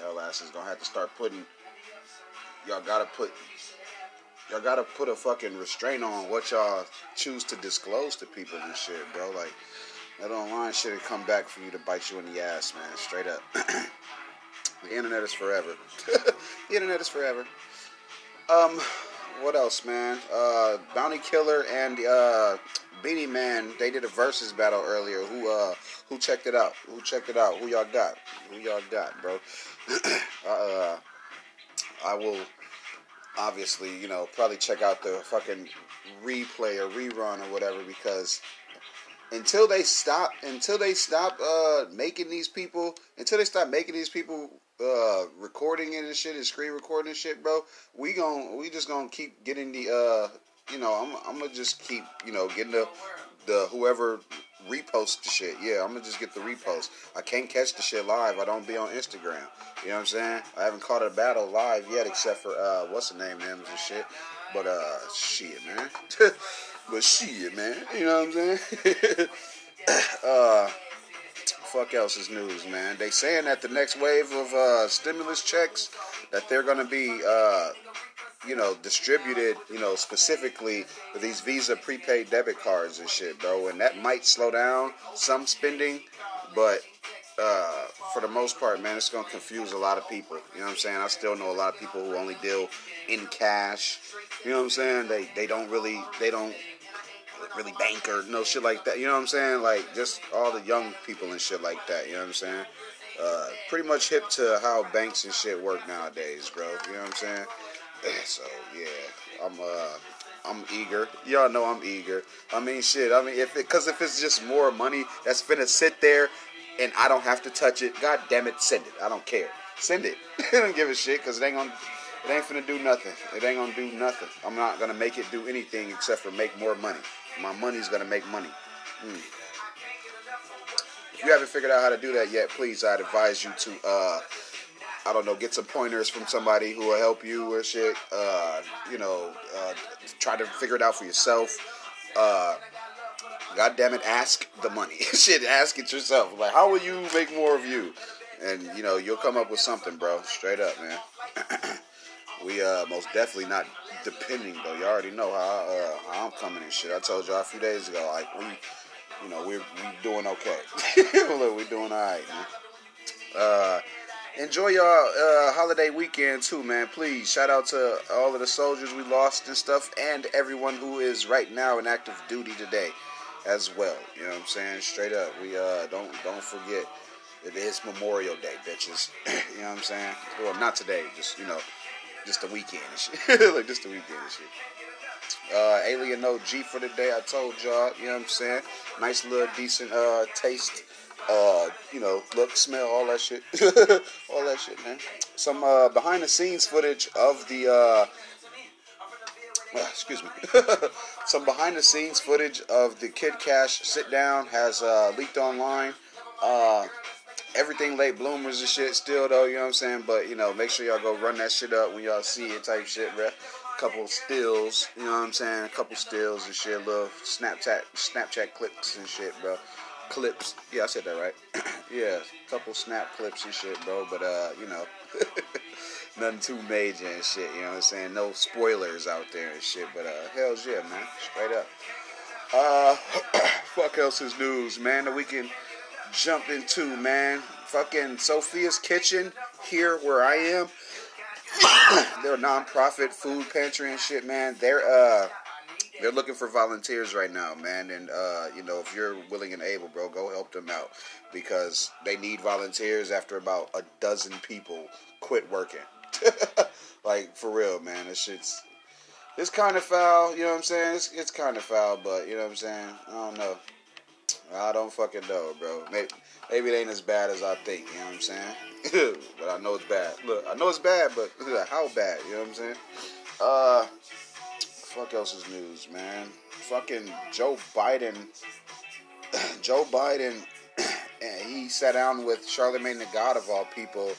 Y'all 0.00 0.20
asses 0.20 0.50
gonna 0.50 0.68
have 0.68 0.78
to 0.78 0.84
start 0.84 1.10
putting. 1.16 1.44
Y'all 2.66 2.82
gotta 2.84 3.08
put. 3.16 3.32
Y'all 4.50 4.60
gotta 4.60 4.84
put 4.84 5.08
a 5.08 5.14
fucking 5.14 5.56
restraint 5.58 6.04
on 6.04 6.30
what 6.30 6.50
y'all 6.50 6.84
choose 7.16 7.42
to 7.44 7.56
disclose 7.56 8.14
to 8.16 8.26
people 8.26 8.58
and 8.62 8.76
shit, 8.76 9.00
bro. 9.12 9.30
Like 9.30 9.52
that 10.20 10.30
online 10.30 10.72
shit 10.72 10.92
will 10.92 11.00
come 11.00 11.24
back 11.24 11.48
for 11.48 11.60
you 11.60 11.70
to 11.70 11.78
bite 11.78 12.10
you 12.10 12.18
in 12.18 12.32
the 12.32 12.42
ass, 12.42 12.72
man. 12.74 12.96
Straight 12.96 13.26
up. 13.26 13.42
the 13.54 14.96
internet 14.96 15.22
is 15.22 15.32
forever. 15.32 15.74
the 16.06 16.74
internet 16.74 17.00
is 17.00 17.08
forever. 17.08 17.44
Um, 18.48 18.78
what 19.42 19.56
else, 19.56 19.84
man? 19.84 20.18
Uh, 20.32 20.78
Bounty 20.94 21.18
Killer 21.18 21.64
and 21.70 21.98
uh, 22.06 22.56
Beenie 23.06 23.26
Man, 23.26 23.72
they 23.78 23.92
did 23.92 24.02
a 24.02 24.08
versus 24.08 24.52
battle 24.52 24.82
earlier. 24.84 25.22
Who 25.22 25.48
uh, 25.48 25.74
who 26.08 26.18
checked 26.18 26.48
it 26.48 26.56
out? 26.56 26.72
Who 26.88 27.00
checked 27.02 27.28
it 27.28 27.36
out? 27.36 27.56
Who 27.58 27.68
y'all 27.68 27.84
got? 27.84 28.16
Who 28.50 28.56
y'all 28.56 28.80
got, 28.90 29.22
bro? 29.22 29.38
uh, 30.48 30.96
I 32.04 32.14
will 32.14 32.40
obviously, 33.38 33.96
you 33.96 34.08
know, 34.08 34.26
probably 34.34 34.56
check 34.56 34.82
out 34.82 35.04
the 35.04 35.20
fucking 35.22 35.68
replay 36.24 36.84
or 36.84 36.90
rerun 36.98 37.46
or 37.46 37.52
whatever 37.52 37.84
because 37.84 38.40
until 39.30 39.68
they 39.68 39.84
stop 39.84 40.32
until 40.42 40.76
they 40.76 40.92
stop 40.92 41.38
uh 41.40 41.84
making 41.92 42.28
these 42.28 42.48
people 42.48 42.96
until 43.18 43.38
they 43.38 43.44
stop 43.44 43.68
making 43.68 43.94
these 43.94 44.08
people 44.08 44.50
uh 44.80 45.26
recording 45.38 45.94
it 45.94 46.04
and 46.04 46.14
shit 46.14 46.34
and 46.34 46.44
screen 46.44 46.72
recording 46.72 47.10
and 47.10 47.16
shit 47.16 47.42
bro 47.42 47.60
we 47.96 48.12
gon' 48.12 48.56
we 48.56 48.70
just 48.70 48.86
gonna 48.86 49.08
keep 49.08 49.42
getting 49.44 49.72
the 49.72 49.88
uh 49.90 50.28
you 50.72 50.78
know 50.78 50.92
i'm, 50.94 51.16
I'm 51.28 51.38
gonna 51.38 51.52
just 51.52 51.82
keep 51.82 52.04
you 52.24 52.32
know 52.32 52.48
getting 52.48 52.72
the 52.72 52.88
the 53.46 53.68
whoever 53.70 54.20
repost 54.68 55.22
the 55.22 55.28
shit. 55.28 55.54
Yeah 55.62 55.82
i'm 55.84 55.92
gonna 55.92 56.04
just 56.04 56.18
get 56.18 56.34
the 56.34 56.40
repost. 56.40 56.90
I 57.16 57.22
can't 57.22 57.48
catch 57.48 57.74
the 57.74 57.82
shit 57.82 58.04
live. 58.04 58.40
I 58.40 58.44
don't 58.44 58.66
be 58.66 58.76
on 58.76 58.88
instagram. 58.88 59.40
You 59.82 59.90
know 59.90 59.94
what 59.94 60.00
i'm 60.00 60.06
saying? 60.06 60.42
I 60.58 60.64
haven't 60.64 60.82
caught 60.82 61.06
a 61.06 61.10
battle 61.10 61.46
live 61.46 61.86
yet 61.90 62.06
except 62.06 62.38
for 62.42 62.50
uh 62.50 62.86
what's 62.90 63.10
the 63.10 63.18
name 63.18 63.38
names 63.38 63.68
and 63.68 63.78
shit. 63.78 64.04
But 64.52 64.66
uh 64.66 64.98
shit 65.14 65.64
man. 65.64 65.88
But 66.90 67.02
shit, 67.02 67.56
man, 67.56 67.76
you 67.98 68.04
know 68.04 68.20
what 68.20 68.28
I'm 68.28 68.32
saying? 68.32 69.28
uh, 70.24 70.68
fuck 71.72 71.94
else 71.94 72.16
is 72.16 72.30
news, 72.30 72.64
man. 72.68 72.96
They 72.96 73.10
saying 73.10 73.46
that 73.46 73.60
the 73.60 73.68
next 73.68 74.00
wave 74.00 74.30
of 74.32 74.52
uh, 74.52 74.86
stimulus 74.86 75.42
checks 75.42 75.90
that 76.30 76.48
they're 76.48 76.62
gonna 76.62 76.84
be, 76.84 77.20
uh, 77.26 77.70
you 78.46 78.56
know, 78.56 78.74
distributed, 78.82 79.56
you 79.70 79.78
know, 79.78 79.94
specifically 79.94 80.84
these 81.20 81.40
Visa 81.40 81.76
prepaid 81.76 82.30
debit 82.30 82.58
cards 82.58 83.00
and 83.00 83.08
shit, 83.08 83.38
bro. 83.40 83.68
And 83.68 83.80
that 83.80 84.00
might 84.02 84.24
slow 84.24 84.50
down 84.50 84.92
some 85.14 85.46
spending, 85.46 86.00
but 86.54 86.80
uh, 87.38 87.86
for 88.12 88.20
the 88.20 88.28
most 88.28 88.58
part, 88.58 88.80
man, 88.82 88.96
it's 88.96 89.10
gonna 89.10 89.28
confuse 89.28 89.72
a 89.72 89.76
lot 89.76 89.98
of 89.98 90.08
people. 90.08 90.38
You 90.54 90.60
know 90.60 90.66
what 90.66 90.72
I'm 90.72 90.76
saying? 90.78 90.96
I 90.96 91.08
still 91.08 91.36
know 91.36 91.50
a 91.50 91.52
lot 91.52 91.74
of 91.74 91.80
people 91.80 92.04
who 92.04 92.16
only 92.16 92.36
deal 92.40 92.68
in 93.08 93.26
cash. 93.26 93.98
You 94.44 94.50
know 94.50 94.58
what 94.58 94.64
I'm 94.64 94.70
saying? 94.70 95.08
They 95.08 95.28
they 95.36 95.46
don't 95.46 95.68
really 95.70 96.00
they 96.18 96.30
don't 96.30 96.54
really 97.56 97.72
bank 97.78 98.08
or 98.08 98.24
no 98.28 98.42
shit 98.42 98.62
like 98.62 98.84
that. 98.84 98.98
You 98.98 99.06
know 99.06 99.12
what 99.12 99.20
I'm 99.20 99.26
saying? 99.26 99.62
Like 99.62 99.94
just 99.94 100.20
all 100.34 100.52
the 100.52 100.62
young 100.62 100.94
people 101.06 101.30
and 101.30 101.40
shit 101.40 101.62
like 101.62 101.86
that. 101.88 102.06
You 102.06 102.14
know 102.14 102.20
what 102.20 102.28
I'm 102.28 102.32
saying? 102.34 102.64
Uh, 103.20 103.48
pretty 103.70 103.88
much 103.88 104.10
hip 104.10 104.28
to 104.28 104.58
how 104.62 104.84
banks 104.92 105.24
and 105.24 105.32
shit 105.32 105.62
work 105.62 105.86
nowadays, 105.88 106.50
bro. 106.54 106.66
You 106.86 106.92
know 106.94 107.00
what 107.00 107.08
I'm 107.08 107.12
saying? 107.14 107.46
So 108.24 108.42
yeah, 108.76 109.44
I'm 109.44 109.58
uh. 109.60 109.98
I'm 110.48 110.64
eager. 110.72 111.08
Y'all 111.26 111.50
know 111.50 111.64
I'm 111.64 111.82
eager. 111.82 112.22
I 112.54 112.60
mean, 112.60 112.80
shit. 112.80 113.10
I 113.10 113.20
mean, 113.20 113.34
if 113.36 113.56
it, 113.56 113.68
cause 113.68 113.88
if 113.88 114.00
it's 114.00 114.20
just 114.20 114.44
more 114.44 114.70
money 114.70 115.04
that's 115.24 115.42
gonna 115.42 115.66
sit 115.66 116.00
there, 116.00 116.28
and 116.80 116.92
I 116.96 117.08
don't 117.08 117.22
have 117.22 117.42
to 117.42 117.50
touch 117.50 117.82
it, 117.82 118.00
god 118.00 118.20
damn 118.28 118.46
it, 118.46 118.60
send 118.60 118.86
it. 118.86 118.92
I 119.02 119.08
don't 119.08 119.24
care. 119.26 119.48
Send 119.78 120.04
it. 120.04 120.16
I 120.52 120.60
don't 120.60 120.76
give 120.76 120.88
a 120.88 120.94
shit, 120.94 121.24
cause 121.24 121.40
it 121.40 121.44
ain't 121.44 121.56
gonna, 121.56 121.72
it 122.24 122.30
ain't 122.30 122.48
gonna 122.48 122.62
do 122.62 122.82
nothing. 122.82 123.12
It 123.34 123.44
ain't 123.44 123.58
gonna 123.58 123.74
do 123.74 123.96
nothing. 123.98 124.28
I'm 124.46 124.54
not 124.54 124.78
gonna 124.78 124.94
make 124.94 125.18
it 125.18 125.26
do 125.30 125.46
anything 125.46 125.90
except 125.90 126.20
for 126.20 126.30
make 126.30 126.56
more 126.58 126.74
money. 126.76 126.98
My 127.40 127.52
money's 127.54 127.88
gonna 127.88 128.04
make 128.04 128.26
money. 128.28 128.50
Mm. 129.04 129.20
If 131.14 131.24
you 131.24 131.32
haven't 131.32 131.48
figured 131.48 131.72
out 131.72 131.82
how 131.82 131.88
to 131.88 131.96
do 131.96 132.12
that 132.12 132.30
yet, 132.30 132.50
please, 132.50 132.84
I'd 132.84 133.00
advise 133.00 133.42
you 133.42 133.50
to, 133.56 133.70
uh, 133.86 134.20
I 135.06 135.12
don't 135.12 135.24
know, 135.24 135.34
get 135.34 135.54
some 135.54 135.64
pointers 135.64 136.08
from 136.08 136.26
somebody 136.26 136.72
who 136.72 136.88
will 136.88 136.98
help 136.98 137.24
you 137.24 137.52
or 137.52 137.62
shit. 137.62 137.96
Uh, 138.12 138.60
you 138.90 138.98
know, 138.98 139.32
uh, 139.56 139.74
try 140.18 140.36
to 140.36 140.44
figure 140.44 140.76
it 140.76 140.82
out 140.82 140.96
for 140.96 141.04
yourself. 141.04 141.56
Uh, 142.16 142.56
God 143.54 143.76
damn 143.76 143.94
it, 143.94 144.02
ask 144.04 144.48
the 144.62 144.70
money. 144.70 144.96
shit, 145.12 145.44
ask 145.44 145.78
it 145.78 145.92
yourself. 145.92 146.38
Like, 146.38 146.52
how 146.52 146.70
will 146.70 146.80
you 146.80 147.06
make 147.14 147.34
more 147.34 147.54
of 147.54 147.64
you? 147.64 147.94
And 148.44 148.62
you 148.76 148.82
know, 148.82 148.96
you'll 148.96 149.16
come 149.16 149.36
up 149.36 149.50
with 149.50 149.60
something, 149.60 149.96
bro. 149.96 150.20
Straight 150.22 150.60
up, 150.60 150.74
man. 150.80 150.98
we 152.44 152.62
uh 152.62 152.84
most 152.86 153.08
definitely 153.14 153.48
not 153.48 153.66
depending 154.04 154.54
though. 154.62 154.74
You 154.74 154.84
already 154.84 155.10
know 155.10 155.30
how, 155.30 155.66
uh, 155.68 156.12
how 156.12 156.26
I'm 156.26 156.32
coming 156.32 156.62
and 156.62 156.72
shit. 156.72 156.92
I 156.92 157.00
told 157.00 157.26
y'all 157.26 157.40
a 157.40 157.44
few 157.44 157.60
days 157.60 157.88
ago, 157.88 158.10
like 158.12 158.38
we, 158.38 158.44
you 159.24 159.30
know, 159.30 159.46
we're 159.46 159.58
we 159.58 160.02
doing 160.02 160.26
okay. 160.26 160.58
Look, 161.38 161.56
we're 161.56 161.64
doing 161.64 161.92
all 161.92 161.98
right, 161.98 162.22
man. 162.28 162.46
Uh, 163.36 163.80
enjoy 164.38 164.68
your 164.68 164.84
uh, 164.84 165.52
holiday 165.52 165.90
weekend 165.90 166.42
too, 166.42 166.62
man. 166.62 166.88
Please 166.88 167.30
shout 167.30 167.50
out 167.50 167.66
to 167.66 167.98
all 168.12 168.34
of 168.34 168.40
the 168.40 168.46
soldiers 168.46 168.92
we 168.94 169.02
lost 169.04 169.48
and 169.48 169.56
stuff, 169.56 169.90
and 170.00 170.26
everyone 170.34 170.74
who 170.74 170.98
is 170.98 171.26
right 171.26 171.52
now 171.52 171.78
in 171.78 171.86
active 171.86 172.20
duty 172.28 172.52
today, 172.54 172.90
as 173.46 173.74
well. 173.76 173.96
You 174.16 174.22
know 174.22 174.30
what 174.30 174.40
I'm 174.40 174.46
saying? 174.46 174.80
Straight 174.80 175.12
up, 175.12 175.32
we 175.40 175.56
uh 175.56 175.86
don't 175.86 176.10
don't 176.24 176.42
forget. 176.42 176.84
It 177.44 177.54
is 177.54 177.80
Memorial 177.84 178.34
Day, 178.42 178.54
bitches. 178.66 179.10
you 179.54 179.62
know 179.62 179.68
what 179.68 179.78
I'm 179.78 179.82
saying? 179.82 180.14
Well, 180.42 180.58
not 180.58 180.74
today, 180.76 181.04
just 181.16 181.38
you 181.38 181.46
know, 181.46 181.58
just 182.26 182.40
the 182.40 182.48
weekend 182.48 182.82
and 182.90 182.98
shit. 182.98 183.54
like 183.54 183.66
just 183.66 183.82
the 183.82 183.88
weekend 183.88 184.18
and 184.22 184.30
shit. 184.30 184.46
Uh, 185.54 185.80
Alien 185.86 186.24
OG 186.24 186.64
for 186.70 186.80
the 186.80 186.88
day. 186.96 187.12
I 187.16 187.20
told 187.20 187.54
y'all, 187.62 187.92
you 187.98 188.06
know 188.06 188.14
what 188.14 188.22
I'm 188.22 188.28
saying? 188.28 188.62
Nice 189.00 189.24
little 189.24 189.48
decent 189.56 189.92
uh, 189.92 190.24
taste. 190.34 190.82
Uh, 191.28 191.68
you 191.92 192.00
know, 192.00 192.22
look, 192.36 192.56
smell, 192.56 192.86
all 192.86 193.06
that 193.06 193.20
shit. 193.20 193.42
all 194.32 194.44
that 194.44 194.60
shit, 194.60 194.82
man. 194.84 194.98
Some 195.34 195.64
uh, 195.64 195.88
behind 195.88 196.22
the 196.22 196.28
scenes 196.28 196.66
footage 196.66 197.08
of 197.16 197.46
the 197.48 197.66
uh, 197.66 198.06
uh 199.76 199.86
excuse 199.90 200.22
me. 200.22 200.30
Some 201.26 201.44
behind 201.44 201.76
the 201.76 201.82
scenes 201.82 202.20
footage 202.20 202.60
of 202.70 203.00
the 203.00 203.08
Kid 203.08 203.38
Cash 203.40 203.80
sit 203.82 204.10
down 204.10 204.46
has 204.46 204.82
uh, 204.82 205.12
leaked 205.18 205.36
online. 205.36 205.94
Uh, 206.42 206.86
everything 207.56 207.96
late 207.96 208.18
bloomers 208.18 208.60
and 208.60 208.68
shit 208.68 208.94
still 208.94 209.28
though, 209.28 209.46
you 209.46 209.54
know 209.54 209.62
what 209.62 209.66
I'm 209.68 209.72
saying? 209.72 210.04
But 210.06 210.28
you 210.28 210.36
know, 210.36 210.54
make 210.54 210.70
sure 210.70 210.86
y'all 210.86 211.00
go 211.00 211.16
run 211.16 211.38
that 211.38 211.50
shit 211.50 211.72
up 211.72 211.94
when 211.94 212.04
y'all 212.04 212.22
see 212.22 212.46
it 212.46 212.64
type 212.64 212.86
shit, 212.86 213.10
bruh. 213.10 213.32
Couple 213.78 214.06
stills, 214.06 214.88
you 214.96 215.04
know 215.04 215.10
what 215.10 215.26
I'm 215.26 215.32
saying? 215.34 215.64
A 215.66 215.68
couple 215.68 215.96
stills 215.96 216.46
and 216.46 216.54
shit, 216.54 216.86
little 216.86 217.10
Snapchat 217.24 217.82
Snapchat 217.94 218.54
clips 218.54 218.96
and 218.96 219.06
shit, 219.06 219.34
bro. 219.42 219.56
Clips. 220.08 220.54
Yeah, 220.72 220.84
I 220.84 220.86
said 220.86 221.04
that 221.04 221.16
right. 221.16 221.34
yeah, 221.92 222.18
couple 222.48 222.74
snap 222.74 223.08
clips 223.16 223.44
and 223.44 223.54
shit, 223.54 223.78
bro. 223.84 224.06
But 224.10 224.22
uh, 224.22 224.50
you 224.60 224.66
know. 224.68 224.84
Nothing 226.18 226.40
too 226.40 226.62
major 226.62 227.06
and 227.06 227.22
shit, 227.22 227.50
you 227.54 227.60
know 227.60 227.68
what 227.68 227.76
I'm 227.76 227.82
saying? 227.82 228.14
No 228.14 228.32
spoilers 228.32 229.06
out 229.06 229.26
there 229.34 229.52
and 229.52 229.62
shit, 229.62 229.86
but 229.94 230.06
uh, 230.06 230.28
hell's 230.34 230.66
yeah, 230.66 230.80
man. 230.88 231.02
Straight 231.20 231.54
up. 231.54 231.66
Uh, 232.54 232.96
fuck 233.64 233.98
else 233.98 234.22
is 234.22 234.38
news, 234.38 234.78
man. 234.78 235.04
The 235.04 235.12
weekend 235.12 235.50
jump 236.12 236.48
into, 236.48 236.96
man. 236.96 237.40
Fucking 237.66 238.16
Sophia's 238.16 238.78
Kitchen 238.78 239.32
here 239.68 239.98
where 239.98 240.24
I 240.24 240.36
am. 240.36 240.68
they're 242.22 242.34
a 242.34 242.38
non-profit 242.38 243.12
food 243.12 243.46
pantry 243.52 243.90
and 243.90 244.00
shit, 244.00 244.26
man. 244.26 244.56
They're 244.58 244.86
uh 244.88 245.28
they're 246.00 246.12
looking 246.12 246.34
for 246.34 246.48
volunteers 246.48 247.14
right 247.14 247.32
now, 247.32 247.54
man. 247.54 247.90
And 247.90 248.10
uh, 248.10 248.46
you 248.56 248.62
know, 248.62 248.80
if 248.80 248.94
you're 248.94 249.16
willing 249.30 249.52
and 249.52 249.62
able, 249.62 249.88
bro, 249.88 250.08
go 250.08 250.30
help 250.30 250.52
them 250.52 250.68
out 250.70 250.90
because 251.32 251.90
they 252.04 252.16
need 252.16 252.40
volunteers 252.40 253.10
after 253.10 253.36
about 253.36 253.70
a 253.74 253.82
dozen 254.00 254.32
people 254.42 254.86
quit 255.20 255.50
working. 255.50 255.80
like 257.04 257.36
for 257.36 257.50
real, 257.50 257.80
man. 257.80 258.06
This 258.06 258.22
shit's 258.22 258.62
it's 259.36 259.50
kind 259.50 259.76
of 259.76 259.82
foul, 259.82 260.34
you 260.34 260.44
know 260.44 260.50
what 260.50 260.56
I'm 260.56 260.62
saying? 260.62 260.96
It's, 260.96 261.12
it's 261.12 261.30
kind 261.30 261.56
of 261.56 261.62
foul, 261.62 261.98
but 262.02 262.26
you 262.26 262.36
know 262.36 262.44
what 262.44 262.50
I'm 262.50 262.56
saying? 262.56 262.88
I 263.08 263.12
don't 263.12 263.38
know. 263.38 263.56
I 264.54 264.72
don't 264.72 264.92
fucking 264.92 265.28
know, 265.28 265.52
bro. 265.60 265.84
Maybe, 265.92 266.08
maybe 266.50 266.70
it 266.70 266.74
ain't 266.74 266.88
as 266.88 267.00
bad 267.02 267.30
as 267.30 267.42
I 267.42 267.54
think, 267.56 267.86
you 267.92 267.98
know 267.98 268.06
what 268.06 268.14
I'm 268.14 268.20
saying? 268.20 269.16
but 269.38 269.50
I 269.50 269.58
know 269.58 269.74
it's 269.74 269.84
bad. 269.84 270.14
Look, 270.24 270.44
I 270.48 270.54
know 270.54 270.68
it's 270.68 270.78
bad, 270.78 271.10
but 271.14 271.30
how 271.68 271.88
bad, 271.88 272.18
you 272.26 272.32
know 272.32 272.40
what 272.40 272.48
I'm 272.48 272.54
saying? 272.54 272.76
Uh, 273.40 273.86
fuck 274.96 275.12
else 275.12 275.34
is 275.34 275.46
news, 275.50 275.88
man. 275.92 276.26
Fucking 276.48 277.10
Joe 277.30 277.58
Biden. 277.74 278.16
Joe 279.62 279.84
Biden, 279.92 280.34
he 281.46 281.68
sat 281.68 281.92
down 281.92 282.24
with 282.24 282.48
Charlemagne 282.48 282.98
the 282.98 283.06
God 283.12 283.36
of 283.36 283.50
all 283.50 283.66
people, 283.74 284.12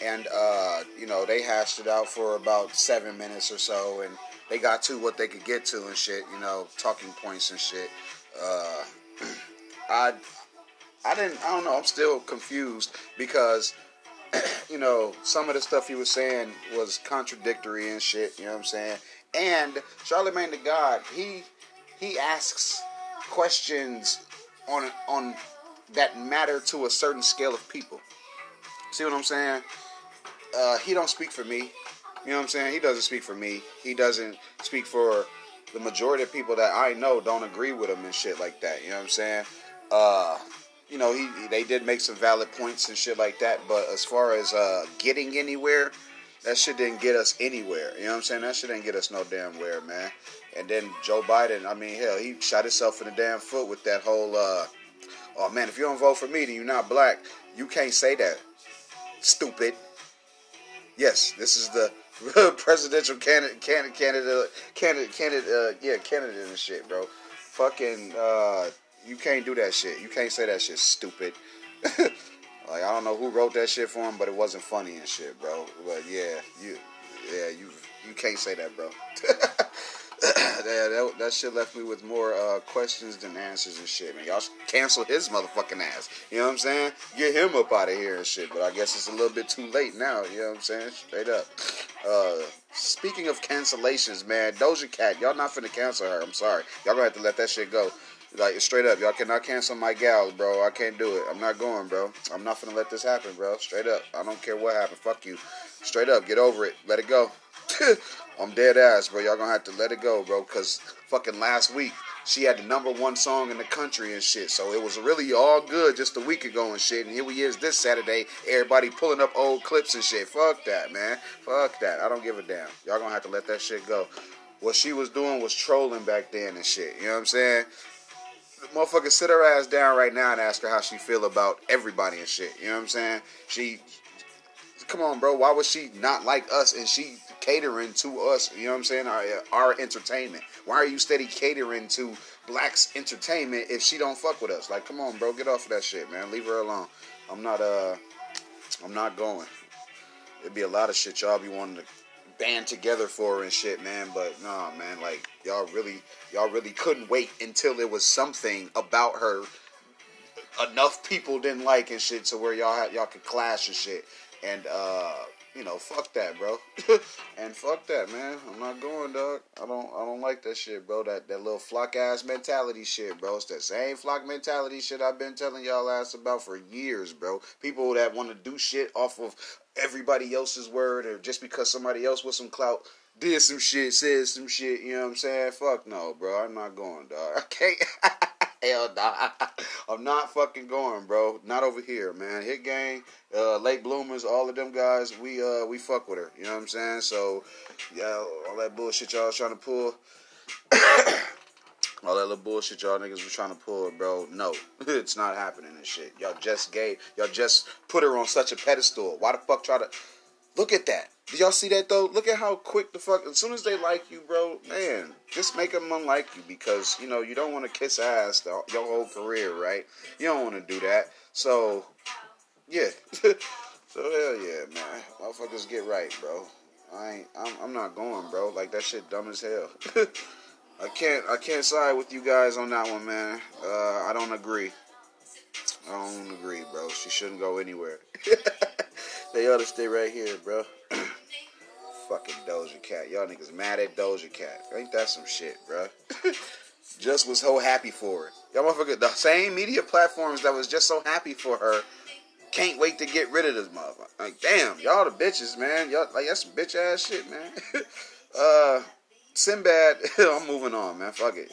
and, 0.00 0.26
uh, 0.34 0.84
you 0.98 1.06
know, 1.06 1.26
they 1.26 1.42
hashed 1.42 1.80
it 1.80 1.86
out 1.86 2.08
for 2.08 2.36
about 2.36 2.74
seven 2.74 3.18
minutes 3.18 3.52
or 3.52 3.58
so, 3.58 4.00
and 4.00 4.16
they 4.48 4.56
got 4.56 4.82
to 4.84 4.98
what 4.98 5.18
they 5.18 5.28
could 5.28 5.44
get 5.44 5.66
to 5.66 5.86
and 5.86 5.96
shit, 5.96 6.24
you 6.32 6.40
know, 6.40 6.66
talking 6.78 7.10
points 7.22 7.50
and 7.50 7.60
shit. 7.60 7.90
Uh, 8.42 8.84
I 9.90 10.14
I 11.04 11.14
didn't 11.14 11.44
I 11.44 11.50
don't 11.50 11.64
know, 11.64 11.76
I'm 11.76 11.84
still 11.84 12.20
confused 12.20 12.96
because 13.18 13.74
you 14.70 14.78
know, 14.78 15.12
some 15.22 15.48
of 15.48 15.54
the 15.54 15.60
stuff 15.60 15.88
he 15.88 15.94
was 15.94 16.10
saying 16.10 16.50
was 16.74 16.98
contradictory 17.04 17.90
and 17.92 18.00
shit. 18.00 18.38
You 18.38 18.46
know 18.46 18.52
what 18.52 18.58
I'm 18.58 18.64
saying? 18.64 18.98
And 19.34 19.82
Charlemagne 20.04 20.50
the 20.50 20.58
God, 20.58 21.00
he 21.14 21.42
he 21.98 22.18
asks 22.18 22.82
questions 23.30 24.20
on 24.68 24.90
on 25.08 25.34
that 25.94 26.18
matter 26.18 26.60
to 26.60 26.86
a 26.86 26.90
certain 26.90 27.22
scale 27.22 27.54
of 27.54 27.66
people. 27.68 28.00
See 28.92 29.04
what 29.04 29.12
I'm 29.12 29.22
saying? 29.22 29.62
Uh, 30.56 30.78
he 30.78 30.92
don't 30.92 31.08
speak 31.08 31.30
for 31.30 31.44
me. 31.44 31.70
You 32.24 32.30
know 32.30 32.36
what 32.36 32.42
I'm 32.42 32.48
saying? 32.48 32.72
He 32.72 32.78
doesn't 32.78 33.02
speak 33.02 33.22
for 33.22 33.34
me. 33.34 33.62
He 33.82 33.94
doesn't 33.94 34.36
speak 34.62 34.86
for 34.86 35.24
the 35.72 35.80
majority 35.80 36.22
of 36.22 36.32
people 36.32 36.54
that 36.56 36.72
I 36.74 36.92
know 36.92 37.20
don't 37.20 37.42
agree 37.42 37.72
with 37.72 37.90
him 37.90 38.04
and 38.04 38.14
shit 38.14 38.38
like 38.38 38.60
that. 38.60 38.82
You 38.84 38.90
know 38.90 38.96
what 38.96 39.02
I'm 39.02 39.08
saying? 39.08 39.44
Uh, 39.90 40.38
you 40.90 40.98
know, 40.98 41.14
he 41.14 41.28
they 41.48 41.64
did 41.64 41.86
make 41.86 42.00
some 42.00 42.16
valid 42.16 42.52
points 42.52 42.88
and 42.90 42.98
shit 42.98 43.18
like 43.18 43.38
that, 43.38 43.60
but 43.66 43.88
as 43.90 44.04
far 44.04 44.34
as 44.34 44.52
uh, 44.52 44.84
getting 44.98 45.38
anywhere, 45.38 45.90
that 46.44 46.58
shit 46.58 46.76
didn't 46.76 47.00
get 47.00 47.16
us 47.16 47.34
anywhere. 47.40 47.92
You 47.96 48.04
know 48.04 48.10
what 48.10 48.16
I'm 48.16 48.22
saying? 48.22 48.42
That 48.42 48.56
shit 48.56 48.70
didn't 48.70 48.84
get 48.84 48.96
us 48.96 49.10
no 49.10 49.24
damn 49.24 49.58
where, 49.58 49.80
man. 49.82 50.10
And 50.56 50.68
then 50.68 50.90
Joe 51.02 51.22
Biden, 51.22 51.66
I 51.66 51.74
mean, 51.74 51.94
hell, 51.94 52.18
he 52.18 52.40
shot 52.40 52.64
himself 52.64 53.00
in 53.00 53.08
the 53.08 53.14
damn 53.14 53.38
foot 53.38 53.68
with 53.68 53.82
that 53.84 54.02
whole, 54.02 54.36
uh, 54.36 54.66
oh 55.38 55.50
man, 55.50 55.68
if 55.68 55.78
you 55.78 55.84
don't 55.84 55.98
vote 55.98 56.18
for 56.18 56.26
me, 56.26 56.44
then 56.44 56.54
you're 56.54 56.64
not 56.64 56.88
black. 56.88 57.18
You 57.56 57.66
can't 57.66 57.92
say 57.92 58.14
that. 58.16 58.38
Stupid. 59.20 59.74
Yes, 60.96 61.32
this 61.38 61.56
is 61.56 61.68
the 61.70 61.90
presidential 62.58 63.16
candidate, 63.16 63.60
candidate, 63.60 63.94
candidate, 63.94 64.50
candidate, 64.74 65.12
candidate, 65.12 65.50
uh, 65.50 65.72
yeah, 65.80 65.96
candidate 65.98 66.48
and 66.48 66.58
shit, 66.58 66.88
bro. 66.88 67.04
Fucking, 67.04 68.12
uh, 68.18 68.70
you 69.06 69.16
can't 69.16 69.44
do 69.44 69.54
that 69.54 69.72
shit. 69.72 70.00
You 70.00 70.08
can't 70.08 70.30
say 70.30 70.46
that 70.46 70.60
shit, 70.60 70.78
stupid. 70.78 71.34
like 72.68 72.82
I 72.82 72.92
don't 72.92 73.04
know 73.04 73.16
who 73.16 73.30
wrote 73.30 73.54
that 73.54 73.68
shit 73.68 73.88
for 73.88 74.00
him, 74.00 74.16
but 74.18 74.28
it 74.28 74.34
wasn't 74.34 74.62
funny 74.62 74.96
and 74.96 75.06
shit, 75.06 75.40
bro. 75.40 75.66
But 75.86 76.02
yeah, 76.10 76.40
you, 76.62 76.78
yeah, 77.32 77.48
you, 77.48 77.70
you 78.06 78.14
can't 78.14 78.38
say 78.38 78.54
that, 78.54 78.76
bro. 78.76 78.90
that, 80.22 81.12
that 81.18 81.32
shit 81.32 81.54
left 81.54 81.76
me 81.76 81.82
with 81.82 82.04
more 82.04 82.34
uh, 82.34 82.60
questions 82.60 83.16
than 83.16 83.36
answers 83.36 83.78
and 83.78 83.88
shit, 83.88 84.14
man. 84.14 84.24
Y'all 84.24 84.40
cancel 84.68 85.04
his 85.04 85.28
motherfucking 85.28 85.80
ass. 85.80 86.08
You 86.30 86.38
know 86.38 86.44
what 86.44 86.52
I'm 86.52 86.58
saying? 86.58 86.92
Get 87.16 87.34
him 87.34 87.56
up 87.56 87.72
out 87.72 87.88
of 87.88 87.96
here 87.96 88.16
and 88.16 88.26
shit. 88.26 88.50
But 88.50 88.62
I 88.62 88.70
guess 88.70 88.94
it's 88.94 89.08
a 89.08 89.12
little 89.12 89.30
bit 89.30 89.48
too 89.48 89.66
late 89.72 89.96
now. 89.96 90.22
You 90.24 90.40
know 90.40 90.48
what 90.48 90.56
I'm 90.56 90.62
saying? 90.62 90.90
Straight 90.92 91.28
up. 91.28 91.46
Uh, 92.08 92.36
speaking 92.72 93.28
of 93.28 93.40
cancellations, 93.42 94.26
man, 94.26 94.52
Doja 94.54 94.90
Cat, 94.90 95.20
y'all 95.20 95.34
not 95.34 95.50
finna 95.50 95.72
cancel 95.72 96.08
her. 96.08 96.20
I'm 96.22 96.32
sorry. 96.32 96.62
Y'all 96.84 96.94
gonna 96.94 97.04
have 97.04 97.14
to 97.14 97.20
let 97.20 97.36
that 97.38 97.50
shit 97.50 97.72
go. 97.72 97.90
Like 98.38 98.58
straight 98.60 98.86
up, 98.86 98.98
y'all 98.98 99.12
cannot 99.12 99.42
cancel 99.42 99.76
my 99.76 99.92
gals, 99.92 100.32
bro. 100.32 100.66
I 100.66 100.70
can't 100.70 100.96
do 100.98 101.16
it. 101.16 101.24
I'm 101.30 101.40
not 101.40 101.58
going, 101.58 101.88
bro. 101.88 102.10
I'm 102.32 102.42
not 102.42 102.60
gonna 102.62 102.76
let 102.76 102.88
this 102.88 103.02
happen, 103.02 103.32
bro. 103.36 103.56
Straight 103.58 103.86
up. 103.86 104.02
I 104.14 104.22
don't 104.22 104.40
care 104.40 104.56
what 104.56 104.74
happened. 104.74 104.98
Fuck 104.98 105.26
you. 105.26 105.36
Straight 105.82 106.08
up, 106.08 106.26
get 106.26 106.38
over 106.38 106.64
it. 106.64 106.74
Let 106.86 106.98
it 106.98 107.08
go. 107.08 107.30
I'm 108.40 108.50
dead 108.52 108.76
ass, 108.76 109.08
bro. 109.08 109.20
Y'all 109.20 109.36
gonna 109.36 109.52
have 109.52 109.64
to 109.64 109.72
let 109.72 109.92
it 109.92 110.00
go, 110.00 110.22
bro. 110.22 110.42
Cause 110.44 110.80
fucking 111.08 111.38
last 111.38 111.74
week 111.74 111.92
she 112.24 112.44
had 112.44 112.58
the 112.58 112.62
number 112.62 112.90
one 112.92 113.16
song 113.16 113.50
in 113.50 113.58
the 113.58 113.64
country 113.64 114.14
and 114.14 114.22
shit. 114.22 114.50
So 114.50 114.72
it 114.72 114.82
was 114.82 114.98
really 114.98 115.32
all 115.32 115.60
good 115.60 115.96
just 115.96 116.16
a 116.16 116.20
week 116.20 116.44
ago 116.44 116.72
and 116.72 116.80
shit. 116.80 117.06
And 117.06 117.14
here 117.14 117.24
we 117.24 117.42
is 117.42 117.56
this 117.56 117.76
Saturday, 117.76 118.26
everybody 118.48 118.90
pulling 118.90 119.20
up 119.20 119.32
old 119.36 119.62
clips 119.64 119.94
and 119.94 120.04
shit. 120.04 120.28
Fuck 120.28 120.64
that, 120.64 120.92
man. 120.92 121.18
Fuck 121.44 121.80
that. 121.80 122.00
I 122.00 122.08
don't 122.08 122.22
give 122.22 122.38
a 122.38 122.42
damn. 122.42 122.68
Y'all 122.86 122.98
gonna 122.98 123.12
have 123.12 123.22
to 123.24 123.28
let 123.28 123.46
that 123.48 123.60
shit 123.60 123.86
go. 123.86 124.06
What 124.60 124.76
she 124.76 124.92
was 124.92 125.08
doing 125.08 125.42
was 125.42 125.52
trolling 125.52 126.04
back 126.04 126.30
then 126.30 126.54
and 126.54 126.64
shit. 126.64 126.94
You 127.00 127.08
know 127.08 127.14
what 127.14 127.18
I'm 127.18 127.26
saying? 127.26 127.64
Motherfucker 128.68 129.10
sit 129.10 129.30
her 129.30 129.44
ass 129.44 129.66
down 129.66 129.96
right 129.96 130.14
now 130.14 130.32
and 130.32 130.40
ask 130.40 130.62
her 130.62 130.68
how 130.68 130.80
she 130.80 130.96
feel 130.96 131.24
about 131.24 131.58
everybody 131.68 132.18
and 132.18 132.28
shit. 132.28 132.52
You 132.60 132.68
know 132.68 132.74
what 132.74 132.82
I'm 132.82 132.88
saying? 132.88 133.22
She, 133.48 133.80
come 134.88 135.00
on, 135.00 135.20
bro. 135.20 135.34
Why 135.34 135.52
was 135.52 135.68
she 135.68 135.90
not 136.00 136.24
like 136.24 136.46
us 136.52 136.74
and 136.74 136.86
she 136.86 137.16
catering 137.40 137.92
to 137.94 138.20
us? 138.20 138.54
You 138.56 138.64
know 138.64 138.70
what 138.70 138.78
I'm 138.78 138.84
saying? 138.84 139.06
Our, 139.06 139.24
our 139.52 139.80
entertainment. 139.80 140.44
Why 140.64 140.76
are 140.76 140.86
you 140.86 140.98
steady 140.98 141.26
catering 141.26 141.88
to 141.88 142.14
blacks 142.46 142.92
entertainment 142.96 143.66
if 143.68 143.82
she 143.82 143.98
don't 143.98 144.16
fuck 144.16 144.40
with 144.40 144.50
us? 144.50 144.70
Like, 144.70 144.86
come 144.86 145.00
on, 145.00 145.18
bro. 145.18 145.32
Get 145.32 145.48
off 145.48 145.64
of 145.64 145.70
that 145.70 145.84
shit, 145.84 146.10
man. 146.10 146.30
Leave 146.30 146.46
her 146.46 146.60
alone. 146.60 146.86
I'm 147.30 147.42
not 147.42 147.60
uh, 147.60 147.96
I'm 148.84 148.94
not 148.94 149.16
going. 149.16 149.46
It'd 150.40 150.54
be 150.54 150.62
a 150.62 150.68
lot 150.68 150.88
of 150.88 150.96
shit 150.96 151.20
y'all 151.22 151.38
be 151.38 151.48
wanting 151.48 151.76
to 151.76 151.82
band 152.38 152.66
together 152.66 153.06
for 153.06 153.42
and 153.42 153.52
shit, 153.52 153.82
man. 153.82 154.08
But 154.14 154.34
nah, 154.42 154.70
man, 154.78 155.00
like 155.00 155.28
y'all 155.44 155.66
really, 155.66 156.02
y'all 156.32 156.50
really 156.50 156.70
couldn't 156.70 157.10
wait 157.10 157.30
until 157.40 157.74
there 157.74 157.88
was 157.88 158.04
something 158.04 158.70
about 158.74 159.16
her 159.16 159.42
enough 160.70 161.08
people 161.08 161.38
didn't 161.38 161.64
like 161.64 161.90
and 161.90 162.00
shit, 162.00 162.24
to 162.26 162.36
where 162.36 162.52
y'all 162.52 162.74
had, 162.74 162.92
y'all 162.92 163.06
could 163.06 163.24
clash 163.24 163.68
and 163.68 163.76
shit. 163.76 164.04
And 164.44 164.66
uh, 164.70 165.14
you 165.54 165.64
know, 165.64 165.76
fuck 165.76 166.12
that, 166.14 166.38
bro. 166.38 166.58
and 167.38 167.54
fuck 167.54 167.86
that, 167.86 168.10
man. 168.10 168.38
I'm 168.50 168.60
not 168.60 168.80
going, 168.80 169.12
dog. 169.12 169.40
I 169.62 169.66
don't, 169.66 169.90
I 169.94 170.04
don't 170.04 170.20
like 170.20 170.42
that 170.42 170.56
shit, 170.56 170.86
bro. 170.86 171.02
That 171.02 171.28
that 171.28 171.42
little 171.42 171.58
flock 171.58 171.96
ass 171.96 172.24
mentality 172.24 172.84
shit, 172.84 173.20
bro. 173.20 173.36
It's 173.36 173.44
that 173.46 173.62
same 173.62 173.96
flock 173.96 174.26
mentality 174.26 174.80
shit 174.80 175.02
I've 175.02 175.18
been 175.18 175.34
telling 175.34 175.64
y'all 175.64 175.90
ass 175.90 176.14
about 176.14 176.42
for 176.42 176.56
years, 176.56 177.12
bro. 177.12 177.40
People 177.60 177.94
that 177.94 178.14
want 178.14 178.28
to 178.28 178.34
do 178.34 178.58
shit 178.58 178.90
off 178.94 179.18
of 179.20 179.34
everybody 179.82 180.34
else's 180.34 180.68
word 180.68 181.06
or 181.06 181.18
just 181.18 181.40
because 181.40 181.70
somebody 181.70 182.04
else 182.04 182.24
with 182.24 182.34
some 182.34 182.48
clout 182.48 182.86
did 183.18 183.40
some 183.40 183.58
shit, 183.58 183.94
said 183.94 184.26
some 184.26 184.48
shit, 184.48 184.80
you 184.82 184.94
know 184.94 185.02
what 185.02 185.08
I'm 185.10 185.16
saying? 185.16 185.52
Fuck 185.52 185.86
no, 185.86 186.14
bro. 186.18 186.44
I'm 186.44 186.54
not 186.54 186.74
going, 186.74 187.06
dog. 187.08 187.32
I 187.36 187.40
can't. 187.48 187.78
Hell 188.62 188.90
nah. 188.94 189.28
I'm 189.88 190.04
not 190.04 190.32
fucking 190.32 190.68
going, 190.68 191.06
bro. 191.06 191.40
Not 191.44 191.64
over 191.64 191.80
here, 191.80 192.12
man. 192.12 192.42
Hit 192.42 192.64
gang, 192.64 193.02
uh, 193.36 193.58
late 193.58 193.82
bloomers, 193.82 194.24
all 194.24 194.48
of 194.48 194.54
them 194.54 194.72
guys, 194.72 195.18
we 195.18 195.42
uh 195.42 195.66
we 195.66 195.78
fuck 195.78 196.08
with 196.08 196.18
her. 196.18 196.30
You 196.36 196.44
know 196.44 196.54
what 196.54 196.62
I'm 196.62 196.68
saying? 196.68 197.00
So 197.00 197.44
yeah, 197.94 198.24
all 198.48 198.56
that 198.58 198.76
bullshit 198.76 199.12
y'all 199.12 199.32
trying 199.32 199.50
to 199.50 199.56
pull. 199.56 199.94
all 202.04 202.14
that 202.14 202.22
little 202.22 202.36
bullshit 202.36 202.82
y'all 202.82 202.98
niggas 202.98 203.24
were 203.24 203.30
trying 203.30 203.50
to 203.50 203.56
pull, 203.56 203.90
bro. 203.90 204.28
No, 204.30 204.54
it's 204.86 205.16
not 205.16 205.36
happening 205.36 205.72
and 205.76 205.86
shit. 205.86 206.12
Y'all 206.20 206.34
just 206.40 206.72
gave, 206.72 206.98
y'all 207.16 207.28
just 207.28 207.68
put 207.88 208.04
her 208.04 208.16
on 208.16 208.26
such 208.26 208.52
a 208.52 208.56
pedestal. 208.56 209.16
Why 209.18 209.32
the 209.32 209.38
fuck 209.38 209.64
try 209.64 209.78
to 209.78 209.88
look 210.56 210.72
at 210.72 210.86
that? 210.86 211.08
Did 211.26 211.40
y'all 211.40 211.52
see 211.52 211.68
that 211.68 211.88
though? 211.88 212.06
Look 212.12 212.28
at 212.28 212.38
how 212.38 212.56
quick 212.56 212.92
the 212.92 212.98
fuck. 212.98 213.26
As 213.26 213.38
soon 213.38 213.52
as 213.52 213.62
they 213.62 213.78
like 213.78 214.10
you, 214.10 214.20
bro, 214.26 214.58
man, 214.68 215.12
just 215.30 215.56
make 215.56 215.72
them 215.72 215.90
unlike 215.90 216.28
you 216.36 216.42
because 216.46 216.98
you 217.00 217.08
know 217.08 217.20
you 217.20 217.34
don't 217.34 217.52
want 217.52 217.64
to 217.64 217.70
kiss 217.70 217.98
ass 217.98 218.40
the, 218.40 218.60
your 218.72 218.84
whole 218.84 219.06
career, 219.06 219.54
right? 219.54 219.86
You 220.18 220.26
don't 220.26 220.44
want 220.44 220.66
to 220.66 220.72
do 220.72 220.80
that. 220.86 221.06
So, 221.32 221.86
yeah. 222.68 222.88
so 223.12 223.32
hell 223.96 224.36
yeah, 224.36 224.64
man, 224.74 225.00
motherfuckers 225.20 225.68
get 225.68 225.86
right, 225.86 226.14
bro. 226.20 226.44
I 226.94 227.10
ain't. 227.10 227.26
I'm, 227.38 227.54
I'm 227.62 227.72
not 227.72 227.94
going, 227.94 228.30
bro. 228.30 228.50
Like 228.54 228.70
that 228.72 228.82
shit 228.82 229.08
dumb 229.08 229.28
as 229.28 229.40
hell. 229.40 229.70
I 230.82 230.88
can't 230.88 231.24
I 231.30 231.36
can't 231.36 231.64
side 231.64 231.92
with 231.92 232.12
you 232.12 232.24
guys 232.24 232.56
on 232.56 232.70
that 232.70 232.90
one, 232.90 233.06
man. 233.06 233.40
Uh, 233.64 234.04
I 234.04 234.10
don't 234.12 234.32
agree. 234.32 234.72
I 235.88 235.92
don't 235.92 236.32
agree, 236.32 236.62
bro. 236.72 236.88
She 236.88 237.08
shouldn't 237.08 237.40
go 237.40 237.58
anywhere. 237.58 238.00
they 239.32 239.48
ought 239.48 239.60
to 239.60 239.66
stay 239.66 239.86
right 239.86 240.12
here, 240.12 240.36
bro. 240.44 240.64
Fucking 242.08 242.34
Doja 242.46 242.82
Cat. 242.82 243.10
Y'all 243.10 243.26
niggas 243.26 243.52
mad 243.52 243.80
at 243.80 243.96
Doja 243.96 244.32
Cat. 244.32 244.64
Ain't 244.76 244.92
that 244.92 245.08
some 245.08 245.26
shit, 245.26 245.56
bro? 245.66 245.86
just 246.98 247.28
was 247.28 247.40
so 247.40 247.58
happy 247.58 247.90
for 247.90 248.26
it. 248.26 248.32
Y'all 248.54 248.64
motherfucker, 248.64 248.98
the 248.98 249.08
same 249.08 249.54
media 249.54 249.82
platforms 249.82 250.42
that 250.42 250.52
was 250.52 250.66
just 250.66 250.86
so 250.86 251.02
happy 251.04 251.32
for 251.32 251.56
her 251.56 251.82
can't 252.52 252.78
wait 252.78 252.98
to 252.98 253.06
get 253.06 253.32
rid 253.32 253.46
of 253.46 253.54
this 253.54 253.68
motherfucker. 253.68 254.20
Like, 254.20 254.40
damn, 254.40 254.78
y'all 254.78 255.04
the 255.04 255.10
bitches, 255.10 255.58
man. 255.58 255.90
Y'all 255.90 256.06
like 256.14 256.26
that's 256.26 256.44
some 256.44 256.52
bitch 256.52 256.76
ass 256.76 257.06
shit, 257.06 257.28
man. 257.28 257.50
uh 258.38 258.82
Sinbad, 259.34 259.96
I'm 260.18 260.46
moving 260.46 260.74
on, 260.74 260.98
man. 260.98 261.12
Fuck 261.12 261.34
it. 261.36 261.50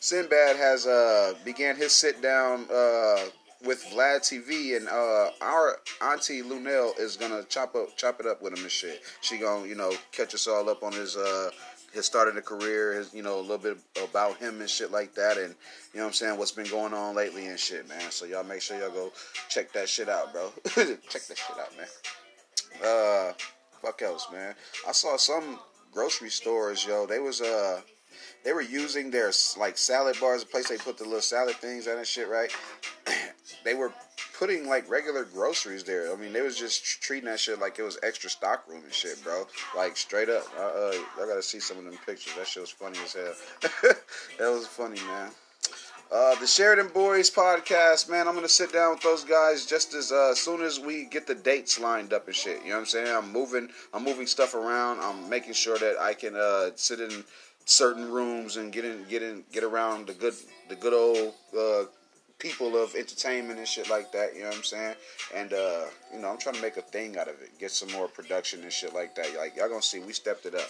Sinbad 0.00 0.56
has 0.56 0.86
uh 0.86 1.34
began 1.44 1.76
his 1.76 1.92
sit 1.92 2.20
down 2.22 2.66
uh 2.72 3.24
with 3.64 3.84
Vlad 3.86 4.20
TV, 4.20 4.76
and 4.76 4.88
uh 4.88 5.30
our 5.40 5.78
auntie 6.02 6.42
Lunel 6.42 6.92
is 6.98 7.16
gonna 7.16 7.42
chop 7.44 7.74
up 7.74 7.96
chop 7.96 8.20
it 8.20 8.26
up 8.26 8.42
with 8.42 8.52
him 8.52 8.62
and 8.62 8.70
shit. 8.70 9.02
She 9.20 9.38
gonna 9.38 9.66
you 9.66 9.74
know 9.74 9.92
catch 10.12 10.34
us 10.34 10.46
all 10.46 10.68
up 10.68 10.82
on 10.82 10.92
his 10.92 11.16
uh 11.16 11.50
his 11.92 12.06
start 12.06 12.28
of 12.28 12.34
the 12.34 12.42
career, 12.42 12.94
his 12.94 13.12
you 13.12 13.22
know 13.22 13.38
a 13.38 13.42
little 13.42 13.58
bit 13.58 13.78
about 14.02 14.36
him 14.36 14.60
and 14.60 14.70
shit 14.70 14.90
like 14.92 15.14
that, 15.14 15.38
and 15.38 15.54
you 15.92 15.98
know 15.98 16.04
what 16.04 16.08
I'm 16.08 16.12
saying 16.12 16.38
what's 16.38 16.52
been 16.52 16.68
going 16.68 16.94
on 16.94 17.14
lately 17.14 17.46
and 17.46 17.58
shit, 17.58 17.88
man. 17.88 18.10
So 18.10 18.26
y'all 18.26 18.44
make 18.44 18.62
sure 18.62 18.78
y'all 18.78 18.90
go 18.90 19.12
check 19.48 19.72
that 19.72 19.88
shit 19.88 20.08
out, 20.08 20.32
bro. 20.32 20.52
check 20.64 21.22
that 21.22 21.38
shit 21.38 21.58
out, 21.58 21.76
man. 21.76 21.86
Uh, 22.84 23.32
fuck 23.82 24.02
else, 24.02 24.28
man. 24.32 24.54
I 24.86 24.92
saw 24.92 25.16
some 25.16 25.58
grocery 25.92 26.30
stores, 26.30 26.86
yo, 26.86 27.06
they 27.06 27.18
was 27.18 27.40
uh 27.40 27.80
they 28.44 28.52
were 28.52 28.62
using 28.62 29.10
their 29.10 29.32
like 29.58 29.76
salad 29.76 30.16
bars, 30.20 30.44
the 30.44 30.50
place 30.50 30.68
they 30.68 30.76
put 30.76 30.98
the 30.98 31.04
little 31.04 31.20
salad 31.20 31.56
things 31.56 31.86
and 31.86 32.06
shit, 32.06 32.28
right? 32.28 32.54
they 33.64 33.74
were 33.74 33.92
putting 34.38 34.68
like 34.68 34.88
regular 34.88 35.24
groceries 35.24 35.84
there. 35.84 36.12
I 36.12 36.16
mean, 36.16 36.32
they 36.32 36.42
was 36.42 36.56
just 36.56 36.84
treating 37.02 37.28
that 37.28 37.40
shit 37.40 37.60
like 37.60 37.78
it 37.78 37.82
was 37.82 37.98
extra 38.02 38.30
stock 38.30 38.64
room 38.68 38.82
and 38.84 38.92
shit, 38.92 39.22
bro. 39.22 39.46
Like 39.76 39.96
straight 39.96 40.28
up. 40.28 40.44
I, 40.56 40.62
uh, 40.62 40.94
I 41.22 41.26
gotta 41.26 41.42
see 41.42 41.60
some 41.60 41.78
of 41.78 41.84
them 41.84 41.98
pictures. 42.06 42.34
That 42.36 42.46
shit 42.46 42.62
was 42.62 42.70
funny 42.70 42.98
as 43.04 43.14
hell. 43.14 43.34
that 44.38 44.50
was 44.50 44.66
funny, 44.66 45.00
man. 45.00 45.30
Uh, 46.10 46.34
the 46.36 46.46
Sheridan 46.46 46.88
Boys 46.88 47.30
podcast, 47.30 48.08
man. 48.08 48.28
I'm 48.28 48.34
gonna 48.34 48.48
sit 48.48 48.72
down 48.72 48.92
with 48.92 49.02
those 49.02 49.24
guys 49.24 49.66
just 49.66 49.92
as 49.92 50.10
uh, 50.10 50.34
soon 50.34 50.62
as 50.62 50.80
we 50.80 51.04
get 51.04 51.26
the 51.26 51.34
dates 51.34 51.78
lined 51.78 52.14
up 52.14 52.26
and 52.26 52.34
shit. 52.34 52.62
You 52.62 52.70
know 52.70 52.76
what 52.76 52.80
I'm 52.80 52.86
saying? 52.86 53.14
I'm 53.14 53.30
moving, 53.30 53.68
I'm 53.92 54.04
moving 54.04 54.26
stuff 54.26 54.54
around. 54.54 55.00
I'm 55.00 55.28
making 55.28 55.52
sure 55.52 55.76
that 55.76 55.96
I 56.00 56.14
can 56.14 56.34
uh, 56.34 56.70
sit 56.76 57.00
in 57.00 57.24
certain 57.66 58.10
rooms 58.10 58.56
and 58.56 58.72
get 58.72 58.86
in, 58.86 59.04
get 59.10 59.22
in, 59.22 59.44
get 59.52 59.64
around 59.64 60.06
the 60.06 60.14
good, 60.14 60.32
the 60.70 60.76
good 60.76 60.94
old 60.94 61.34
uh, 61.54 61.84
people 62.38 62.80
of 62.80 62.94
entertainment 62.94 63.58
and 63.58 63.68
shit 63.68 63.90
like 63.90 64.12
that. 64.12 64.34
You 64.34 64.42
know 64.42 64.48
what 64.48 64.58
I'm 64.58 64.64
saying? 64.64 64.94
And 65.34 65.52
uh, 65.52 65.84
you 66.12 66.20
know, 66.20 66.28
I'm 66.28 66.38
trying 66.38 66.56
to 66.56 66.62
make 66.62 66.76
a 66.76 66.82
thing 66.82 67.18
out 67.18 67.28
of 67.28 67.40
it, 67.42 67.58
get 67.58 67.70
some 67.70 67.90
more 67.92 68.08
production 68.08 68.62
and 68.62 68.72
shit 68.72 68.94
like 68.94 69.14
that. 69.16 69.36
Like 69.36 69.56
y'all 69.56 69.68
gonna 69.68 69.82
see, 69.82 70.00
we 70.00 70.12
stepped 70.12 70.46
it 70.46 70.54
up. 70.54 70.68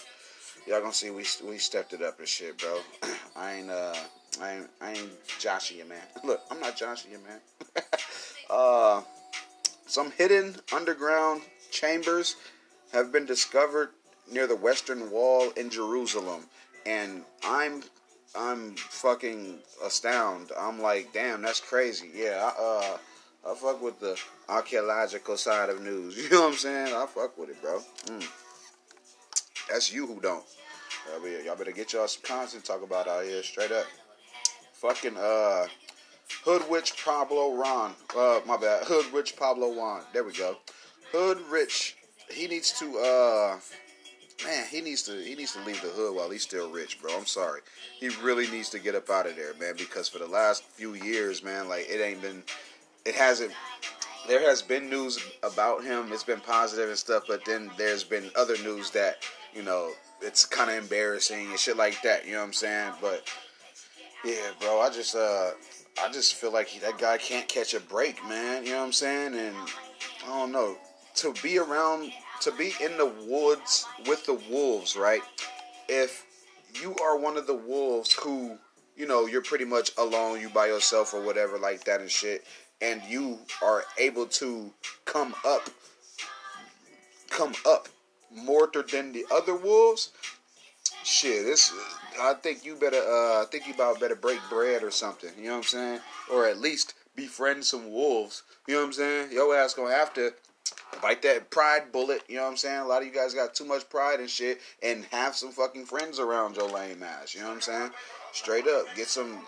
Y'all 0.67 0.81
gonna 0.81 0.93
see, 0.93 1.09
we 1.09 1.25
we 1.47 1.57
stepped 1.57 1.93
it 1.93 2.01
up 2.01 2.19
and 2.19 2.27
shit, 2.27 2.57
bro. 2.57 2.79
I 3.35 3.53
ain't 3.53 3.69
uh. 3.69 3.95
I 4.41 4.53
ain't, 4.53 4.67
I 4.79 4.91
ain't 4.91 5.09
joshing 5.39 5.79
you, 5.79 5.85
man. 5.85 6.03
Look, 6.23 6.41
I'm 6.51 6.59
not 6.59 6.77
joshing 6.77 7.11
you, 7.11 7.17
man. 7.27 7.39
uh, 8.49 9.01
some 9.87 10.11
hidden 10.11 10.55
underground 10.73 11.41
chambers 11.71 12.35
have 12.93 13.11
been 13.11 13.25
discovered 13.25 13.89
near 14.31 14.47
the 14.47 14.55
Western 14.55 15.09
Wall 15.09 15.49
in 15.57 15.69
Jerusalem, 15.69 16.43
and 16.85 17.23
I'm 17.43 17.83
I'm 18.35 18.75
fucking 18.75 19.59
astounded. 19.83 20.51
I'm 20.57 20.81
like, 20.81 21.13
damn, 21.13 21.41
that's 21.41 21.59
crazy. 21.59 22.09
Yeah, 22.13 22.51
I, 22.57 22.61
uh, 22.61 22.97
I 23.51 23.55
fuck 23.55 23.81
with 23.81 23.99
the 23.99 24.19
archaeological 24.47 25.37
side 25.37 25.69
of 25.69 25.81
news. 25.81 26.17
You 26.23 26.29
know 26.29 26.41
what 26.41 26.49
I'm 26.49 26.55
saying? 26.55 26.95
I 26.95 27.05
fuck 27.05 27.37
with 27.37 27.49
it, 27.49 27.61
bro. 27.61 27.81
Mm. 28.05 28.27
That's 29.69 29.91
you 29.91 30.07
who 30.07 30.19
don't. 30.19 30.43
Y'all 31.09 31.21
better, 31.21 31.41
y'all 31.41 31.55
better 31.55 31.71
get 31.71 31.93
y'all 31.93 32.07
some 32.07 32.23
content 32.23 32.65
talk 32.65 32.83
about 32.83 33.07
out 33.07 33.23
here, 33.23 33.41
straight 33.43 33.71
up 33.71 33.85
fucking 34.79 35.17
uh 35.17 35.67
Hood 36.45 36.63
Rich 36.69 37.03
Pablo 37.03 37.53
Ron. 37.53 37.93
Uh 38.15 38.39
my 38.45 38.55
bad. 38.55 38.83
Hood 38.85 39.11
Rich 39.13 39.35
Pablo 39.35 39.73
Juan. 39.73 40.03
There 40.13 40.23
we 40.23 40.31
go. 40.31 40.55
Hood 41.11 41.39
Rich. 41.49 41.97
He 42.31 42.47
needs 42.47 42.71
to 42.79 42.97
uh 42.97 43.59
man, 44.45 44.65
he 44.69 44.81
needs 44.81 45.03
to 45.03 45.13
he 45.13 45.35
needs 45.35 45.53
to 45.53 45.63
leave 45.63 45.81
the 45.81 45.89
hood 45.89 46.15
while 46.15 46.29
he's 46.29 46.43
still 46.43 46.69
rich, 46.69 47.01
bro. 47.01 47.15
I'm 47.15 47.25
sorry. 47.25 47.61
He 47.99 48.09
really 48.21 48.47
needs 48.49 48.69
to 48.69 48.79
get 48.79 48.95
up 48.95 49.09
out 49.09 49.27
of 49.27 49.35
there, 49.35 49.53
man, 49.59 49.75
because 49.77 50.09
for 50.09 50.19
the 50.19 50.27
last 50.27 50.63
few 50.63 50.93
years, 50.93 51.43
man, 51.43 51.67
like 51.67 51.87
it 51.89 52.01
ain't 52.01 52.21
been 52.21 52.43
it 53.05 53.15
hasn't 53.15 53.51
there 54.27 54.41
has 54.41 54.61
been 54.61 54.89
news 54.89 55.19
about 55.43 55.83
him. 55.83 56.11
It's 56.11 56.23
been 56.23 56.41
positive 56.41 56.89
and 56.89 56.97
stuff, 56.97 57.23
but 57.27 57.45
then 57.45 57.71
there's 57.77 58.03
been 58.03 58.29
other 58.35 58.57
news 58.63 58.91
that, 58.91 59.23
you 59.55 59.63
know, 59.63 59.91
it's 60.21 60.45
kind 60.45 60.69
of 60.69 60.77
embarrassing 60.77 61.49
and 61.49 61.57
shit 61.57 61.77
like 61.77 62.01
that, 62.03 62.25
you 62.25 62.33
know 62.33 62.39
what 62.39 62.45
I'm 62.45 62.53
saying? 62.53 62.93
But 63.01 63.27
yeah, 64.23 64.51
bro. 64.59 64.81
I 64.81 64.89
just 64.89 65.15
uh, 65.15 65.51
I 66.03 66.11
just 66.11 66.35
feel 66.35 66.51
like 66.51 66.79
that 66.81 66.97
guy 66.97 67.17
can't 67.17 67.47
catch 67.47 67.73
a 67.73 67.79
break, 67.79 68.23
man. 68.27 68.65
You 68.65 68.71
know 68.71 68.79
what 68.79 68.85
I'm 68.85 68.93
saying? 68.93 69.35
And 69.35 69.55
I 70.25 70.27
don't 70.27 70.51
know 70.51 70.77
to 71.15 71.33
be 71.41 71.57
around, 71.57 72.11
to 72.41 72.51
be 72.51 72.73
in 72.81 72.97
the 72.97 73.11
woods 73.27 73.85
with 74.07 74.25
the 74.25 74.39
wolves, 74.49 74.95
right? 74.95 75.21
If 75.87 76.25
you 76.81 76.95
are 76.95 77.17
one 77.17 77.37
of 77.37 77.47
the 77.47 77.55
wolves 77.55 78.13
who, 78.13 78.57
you 78.95 79.07
know, 79.07 79.25
you're 79.25 79.41
pretty 79.41 79.65
much 79.65 79.91
alone, 79.97 80.41
you 80.41 80.49
by 80.49 80.67
yourself 80.67 81.13
or 81.13 81.21
whatever 81.21 81.57
like 81.57 81.83
that 81.85 82.01
and 82.01 82.09
shit, 82.09 82.45
and 82.81 83.01
you 83.07 83.39
are 83.61 83.83
able 83.97 84.25
to 84.25 84.71
come 85.05 85.35
up, 85.45 85.69
come 87.29 87.53
up 87.65 87.89
more 88.33 88.69
than 88.91 89.11
the 89.11 89.25
other 89.31 89.55
wolves. 89.55 90.11
Shit, 91.03 91.45
this 91.45 91.73
I 92.21 92.33
think 92.33 92.65
you 92.65 92.75
better. 92.75 92.97
Uh, 92.97 93.41
I 93.41 93.45
think 93.49 93.67
you 93.67 93.73
about 93.73 93.99
better 93.99 94.15
break 94.15 94.39
bread 94.49 94.83
or 94.83 94.91
something. 94.91 95.31
You 95.37 95.45
know 95.45 95.51
what 95.51 95.57
I'm 95.57 95.63
saying? 95.63 95.99
Or 96.31 96.45
at 96.45 96.59
least 96.59 96.93
befriend 97.15 97.63
some 97.63 97.91
wolves. 97.91 98.43
You 98.67 98.75
know 98.75 98.81
what 98.81 98.87
I'm 98.87 98.93
saying? 98.93 99.31
Your 99.31 99.55
ass 99.55 99.73
gonna 99.73 99.95
have 99.95 100.13
to 100.15 100.33
bite 101.01 101.21
that 101.23 101.49
pride 101.49 101.91
bullet. 101.91 102.23
You 102.27 102.37
know 102.37 102.43
what 102.43 102.51
I'm 102.51 102.57
saying? 102.57 102.81
A 102.81 102.87
lot 102.87 103.01
of 103.01 103.07
you 103.07 103.13
guys 103.13 103.33
got 103.33 103.53
too 103.53 103.65
much 103.65 103.89
pride 103.89 104.19
and 104.19 104.29
shit, 104.29 104.59
and 104.81 105.05
have 105.11 105.35
some 105.35 105.51
fucking 105.51 105.85
friends 105.85 106.19
around 106.19 106.55
your 106.55 106.69
lame 106.69 107.03
ass. 107.03 107.33
You 107.33 107.41
know 107.41 107.47
what 107.47 107.55
I'm 107.55 107.61
saying? 107.61 107.91
Straight 108.31 108.67
up, 108.67 108.85
get 108.95 109.07
some 109.07 109.39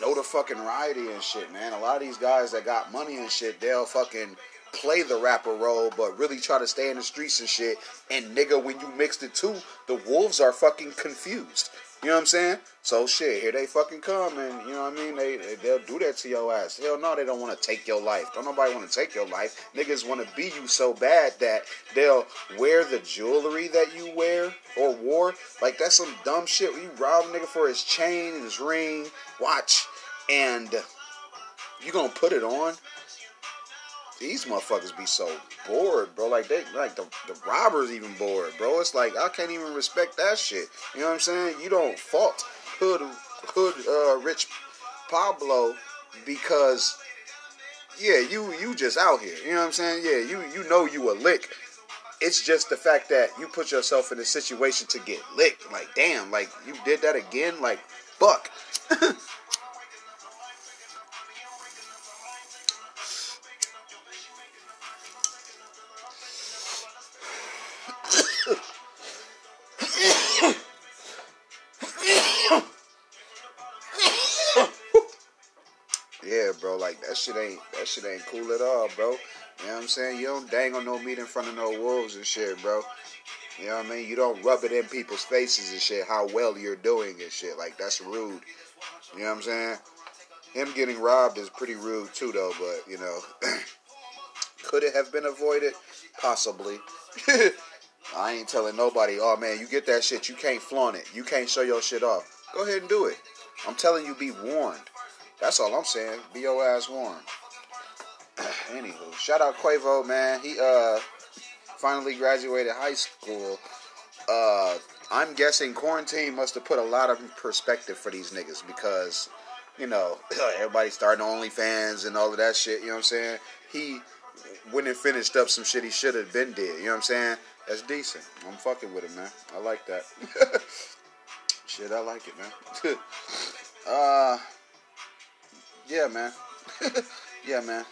know 0.00 0.14
the 0.14 0.22
fucking 0.22 0.58
righty 0.58 1.12
and 1.12 1.22
shit, 1.22 1.52
man. 1.52 1.72
A 1.72 1.78
lot 1.78 1.96
of 1.96 2.02
these 2.02 2.16
guys 2.16 2.52
that 2.52 2.64
got 2.64 2.92
money 2.92 3.18
and 3.18 3.30
shit, 3.30 3.60
they'll 3.60 3.86
fucking 3.86 4.36
play 4.72 5.02
the 5.02 5.16
rapper 5.16 5.54
role, 5.54 5.90
but 5.96 6.18
really 6.18 6.38
try 6.38 6.58
to 6.58 6.66
stay 6.66 6.90
in 6.90 6.96
the 6.96 7.02
streets 7.02 7.40
and 7.40 7.48
shit. 7.48 7.78
And 8.10 8.36
nigga, 8.36 8.62
when 8.62 8.78
you 8.80 8.88
mix 8.96 9.16
the 9.16 9.28
two, 9.28 9.56
the 9.86 10.00
wolves 10.06 10.40
are 10.40 10.52
fucking 10.52 10.92
confused. 10.92 11.70
You 12.02 12.08
know 12.08 12.14
what 12.14 12.20
I'm 12.20 12.26
saying? 12.26 12.58
So 12.82 13.06
shit, 13.06 13.42
here 13.42 13.50
they 13.50 13.66
fucking 13.66 14.00
come, 14.00 14.38
and 14.38 14.66
you 14.66 14.74
know 14.74 14.84
what 14.84 14.92
I 14.92 14.96
mean. 14.96 15.16
They, 15.16 15.38
they 15.38 15.54
they'll 15.56 15.80
do 15.80 15.98
that 15.98 16.16
to 16.18 16.28
your 16.28 16.54
ass. 16.54 16.78
Hell 16.78 17.00
no, 17.00 17.16
they 17.16 17.24
don't 17.24 17.40
want 17.40 17.60
to 17.60 17.66
take 17.66 17.88
your 17.88 18.00
life. 18.00 18.26
Don't 18.32 18.44
nobody 18.44 18.74
want 18.74 18.88
to 18.88 18.94
take 18.94 19.14
your 19.14 19.26
life. 19.26 19.68
Niggas 19.74 20.06
want 20.06 20.24
to 20.24 20.36
be 20.36 20.44
you 20.44 20.68
so 20.68 20.92
bad 20.94 21.32
that 21.40 21.62
they'll 21.94 22.26
wear 22.58 22.84
the 22.84 23.00
jewelry 23.00 23.66
that 23.68 23.96
you 23.96 24.14
wear 24.14 24.54
or 24.78 24.94
wore. 24.94 25.34
Like 25.60 25.78
that's 25.78 25.96
some 25.96 26.14
dumb 26.24 26.46
shit. 26.46 26.70
You 26.74 26.90
rob 26.98 27.24
a 27.24 27.28
nigga 27.28 27.46
for 27.46 27.66
his 27.66 27.82
chain, 27.82 28.42
his 28.42 28.60
ring, 28.60 29.06
watch, 29.40 29.86
and 30.30 30.72
you 31.84 31.92
gonna 31.92 32.08
put 32.10 32.32
it 32.32 32.44
on 32.44 32.74
these 34.20 34.46
motherfuckers 34.46 34.96
be 34.96 35.06
so 35.06 35.30
bored, 35.68 36.14
bro. 36.14 36.28
Like 36.28 36.48
they 36.48 36.62
like 36.74 36.96
the 36.96 37.06
the 37.26 37.38
robbers 37.46 37.90
even 37.90 38.12
bored, 38.18 38.52
bro. 38.58 38.80
It's 38.80 38.94
like 38.94 39.16
I 39.16 39.28
can't 39.28 39.50
even 39.50 39.74
respect 39.74 40.16
that 40.16 40.38
shit. 40.38 40.68
You 40.94 41.00
know 41.00 41.08
what 41.08 41.14
I'm 41.14 41.20
saying? 41.20 41.56
You 41.62 41.68
don't 41.68 41.98
fault 41.98 42.44
hood 42.78 43.02
hood 43.02 43.74
uh, 43.86 44.22
rich 44.24 44.48
Pablo 45.10 45.74
because 46.24 46.96
yeah, 48.00 48.20
you 48.20 48.52
you 48.54 48.74
just 48.74 48.96
out 48.98 49.20
here. 49.20 49.36
You 49.44 49.52
know 49.52 49.60
what 49.60 49.66
I'm 49.66 49.72
saying? 49.72 50.02
Yeah, 50.04 50.18
you 50.18 50.42
you 50.54 50.68
know 50.68 50.86
you 50.86 51.10
a 51.10 51.14
lick. 51.14 51.48
It's 52.20 52.42
just 52.42 52.70
the 52.70 52.76
fact 52.76 53.10
that 53.10 53.28
you 53.38 53.46
put 53.46 53.70
yourself 53.70 54.10
in 54.10 54.18
a 54.18 54.24
situation 54.24 54.86
to 54.88 54.98
get 55.00 55.20
licked. 55.36 55.70
Like 55.70 55.88
damn, 55.94 56.30
like 56.30 56.48
you 56.66 56.74
did 56.84 57.02
that 57.02 57.16
again. 57.16 57.60
Like 57.60 57.80
fuck. 58.18 58.50
that 77.16 77.22
shit 77.22 77.36
ain't 77.36 77.60
that 77.72 77.88
shit 77.88 78.04
ain't 78.04 78.26
cool 78.26 78.52
at 78.52 78.60
all, 78.60 78.88
bro. 78.94 79.12
You 79.12 79.66
know 79.68 79.74
what 79.74 79.82
I'm 79.82 79.88
saying? 79.88 80.20
You 80.20 80.26
don't 80.26 80.50
dang 80.50 80.74
on 80.74 80.84
no 80.84 80.98
meat 80.98 81.18
in 81.18 81.24
front 81.24 81.48
of 81.48 81.56
no 81.56 81.70
wolves 81.70 82.14
and 82.14 82.26
shit, 82.26 82.60
bro. 82.60 82.82
You 83.58 83.68
know 83.68 83.76
what 83.76 83.86
I 83.86 83.88
mean? 83.88 84.06
You 84.06 84.16
don't 84.16 84.44
rub 84.44 84.64
it 84.64 84.72
in 84.72 84.84
people's 84.84 85.22
faces 85.22 85.72
and 85.72 85.80
shit 85.80 86.06
how 86.06 86.28
well 86.34 86.58
you're 86.58 86.76
doing 86.76 87.16
and 87.22 87.32
shit. 87.32 87.56
Like 87.56 87.78
that's 87.78 88.02
rude. 88.02 88.42
You 89.14 89.20
know 89.20 89.30
what 89.30 89.36
I'm 89.36 89.42
saying? 89.42 89.76
Him 90.52 90.68
getting 90.74 91.00
robbed 91.00 91.38
is 91.38 91.48
pretty 91.48 91.74
rude 91.74 92.12
too 92.12 92.32
though, 92.32 92.52
but 92.58 92.90
you 92.90 92.98
know 92.98 93.18
could 94.64 94.82
it 94.82 94.94
have 94.94 95.10
been 95.10 95.24
avoided? 95.24 95.72
Possibly. 96.20 96.76
I 98.16 98.32
ain't 98.32 98.48
telling 98.48 98.76
nobody, 98.76 99.16
oh 99.20 99.38
man, 99.38 99.58
you 99.58 99.66
get 99.66 99.86
that 99.86 100.04
shit, 100.04 100.28
you 100.28 100.34
can't 100.34 100.60
flaunt 100.60 100.96
it. 100.96 101.08
You 101.14 101.24
can't 101.24 101.48
show 101.48 101.62
your 101.62 101.80
shit 101.80 102.02
off. 102.02 102.44
Go 102.54 102.64
ahead 102.64 102.80
and 102.82 102.88
do 102.90 103.06
it. 103.06 103.16
I'm 103.66 103.74
telling 103.74 104.04
you, 104.04 104.14
be 104.14 104.32
warned. 104.32 104.82
That's 105.40 105.60
all 105.60 105.74
I'm 105.74 105.84
saying. 105.84 106.20
Be 106.32 106.40
your 106.40 106.66
ass 106.66 106.88
warm. 106.88 107.18
Anywho, 108.72 109.14
shout 109.14 109.40
out 109.40 109.56
Quavo, 109.56 110.06
man. 110.06 110.40
He 110.40 110.58
uh 110.60 110.98
finally 111.78 112.14
graduated 112.16 112.72
high 112.72 112.94
school. 112.94 113.58
Uh, 114.28 114.76
I'm 115.10 115.34
guessing 115.34 115.72
quarantine 115.72 116.34
must 116.34 116.54
have 116.54 116.64
put 116.64 116.78
a 116.78 116.82
lot 116.82 117.10
of 117.10 117.18
perspective 117.36 117.96
for 117.96 118.10
these 118.10 118.32
niggas 118.32 118.66
because, 118.66 119.28
you 119.78 119.86
know, 119.86 120.18
everybody 120.56 120.90
starting 120.90 121.24
OnlyFans 121.24 122.06
and 122.06 122.16
all 122.16 122.30
of 122.30 122.38
that 122.38 122.56
shit. 122.56 122.80
You 122.80 122.88
know 122.88 122.92
what 122.94 122.98
I'm 122.98 123.02
saying? 123.04 123.38
He 123.72 124.00
went 124.72 124.88
and 124.88 124.96
finished 124.96 125.36
up 125.36 125.48
some 125.48 125.64
shit 125.64 125.84
he 125.84 125.90
should 125.90 126.14
have 126.14 126.32
been 126.32 126.52
did. 126.52 126.78
You 126.78 126.86
know 126.86 126.90
what 126.92 126.96
I'm 126.96 127.02
saying? 127.02 127.36
That's 127.68 127.82
decent. 127.82 128.24
I'm 128.48 128.56
fucking 128.56 128.92
with 128.94 129.04
it, 129.04 129.14
man. 129.14 129.30
I 129.54 129.60
like 129.60 129.86
that. 129.86 130.02
shit, 131.66 131.92
I 131.92 132.00
like 132.00 132.22
it, 132.26 132.34
man. 132.38 132.96
uh 133.88 134.38
yeah, 135.88 136.08
man. 136.08 136.32
yeah, 137.46 137.60
man. 137.60 137.84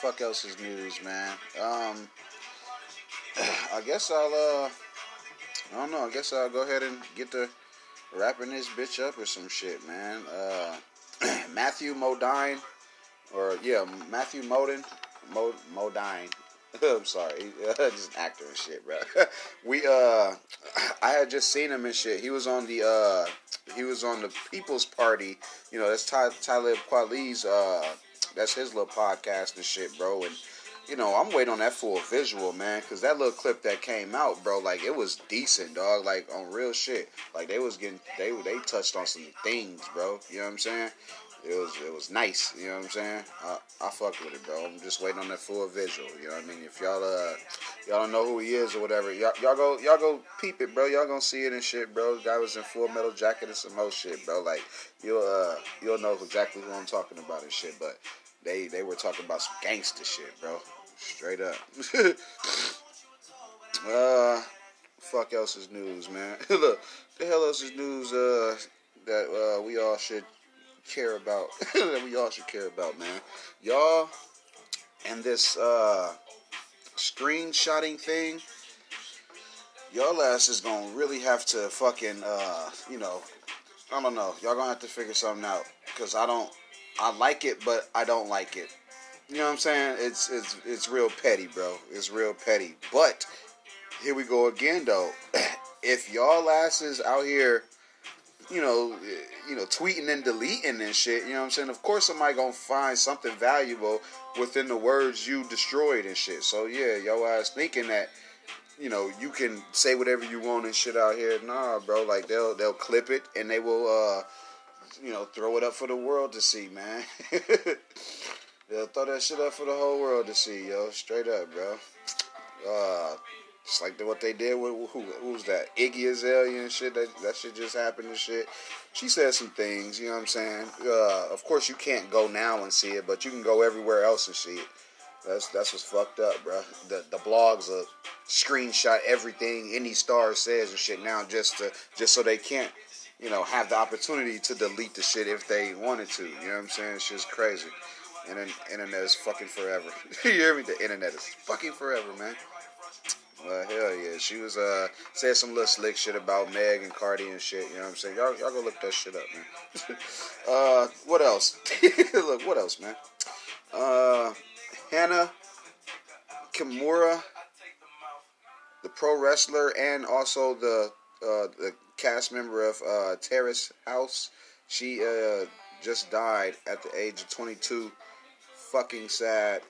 Fuck 0.00 0.20
else 0.20 0.44
is 0.44 0.58
news, 0.60 1.02
man. 1.04 1.32
Um, 1.60 2.08
I 3.74 3.80
guess 3.84 4.10
I'll, 4.10 4.32
uh, 4.32 4.68
I 5.72 5.76
don't 5.76 5.90
know. 5.90 6.06
I 6.06 6.10
guess 6.10 6.32
I'll 6.32 6.50
go 6.50 6.62
ahead 6.62 6.82
and 6.82 6.98
get 7.14 7.30
to 7.32 7.48
wrapping 8.16 8.50
this 8.50 8.68
bitch 8.68 9.02
up 9.02 9.18
or 9.18 9.26
some 9.26 9.48
shit, 9.48 9.86
man. 9.86 10.20
Uh, 10.32 10.76
Matthew 11.54 11.94
Modine, 11.94 12.58
or 13.34 13.58
yeah, 13.62 13.84
Matthew 14.10 14.42
Modine, 14.42 14.84
Mo, 15.32 15.54
Modine. 15.74 16.30
I'm 16.82 17.04
sorry, 17.04 17.52
just 17.76 18.14
an 18.14 18.16
actor 18.18 18.44
and 18.46 18.56
shit, 18.56 18.84
bro. 18.86 18.96
we 19.64 19.86
uh, 19.86 20.34
I 21.02 21.10
had 21.10 21.30
just 21.30 21.52
seen 21.52 21.70
him 21.70 21.84
and 21.84 21.94
shit. 21.94 22.20
He 22.20 22.30
was 22.30 22.46
on 22.46 22.66
the 22.66 22.82
uh, 22.82 23.26
he 23.74 23.84
was 23.84 24.04
on 24.04 24.22
the 24.22 24.32
People's 24.50 24.84
Party. 24.84 25.38
You 25.70 25.78
know, 25.78 25.90
that's 25.90 26.06
Ty 26.06 26.30
Talib 26.40 26.78
Kweli's 26.90 27.44
uh, 27.44 27.86
that's 28.34 28.54
his 28.54 28.74
little 28.74 28.86
podcast 28.86 29.56
and 29.56 29.64
shit, 29.64 29.96
bro. 29.98 30.24
And 30.24 30.34
you 30.88 30.96
know, 30.96 31.14
I'm 31.14 31.32
waiting 31.34 31.52
on 31.52 31.58
that 31.60 31.74
full 31.74 31.98
visual, 32.10 32.52
man, 32.52 32.80
because 32.80 33.02
that 33.02 33.18
little 33.18 33.32
clip 33.32 33.62
that 33.62 33.82
came 33.82 34.14
out, 34.14 34.42
bro, 34.42 34.58
like 34.58 34.82
it 34.82 34.94
was 34.94 35.20
decent, 35.28 35.74
dog. 35.74 36.04
Like 36.04 36.28
on 36.34 36.50
real 36.52 36.72
shit. 36.72 37.10
Like 37.34 37.48
they 37.48 37.58
was 37.58 37.76
getting, 37.76 38.00
they 38.18 38.30
they 38.42 38.58
touched 38.60 38.96
on 38.96 39.06
some 39.06 39.26
things, 39.44 39.82
bro. 39.94 40.20
You 40.30 40.38
know 40.38 40.44
what 40.44 40.52
I'm 40.52 40.58
saying? 40.58 40.90
It 41.44 41.58
was 41.58 41.74
it 41.84 41.92
was 41.92 42.10
nice. 42.10 42.54
You 42.56 42.68
know 42.68 42.76
what 42.76 42.84
I'm 42.84 42.90
saying? 42.90 43.24
I, 43.44 43.58
I 43.80 43.90
fuck 43.90 44.14
with 44.24 44.34
it, 44.34 44.46
bro. 44.46 44.64
I'm 44.64 44.78
just 44.80 45.02
waiting 45.02 45.20
on 45.20 45.28
that 45.28 45.40
full 45.40 45.66
visual. 45.68 46.08
You 46.20 46.28
know 46.28 46.36
what 46.36 46.44
I 46.44 46.46
mean? 46.46 46.58
If 46.64 46.80
y'all 46.80 47.02
uh 47.02 47.34
y'all 47.88 48.02
don't 48.02 48.12
know 48.12 48.24
who 48.24 48.38
he 48.38 48.54
is 48.54 48.76
or 48.76 48.80
whatever, 48.80 49.12
y'all, 49.12 49.32
y'all 49.42 49.56
go 49.56 49.76
y'all 49.80 49.98
go 49.98 50.20
peep 50.40 50.60
it, 50.60 50.72
bro. 50.72 50.86
Y'all 50.86 51.06
gonna 51.06 51.20
see 51.20 51.44
it 51.44 51.52
and 51.52 51.62
shit, 51.62 51.92
bro. 51.92 52.18
Guy 52.24 52.38
was 52.38 52.54
in 52.56 52.62
Full 52.62 52.86
Metal 52.88 53.10
Jacket 53.10 53.48
and 53.48 53.56
some 53.56 53.72
shit, 53.90 54.24
bro. 54.24 54.42
Like 54.42 54.62
you'll 55.02 55.22
uh 55.22 55.56
you'll 55.82 55.98
know 55.98 56.16
exactly 56.22 56.62
who 56.62 56.72
I'm 56.72 56.86
talking 56.86 57.18
about 57.18 57.42
and 57.42 57.50
shit. 57.50 57.74
But 57.80 57.98
they 58.44 58.68
they 58.68 58.84
were 58.84 58.94
talking 58.94 59.24
about 59.24 59.42
some 59.42 59.56
gangster 59.62 60.04
shit, 60.04 60.40
bro. 60.40 60.60
Straight 60.96 61.40
up. 61.40 61.56
uh, 63.88 64.42
fuck 65.00 65.32
else 65.32 65.56
is 65.56 65.68
news, 65.72 66.08
man. 66.08 66.36
Look, 66.50 66.80
the 67.18 67.26
hell 67.26 67.44
else 67.44 67.62
is 67.62 67.72
news 67.72 68.12
uh 68.12 68.56
that 69.06 69.58
uh 69.58 69.62
we 69.62 69.80
all 69.80 69.96
should 69.96 70.24
care 70.88 71.16
about 71.16 71.46
that 71.74 72.02
we 72.04 72.16
all 72.16 72.30
should 72.30 72.46
care 72.46 72.66
about, 72.66 72.98
man. 72.98 73.20
Y'all 73.62 74.08
and 75.08 75.22
this 75.22 75.56
uh 75.56 76.12
screenshotting 76.96 77.98
thing, 77.98 78.40
y'all 79.92 80.20
ass 80.22 80.48
is 80.48 80.60
gonna 80.60 80.88
really 80.94 81.20
have 81.20 81.44
to 81.46 81.68
fucking 81.68 82.22
uh, 82.24 82.70
you 82.90 82.98
know, 82.98 83.22
I 83.92 84.00
don't 84.02 84.14
know. 84.14 84.34
Y'all 84.42 84.54
gonna 84.54 84.68
have 84.68 84.80
to 84.80 84.86
figure 84.86 85.14
something 85.14 85.44
out. 85.44 85.64
Cause 85.96 86.14
I 86.14 86.26
don't 86.26 86.50
I 87.00 87.16
like 87.16 87.44
it 87.44 87.64
but 87.64 87.88
I 87.94 88.04
don't 88.04 88.28
like 88.28 88.56
it. 88.56 88.68
You 89.28 89.38
know 89.38 89.44
what 89.44 89.52
I'm 89.52 89.58
saying? 89.58 89.96
It's 89.98 90.30
it's 90.30 90.56
it's 90.64 90.88
real 90.88 91.08
petty, 91.22 91.46
bro. 91.46 91.76
It's 91.90 92.10
real 92.10 92.34
petty. 92.34 92.74
But 92.92 93.26
here 94.02 94.14
we 94.14 94.24
go 94.24 94.48
again 94.48 94.84
though. 94.84 95.10
if 95.82 96.12
y'all 96.12 96.50
asses 96.50 97.00
out 97.00 97.24
here 97.24 97.64
you 98.50 98.60
know, 98.60 98.96
you 99.48 99.56
know, 99.56 99.64
tweeting 99.64 100.08
and 100.08 100.24
deleting 100.24 100.80
and 100.80 100.94
shit. 100.94 101.24
You 101.24 101.30
know 101.34 101.40
what 101.40 101.44
I'm 101.44 101.50
saying? 101.50 101.68
Of 101.68 101.82
course, 101.82 102.06
somebody 102.06 102.34
gonna 102.34 102.52
find 102.52 102.96
something 102.96 103.32
valuable 103.36 104.00
within 104.38 104.68
the 104.68 104.76
words 104.76 105.26
you 105.26 105.44
destroyed 105.48 106.06
and 106.06 106.16
shit. 106.16 106.42
So 106.42 106.66
yeah, 106.66 106.96
yo 106.96 107.24
ass 107.26 107.50
thinking 107.50 107.88
that, 107.88 108.10
you 108.80 108.88
know, 108.88 109.10
you 109.20 109.30
can 109.30 109.62
say 109.72 109.94
whatever 109.94 110.24
you 110.24 110.40
want 110.40 110.66
and 110.66 110.74
shit 110.74 110.96
out 110.96 111.16
here. 111.16 111.38
Nah, 111.44 111.78
bro. 111.80 112.02
Like 112.02 112.28
they'll 112.28 112.54
they'll 112.54 112.72
clip 112.72 113.10
it 113.10 113.22
and 113.36 113.50
they 113.50 113.60
will, 113.60 113.86
uh, 113.86 114.22
you 115.02 115.12
know, 115.12 115.24
throw 115.24 115.56
it 115.56 115.64
up 115.64 115.74
for 115.74 115.86
the 115.86 115.96
world 115.96 116.32
to 116.32 116.40
see, 116.40 116.68
man. 116.68 117.02
they'll 118.70 118.86
throw 118.86 119.06
that 119.06 119.22
shit 119.22 119.40
up 119.40 119.52
for 119.52 119.66
the 119.66 119.72
whole 119.72 120.00
world 120.00 120.26
to 120.26 120.34
see, 120.34 120.68
yo. 120.68 120.90
Straight 120.90 121.28
up, 121.28 121.52
bro. 121.52 121.76
Uh, 122.68 123.16
it's 123.64 123.80
like 123.80 123.96
the, 123.96 124.04
what 124.04 124.20
they 124.20 124.32
did 124.32 124.54
with 124.54 124.72
who, 124.90 125.02
who 125.02 125.32
was 125.32 125.44
that 125.44 125.74
Iggy 125.76 126.10
Azalea 126.10 126.62
and 126.62 126.72
shit. 126.72 126.94
That 126.94 127.08
that 127.22 127.36
shit 127.36 127.54
just 127.54 127.76
happened 127.76 128.08
and 128.08 128.16
shit. 128.16 128.46
She 128.92 129.08
said 129.08 129.32
some 129.34 129.50
things. 129.50 130.00
You 130.00 130.08
know 130.08 130.14
what 130.14 130.20
I'm 130.20 130.26
saying? 130.26 130.66
Uh, 130.84 131.32
of 131.32 131.44
course, 131.44 131.68
you 131.68 131.76
can't 131.76 132.10
go 132.10 132.26
now 132.26 132.62
and 132.64 132.72
see 132.72 132.92
it, 132.92 133.06
but 133.06 133.24
you 133.24 133.30
can 133.30 133.42
go 133.42 133.62
everywhere 133.62 134.04
else 134.04 134.26
and 134.26 134.34
see 134.34 134.56
it. 134.56 134.66
That's 135.26 135.46
that's 135.48 135.72
what's 135.72 135.84
fucked 135.84 136.18
up, 136.18 136.42
bro. 136.42 136.62
The 136.88 137.04
the 137.10 137.18
blogs 137.18 137.70
are 137.70 137.84
screenshot 138.28 138.98
everything 139.06 139.72
any 139.74 139.92
star 139.92 140.34
says 140.34 140.70
and 140.70 140.78
shit 140.78 141.02
now 141.02 141.24
just 141.24 141.58
to 141.58 141.70
just 141.96 142.14
so 142.14 142.22
they 142.22 142.36
can't 142.36 142.70
you 143.20 143.30
know 143.30 143.42
have 143.44 143.68
the 143.68 143.76
opportunity 143.76 144.38
to 144.40 144.54
delete 144.54 144.94
the 144.94 145.02
shit 145.02 145.28
if 145.28 145.46
they 145.46 145.74
wanted 145.74 146.08
to. 146.10 146.24
You 146.24 146.34
know 146.34 146.54
what 146.54 146.58
I'm 146.58 146.68
saying? 146.68 146.96
It's 146.96 147.08
just 147.08 147.30
crazy. 147.30 147.68
And 148.28 148.38
internet 148.72 149.02
is 149.02 149.14
fucking 149.14 149.48
forever. 149.48 149.88
you 150.24 150.30
hear 150.32 150.56
me? 150.56 150.62
The 150.62 150.80
internet 150.80 151.14
is 151.14 151.26
fucking 151.44 151.72
forever, 151.72 152.12
man. 152.18 152.34
Well, 153.44 153.66
hell 153.66 153.96
yeah. 153.96 154.18
She 154.18 154.36
was 154.36 154.56
uh 154.56 154.88
said 155.14 155.36
some 155.36 155.50
little 155.50 155.66
slick 155.66 155.96
shit 155.96 156.16
about 156.16 156.52
Meg 156.52 156.82
and 156.82 156.92
Cardi 156.92 157.30
and 157.30 157.40
shit. 157.40 157.68
You 157.70 157.76
know 157.76 157.82
what 157.82 157.88
I'm 157.90 157.96
saying? 157.96 158.16
Y'all, 158.16 158.38
y'all 158.38 158.50
go 158.50 158.60
look 158.60 158.80
that 158.80 158.92
shit 158.92 159.16
up, 159.16 159.22
man. 159.34 159.98
uh, 160.48 160.88
what 161.06 161.20
else? 161.20 161.58
look, 162.14 162.46
what 162.46 162.58
else, 162.58 162.80
man? 162.80 162.94
Uh, 163.74 164.32
Hana 164.90 165.30
Kimura, 166.54 167.22
the 168.82 168.88
pro 168.90 169.18
wrestler, 169.18 169.72
and 169.78 170.04
also 170.04 170.54
the 170.54 170.92
uh, 171.22 171.46
the 171.58 171.72
cast 171.96 172.32
member 172.32 172.68
of 172.68 172.80
uh, 172.86 173.16
Terrace 173.20 173.72
House. 173.86 174.30
She 174.68 175.04
uh, 175.04 175.46
just 175.82 176.10
died 176.10 176.54
at 176.66 176.82
the 176.82 176.90
age 176.98 177.22
of 177.22 177.28
22. 177.28 177.90
Fucking 178.72 179.08
sad 179.08 179.62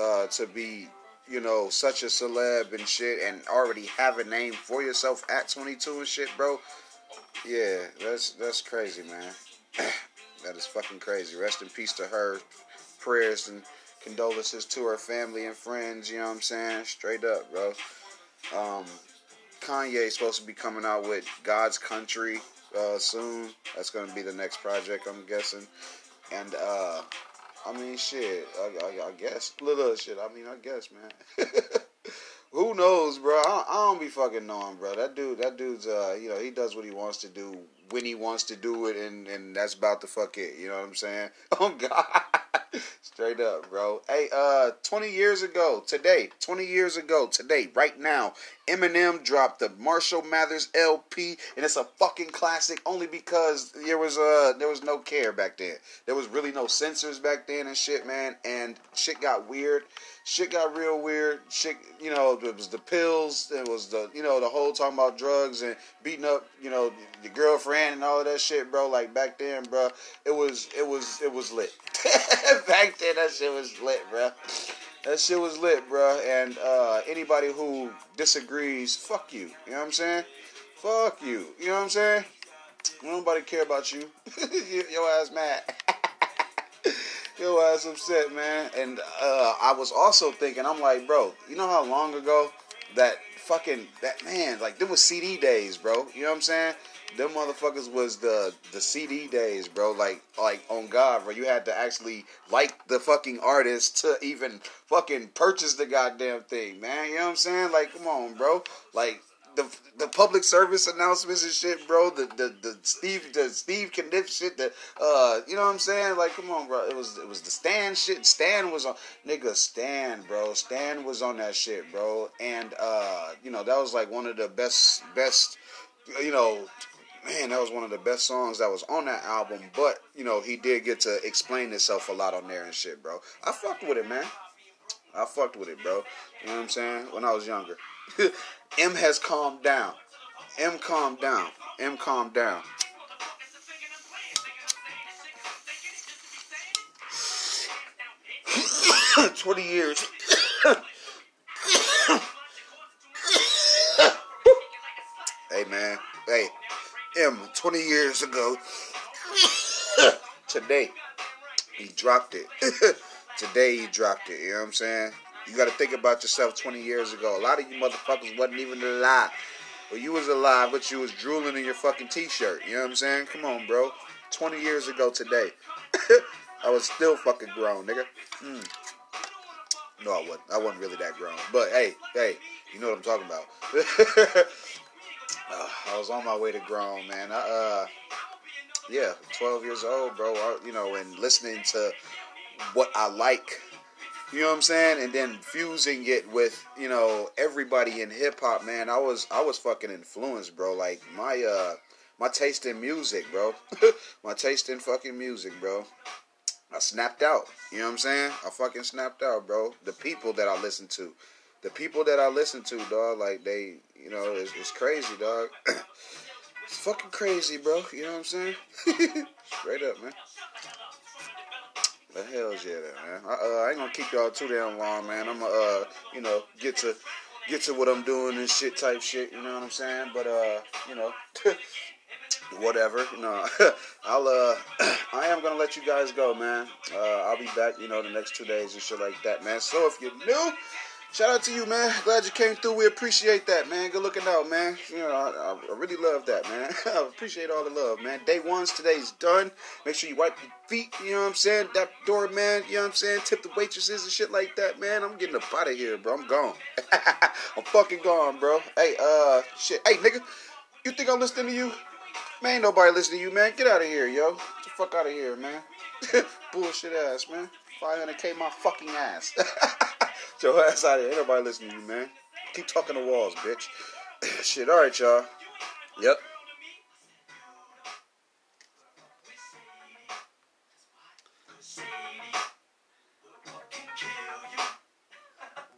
uh, 0.00 0.26
to 0.28 0.46
be 0.46 0.88
you 1.28 1.40
know, 1.40 1.68
such 1.68 2.02
a 2.02 2.06
celeb 2.06 2.72
and 2.72 2.86
shit 2.86 3.20
and 3.24 3.40
already 3.48 3.86
have 3.86 4.18
a 4.18 4.24
name 4.24 4.52
for 4.52 4.82
yourself 4.82 5.24
at 5.30 5.48
22 5.48 5.98
and 5.98 6.08
shit, 6.08 6.28
bro. 6.36 6.58
Yeah, 7.46 7.86
that's 8.02 8.30
that's 8.32 8.62
crazy, 8.62 9.02
man. 9.02 9.32
that 10.44 10.56
is 10.56 10.66
fucking 10.66 11.00
crazy. 11.00 11.36
Rest 11.36 11.62
in 11.62 11.68
peace 11.68 11.92
to 11.94 12.04
her. 12.06 12.40
Prayers 13.00 13.48
and 13.48 13.62
condolences 14.02 14.64
to 14.66 14.84
her 14.84 14.96
family 14.96 15.46
and 15.46 15.54
friends, 15.54 16.10
you 16.10 16.18
know 16.18 16.26
what 16.26 16.34
I'm 16.34 16.40
saying? 16.40 16.84
Straight 16.84 17.24
up, 17.24 17.50
bro. 17.52 17.72
Um, 18.56 18.84
Kanye's 19.60 20.14
supposed 20.14 20.40
to 20.40 20.46
be 20.46 20.52
coming 20.52 20.84
out 20.84 21.08
with 21.08 21.26
God's 21.42 21.78
Country 21.78 22.38
uh, 22.78 22.98
soon. 22.98 23.50
That's 23.74 23.90
going 23.90 24.08
to 24.08 24.14
be 24.14 24.22
the 24.22 24.32
next 24.32 24.60
project, 24.60 25.06
I'm 25.08 25.24
guessing. 25.26 25.66
And 26.32 26.54
uh, 26.54 27.02
I 27.66 27.72
mean, 27.72 27.96
shit. 27.96 28.46
I, 28.58 28.70
I, 28.84 29.08
I 29.08 29.12
guess 29.12 29.52
little 29.60 29.94
shit. 29.96 30.18
I 30.20 30.32
mean, 30.34 30.44
I 30.46 30.56
guess, 30.56 30.88
man. 30.90 31.48
Who 32.52 32.74
knows, 32.74 33.18
bro? 33.18 33.32
I, 33.34 33.64
I, 33.68 33.74
don't 33.74 34.00
be 34.00 34.08
fucking 34.08 34.46
knowing, 34.46 34.76
bro. 34.76 34.94
That 34.94 35.16
dude, 35.16 35.38
that 35.38 35.56
dude's, 35.56 35.86
uh, 35.86 36.16
you 36.20 36.28
know, 36.28 36.38
he 36.38 36.50
does 36.50 36.76
what 36.76 36.84
he 36.84 36.92
wants 36.92 37.18
to 37.18 37.28
do 37.28 37.56
when 37.90 38.04
he 38.04 38.14
wants 38.14 38.44
to 38.44 38.56
do 38.56 38.86
it, 38.86 38.96
and 38.96 39.26
and 39.26 39.56
that's 39.56 39.74
about 39.74 40.00
to 40.02 40.06
fuck 40.06 40.38
it. 40.38 40.58
You 40.58 40.68
know 40.68 40.76
what 40.76 40.88
I'm 40.88 40.94
saying? 40.94 41.30
Oh 41.60 41.70
God, 41.70 42.22
straight 43.02 43.40
up, 43.40 43.70
bro. 43.70 44.02
Hey, 44.08 44.28
uh, 44.34 44.70
20 44.82 45.10
years 45.10 45.42
ago 45.42 45.82
today, 45.86 46.30
20 46.40 46.64
years 46.64 46.96
ago 46.96 47.28
today, 47.30 47.70
right 47.74 47.98
now, 47.98 48.34
Eminem 48.68 49.22
dropped 49.22 49.60
the 49.60 49.70
Marshall 49.78 50.22
Mathers 50.22 50.68
LP, 50.74 51.36
and 51.56 51.64
it's 51.64 51.76
a 51.76 51.84
fucking 51.84 52.30
classic 52.30 52.80
only 52.86 53.06
because 53.06 53.72
there 53.84 53.98
was 53.98 54.16
uh 54.16 54.54
there 54.58 54.68
was 54.68 54.82
no 54.82 54.98
care 54.98 55.32
back 55.32 55.58
then. 55.58 55.76
There 56.06 56.14
was 56.14 56.28
really 56.28 56.50
no 56.50 56.66
censors 56.66 57.18
back 57.18 57.46
then 57.46 57.66
and 57.66 57.76
shit, 57.76 58.06
man. 58.06 58.36
And 58.44 58.76
shit 58.94 59.20
got 59.20 59.48
weird. 59.48 59.82
Shit 60.24 60.52
got 60.52 60.74
real 60.74 61.02
weird. 61.02 61.40
Shit, 61.50 61.76
you 62.00 62.10
know, 62.10 62.38
it 62.42 62.56
was 62.56 62.68
the 62.68 62.78
pills. 62.78 63.52
It 63.54 63.68
was 63.68 63.88
the 63.88 64.10
you 64.14 64.22
know 64.22 64.40
the 64.40 64.48
whole 64.48 64.72
talking 64.72 64.94
about 64.94 65.18
drugs 65.18 65.60
and 65.60 65.76
beating 66.02 66.24
up 66.24 66.46
you 66.62 66.70
know 66.70 66.90
your 67.22 67.34
girlfriend 67.34 67.96
and 67.96 68.04
all 68.04 68.20
of 68.20 68.24
that 68.24 68.40
shit, 68.40 68.70
bro. 68.70 68.88
Like 68.88 69.12
back 69.12 69.38
then, 69.38 69.64
bro, 69.64 69.90
it 70.24 70.34
was 70.34 70.70
it 70.76 70.86
was 70.86 71.20
it 71.22 71.30
was 71.30 71.52
lit. 71.52 71.72
back 72.66 72.98
then, 72.98 73.16
that 73.16 73.30
shit 73.30 73.52
was 73.52 73.80
lit, 73.80 74.00
bro. 74.10 74.30
That 75.04 75.20
shit 75.20 75.38
was 75.38 75.58
lit, 75.58 75.88
bro. 75.88 76.20
And 76.26 76.56
uh, 76.58 77.00
anybody 77.06 77.52
who 77.52 77.90
disagrees, 78.16 78.96
fuck 78.96 79.32
you. 79.32 79.50
You 79.66 79.72
know 79.72 79.78
what 79.78 79.86
I'm 79.86 79.92
saying? 79.92 80.24
Fuck 80.76 81.22
you. 81.22 81.46
You 81.60 81.68
know 81.68 81.74
what 81.74 81.82
I'm 81.82 81.88
saying? 81.90 82.24
Nobody 83.02 83.42
care 83.42 83.62
about 83.62 83.92
you. 83.92 84.08
Your 84.90 85.08
ass 85.10 85.30
mad. 85.34 85.62
Your 87.38 87.62
ass 87.64 87.86
upset, 87.86 88.34
man. 88.34 88.70
And 88.76 89.00
uh, 89.20 89.54
I 89.60 89.74
was 89.76 89.92
also 89.92 90.30
thinking, 90.30 90.64
I'm 90.64 90.80
like, 90.80 91.06
bro, 91.06 91.32
you 91.48 91.56
know 91.56 91.68
how 91.68 91.84
long 91.84 92.14
ago 92.14 92.50
that 92.96 93.16
fucking 93.36 93.86
that 94.00 94.24
man, 94.24 94.58
like 94.60 94.78
there 94.78 94.88
was 94.88 95.02
CD 95.02 95.36
days, 95.36 95.76
bro. 95.76 96.06
You 96.14 96.22
know 96.22 96.28
what 96.28 96.36
I'm 96.36 96.42
saying? 96.42 96.74
Them 97.16 97.30
motherfuckers 97.30 97.92
was 97.92 98.16
the 98.16 98.52
the 98.72 98.80
CD 98.80 99.26
days, 99.26 99.68
bro. 99.68 99.92
Like 99.92 100.22
like 100.38 100.62
on 100.68 100.88
God, 100.88 101.24
bro. 101.24 101.32
You 101.32 101.44
had 101.44 101.64
to 101.66 101.76
actually 101.76 102.24
like 102.50 102.86
the 102.88 102.98
fucking 102.98 103.40
artist 103.40 103.98
to 103.98 104.16
even 104.22 104.60
fucking 104.86 105.28
purchase 105.28 105.74
the 105.74 105.86
goddamn 105.86 106.42
thing, 106.42 106.80
man. 106.80 107.08
You 107.08 107.16
know 107.16 107.22
what 107.22 107.30
I'm 107.30 107.36
saying? 107.36 107.72
Like, 107.72 107.92
come 107.92 108.06
on, 108.06 108.34
bro. 108.34 108.62
Like 108.92 109.22
the 109.56 109.66
the 109.98 110.08
public 110.08 110.44
service 110.44 110.86
announcements 110.86 111.44
and 111.44 111.52
shit, 111.52 111.86
bro. 111.86 112.10
The 112.10 112.26
the 112.36 112.54
the 112.62 112.78
Steve 112.82 113.32
the 113.32 113.48
Steve 113.50 113.92
Kniff 113.92 114.28
shit. 114.28 114.56
The 114.56 114.72
uh, 115.00 115.40
you 115.46 115.56
know 115.56 115.62
what 115.62 115.72
I'm 115.72 115.78
saying? 115.78 116.16
Like, 116.16 116.34
come 116.34 116.50
on, 116.50 116.66
bro. 116.66 116.86
It 116.88 116.96
was 116.96 117.18
it 117.18 117.28
was 117.28 117.40
the 117.40 117.50
Stan 117.50 117.94
shit. 117.94 118.26
Stan 118.26 118.70
was 118.70 118.86
on 118.86 118.94
nigga. 119.26 119.54
Stan, 119.54 120.22
bro. 120.22 120.54
Stan 120.54 121.04
was 121.04 121.22
on 121.22 121.36
that 121.38 121.54
shit, 121.54 121.90
bro. 121.92 122.30
And 122.40 122.74
uh, 122.80 123.32
you 123.42 123.50
know 123.50 123.62
that 123.62 123.78
was 123.78 123.94
like 123.94 124.10
one 124.10 124.26
of 124.26 124.36
the 124.36 124.48
best 124.48 125.02
best 125.14 125.58
you 126.22 126.32
know 126.32 126.66
man, 127.24 127.50
that 127.50 127.60
was 127.60 127.70
one 127.70 127.84
of 127.84 127.90
the 127.90 127.98
best 127.98 128.26
songs 128.26 128.58
that 128.58 128.70
was 128.70 128.82
on 128.88 129.06
that 129.06 129.24
album. 129.24 129.60
But 129.74 129.98
you 130.14 130.24
know, 130.24 130.40
he 130.40 130.56
did 130.56 130.84
get 130.84 131.00
to 131.00 131.18
explain 131.24 131.70
himself 131.70 132.08
a 132.08 132.12
lot 132.12 132.34
on 132.34 132.48
there 132.48 132.64
and 132.64 132.74
shit, 132.74 133.02
bro. 133.02 133.20
I 133.44 133.52
fucked 133.52 133.82
with 133.82 133.98
it, 133.98 134.08
man. 134.08 134.24
I 135.16 135.24
fucked 135.24 135.56
with 135.56 135.68
it, 135.68 135.82
bro. 135.82 136.02
You 136.42 136.48
know 136.48 136.56
what 136.56 136.62
I'm 136.62 136.68
saying? 136.68 137.06
When 137.12 137.24
I 137.24 137.32
was 137.32 137.46
younger. 137.46 137.76
Em 138.78 138.94
has 138.94 139.18
calmed 139.18 139.62
down. 139.62 139.94
Em 140.58 140.78
calmed 140.78 141.20
down. 141.20 141.48
Em 141.78 141.96
calmed 141.96 142.34
down. 142.34 142.62
Twenty 149.36 149.62
years. 149.62 150.06
hey 155.50 155.64
man, 155.70 155.98
hey, 156.26 156.48
Em. 157.16 157.38
Twenty 157.54 157.82
years 157.86 158.22
ago, 158.22 158.56
today 160.48 160.90
he 161.76 161.88
dropped 161.96 162.34
it. 162.34 162.46
today 163.38 163.76
he 163.78 163.86
dropped 163.86 164.30
it. 164.30 164.40
You 164.40 164.52
know 164.52 164.58
what 164.60 164.66
I'm 164.66 164.72
saying? 164.72 165.12
You 165.46 165.56
got 165.56 165.66
to 165.66 165.72
think 165.72 165.92
about 165.92 166.22
yourself 166.22 166.54
20 166.54 166.80
years 166.80 167.12
ago. 167.12 167.38
A 167.38 167.42
lot 167.42 167.60
of 167.60 167.70
you 167.70 167.78
motherfuckers 167.80 168.36
wasn't 168.38 168.60
even 168.60 168.82
alive. 168.82 169.30
Well, 169.90 170.00
you 170.00 170.12
was 170.12 170.28
alive, 170.28 170.70
but 170.72 170.90
you 170.90 171.00
was 171.00 171.12
drooling 171.12 171.56
in 171.56 171.64
your 171.64 171.74
fucking 171.74 172.08
t-shirt. 172.08 172.62
You 172.66 172.74
know 172.74 172.82
what 172.82 172.90
I'm 172.90 172.96
saying? 172.96 173.26
Come 173.26 173.44
on, 173.44 173.66
bro. 173.66 173.90
20 174.30 174.60
years 174.60 174.88
ago 174.88 175.10
today. 175.10 175.50
I 176.64 176.70
was 176.70 176.84
still 176.84 177.16
fucking 177.16 177.50
grown, 177.54 177.86
nigga. 177.86 178.04
Mm. 178.42 178.66
No, 180.04 180.12
I 180.12 180.20
wasn't. 180.22 180.40
I 180.52 180.58
wasn't 180.58 180.80
really 180.80 180.96
that 180.96 181.14
grown. 181.16 181.36
But 181.52 181.68
hey, 181.70 181.94
hey, 182.14 182.36
you 182.72 182.80
know 182.80 182.88
what 182.88 182.96
I'm 182.96 183.02
talking 183.02 183.26
about. 183.26 184.46
Uh, 185.50 185.68
I 185.92 185.98
was 185.98 186.10
on 186.10 186.24
my 186.24 186.36
way 186.36 186.52
to 186.52 186.60
grown, 186.60 187.06
man. 187.08 187.30
I, 187.32 187.36
uh, 187.36 187.86
yeah, 188.90 189.12
12 189.38 189.64
years 189.64 189.84
old, 189.84 190.16
bro. 190.16 190.34
I, 190.34 190.58
you 190.64 190.72
know, 190.72 190.94
and 190.94 191.18
listening 191.18 191.62
to 191.72 191.90
what 192.74 192.90
I 192.94 193.08
like 193.08 193.60
you 194.34 194.40
know 194.40 194.48
what 194.48 194.56
I'm 194.56 194.62
saying? 194.62 195.02
And 195.02 195.12
then 195.12 195.38
fusing 195.40 196.06
it 196.06 196.28
with, 196.32 196.66
you 196.76 196.88
know, 196.88 197.30
everybody 197.38 198.02
in 198.02 198.10
hip 198.10 198.40
hop, 198.40 198.64
man. 198.64 198.88
I 198.88 198.98
was 198.98 199.28
I 199.30 199.42
was 199.42 199.58
fucking 199.58 199.90
influenced, 199.90 200.56
bro. 200.56 200.74
Like 200.74 201.00
my 201.16 201.44
uh 201.48 201.74
my 202.18 202.28
taste 202.28 202.66
in 202.66 202.80
music, 202.80 203.26
bro. 203.30 203.54
my 204.24 204.34
taste 204.34 204.70
in 204.70 204.80
fucking 204.80 205.16
music, 205.16 205.52
bro. 205.60 205.84
I 206.74 206.80
snapped 206.80 207.22
out. 207.22 207.44
You 207.70 207.78
know 207.78 207.84
what 207.84 207.92
I'm 207.92 207.98
saying? 207.98 208.32
I 208.44 208.50
fucking 208.50 208.82
snapped 208.82 209.22
out, 209.22 209.46
bro. 209.46 209.72
The 209.84 209.92
people 209.92 210.32
that 210.32 210.48
I 210.48 210.60
listen 210.60 210.88
to. 210.88 211.12
The 211.64 211.70
people 211.70 212.04
that 212.04 212.20
I 212.20 212.28
listen 212.28 212.62
to, 212.64 212.76
dog, 212.90 213.18
like 213.18 213.42
they, 213.42 213.76
you 213.96 214.10
know, 214.10 214.34
it's, 214.34 214.52
it's 214.60 214.70
crazy, 214.70 215.16
dog. 215.18 215.48
it's 215.66 216.78
fucking 216.78 217.10
crazy, 217.10 217.56
bro. 217.56 217.82
You 217.90 218.02
know 218.02 218.12
what 218.12 218.18
I'm 218.18 218.24
saying? 218.24 218.54
Straight 219.46 219.82
up, 219.82 220.02
man. 220.02 220.12
The 222.14 222.22
hell's 222.22 222.64
yeah, 222.66 222.74
man. 222.74 223.22
I, 223.26 223.32
uh, 223.32 223.64
I 223.64 223.70
ain't 223.70 223.78
gonna 223.78 223.90
keep 223.92 224.12
y'all 224.12 224.30
too 224.30 224.46
damn 224.46 224.78
long, 224.78 225.06
man. 225.06 225.26
I'm 225.26 225.40
gonna, 225.40 225.52
uh, 225.52 225.84
you 226.12 226.20
know, 226.20 226.42
get 226.60 226.76
to 226.78 226.94
get 227.48 227.62
to 227.62 227.72
what 227.72 227.88
I'm 227.88 228.02
doing 228.02 228.36
and 228.36 228.48
shit 228.48 228.76
type 228.76 229.00
shit. 229.00 229.32
You 229.32 229.42
know 229.42 229.54
what 229.54 229.62
I'm 229.62 229.70
saying? 229.70 230.10
But 230.12 230.26
uh, 230.26 230.60
you 230.86 230.94
know, 230.94 231.12
whatever. 232.60 233.06
Know, 233.18 233.46
I'll 234.04 234.28
uh, 234.28 234.54
I 235.14 235.28
am 235.28 235.42
gonna 235.42 235.58
let 235.58 235.76
you 235.76 235.86
guys 235.86 236.12
go, 236.12 236.34
man. 236.34 236.68
Uh, 236.94 237.22
I'll 237.22 237.38
be 237.38 237.48
back, 237.56 237.80
you 237.80 237.88
know, 237.88 238.02
the 238.02 238.10
next 238.10 238.36
two 238.36 238.44
days 238.44 238.74
and 238.74 238.82
shit 238.82 239.00
like 239.00 239.20
that, 239.24 239.42
man. 239.42 239.60
So 239.60 239.88
if 239.88 240.00
you're 240.00 240.12
new 240.26 240.52
shout 241.14 241.30
out 241.30 241.42
to 241.44 241.54
you, 241.54 241.64
man. 241.64 241.94
Glad 242.02 242.24
you 242.24 242.32
came 242.32 242.56
through. 242.56 242.74
We 242.74 242.86
appreciate 242.86 243.46
that, 243.46 243.68
man. 243.68 243.90
Good 243.90 244.02
looking 244.02 244.24
out, 244.26 244.50
man. 244.50 244.76
You 244.90 244.98
know, 244.98 245.12
I, 245.12 245.56
I 245.72 245.76
really 245.76 245.96
love 245.96 246.26
that, 246.26 246.42
man. 246.48 246.72
I 246.86 247.06
appreciate 247.06 247.50
all 247.50 247.62
the 247.62 247.70
love, 247.70 248.02
man. 248.02 248.20
Day 248.26 248.40
one's 248.44 248.72
today's 248.72 249.12
done. 249.12 249.52
Make 249.86 249.94
sure 249.94 250.10
you 250.10 250.16
wipe 250.16 250.36
your 250.42 250.50
feet, 250.66 250.92
you 251.04 251.12
know 251.12 251.20
what 251.20 251.28
I'm 251.28 251.34
saying? 251.34 251.68
That 251.74 251.90
door, 252.04 252.28
man, 252.28 252.64
you 252.68 252.74
know 252.74 252.82
what 252.82 252.88
I'm 252.88 252.94
saying? 252.94 253.20
Tip 253.24 253.44
the 253.44 253.50
waitresses 253.56 254.02
and 254.02 254.10
shit 254.10 254.32
like 254.32 254.56
that, 254.56 254.80
man. 254.80 255.04
I'm 255.04 255.16
getting 255.16 255.36
up 255.36 255.44
out 255.54 255.70
of 255.70 255.76
here, 255.76 255.96
bro. 255.96 256.14
I'm 256.14 256.26
gone. 256.26 256.54
I'm 257.56 257.62
fucking 257.64 258.00
gone, 258.02 258.40
bro. 258.40 258.58
Hey, 258.76 258.96
uh, 259.00 259.42
shit. 259.56 259.86
Hey, 259.86 259.94
nigga, 259.94 260.20
you 260.84 260.90
think 260.92 261.08
I'm 261.08 261.20
listening 261.20 261.46
to 261.46 261.52
you? 261.52 261.72
Man, 262.42 262.54
ain't 262.54 262.62
nobody 262.62 262.92
listening 262.92 263.20
to 263.20 263.24
you, 263.26 263.32
man. 263.32 263.52
Get 263.56 263.68
out 263.68 263.80
of 263.80 263.86
here, 263.86 264.08
yo. 264.08 264.32
Get 264.32 264.40
the 264.64 264.70
fuck 264.76 264.94
out 264.96 265.06
of 265.06 265.12
here, 265.12 265.36
man. 265.36 265.62
Bullshit 266.52 266.92
ass, 266.92 267.26
man. 267.30 267.48
500k 267.80 268.36
my 268.36 268.50
fucking 268.50 268.88
ass. 268.90 269.32
Your 270.44 270.64
ass 270.64 270.84
out 270.84 270.98
of 270.98 271.06
here. 271.06 271.14
Ain't 271.14 271.20
nobody 271.26 271.42
listening 271.42 271.70
to 271.70 271.76
you, 271.76 271.82
man. 271.88 272.08
Keep 272.52 272.68
talking 272.68 272.94
to 272.94 273.04
walls, 273.04 273.34
bitch. 273.36 273.66
Shit, 274.42 274.68
alright, 274.68 274.96
y'all. 275.00 275.24
Yep. 276.00 276.16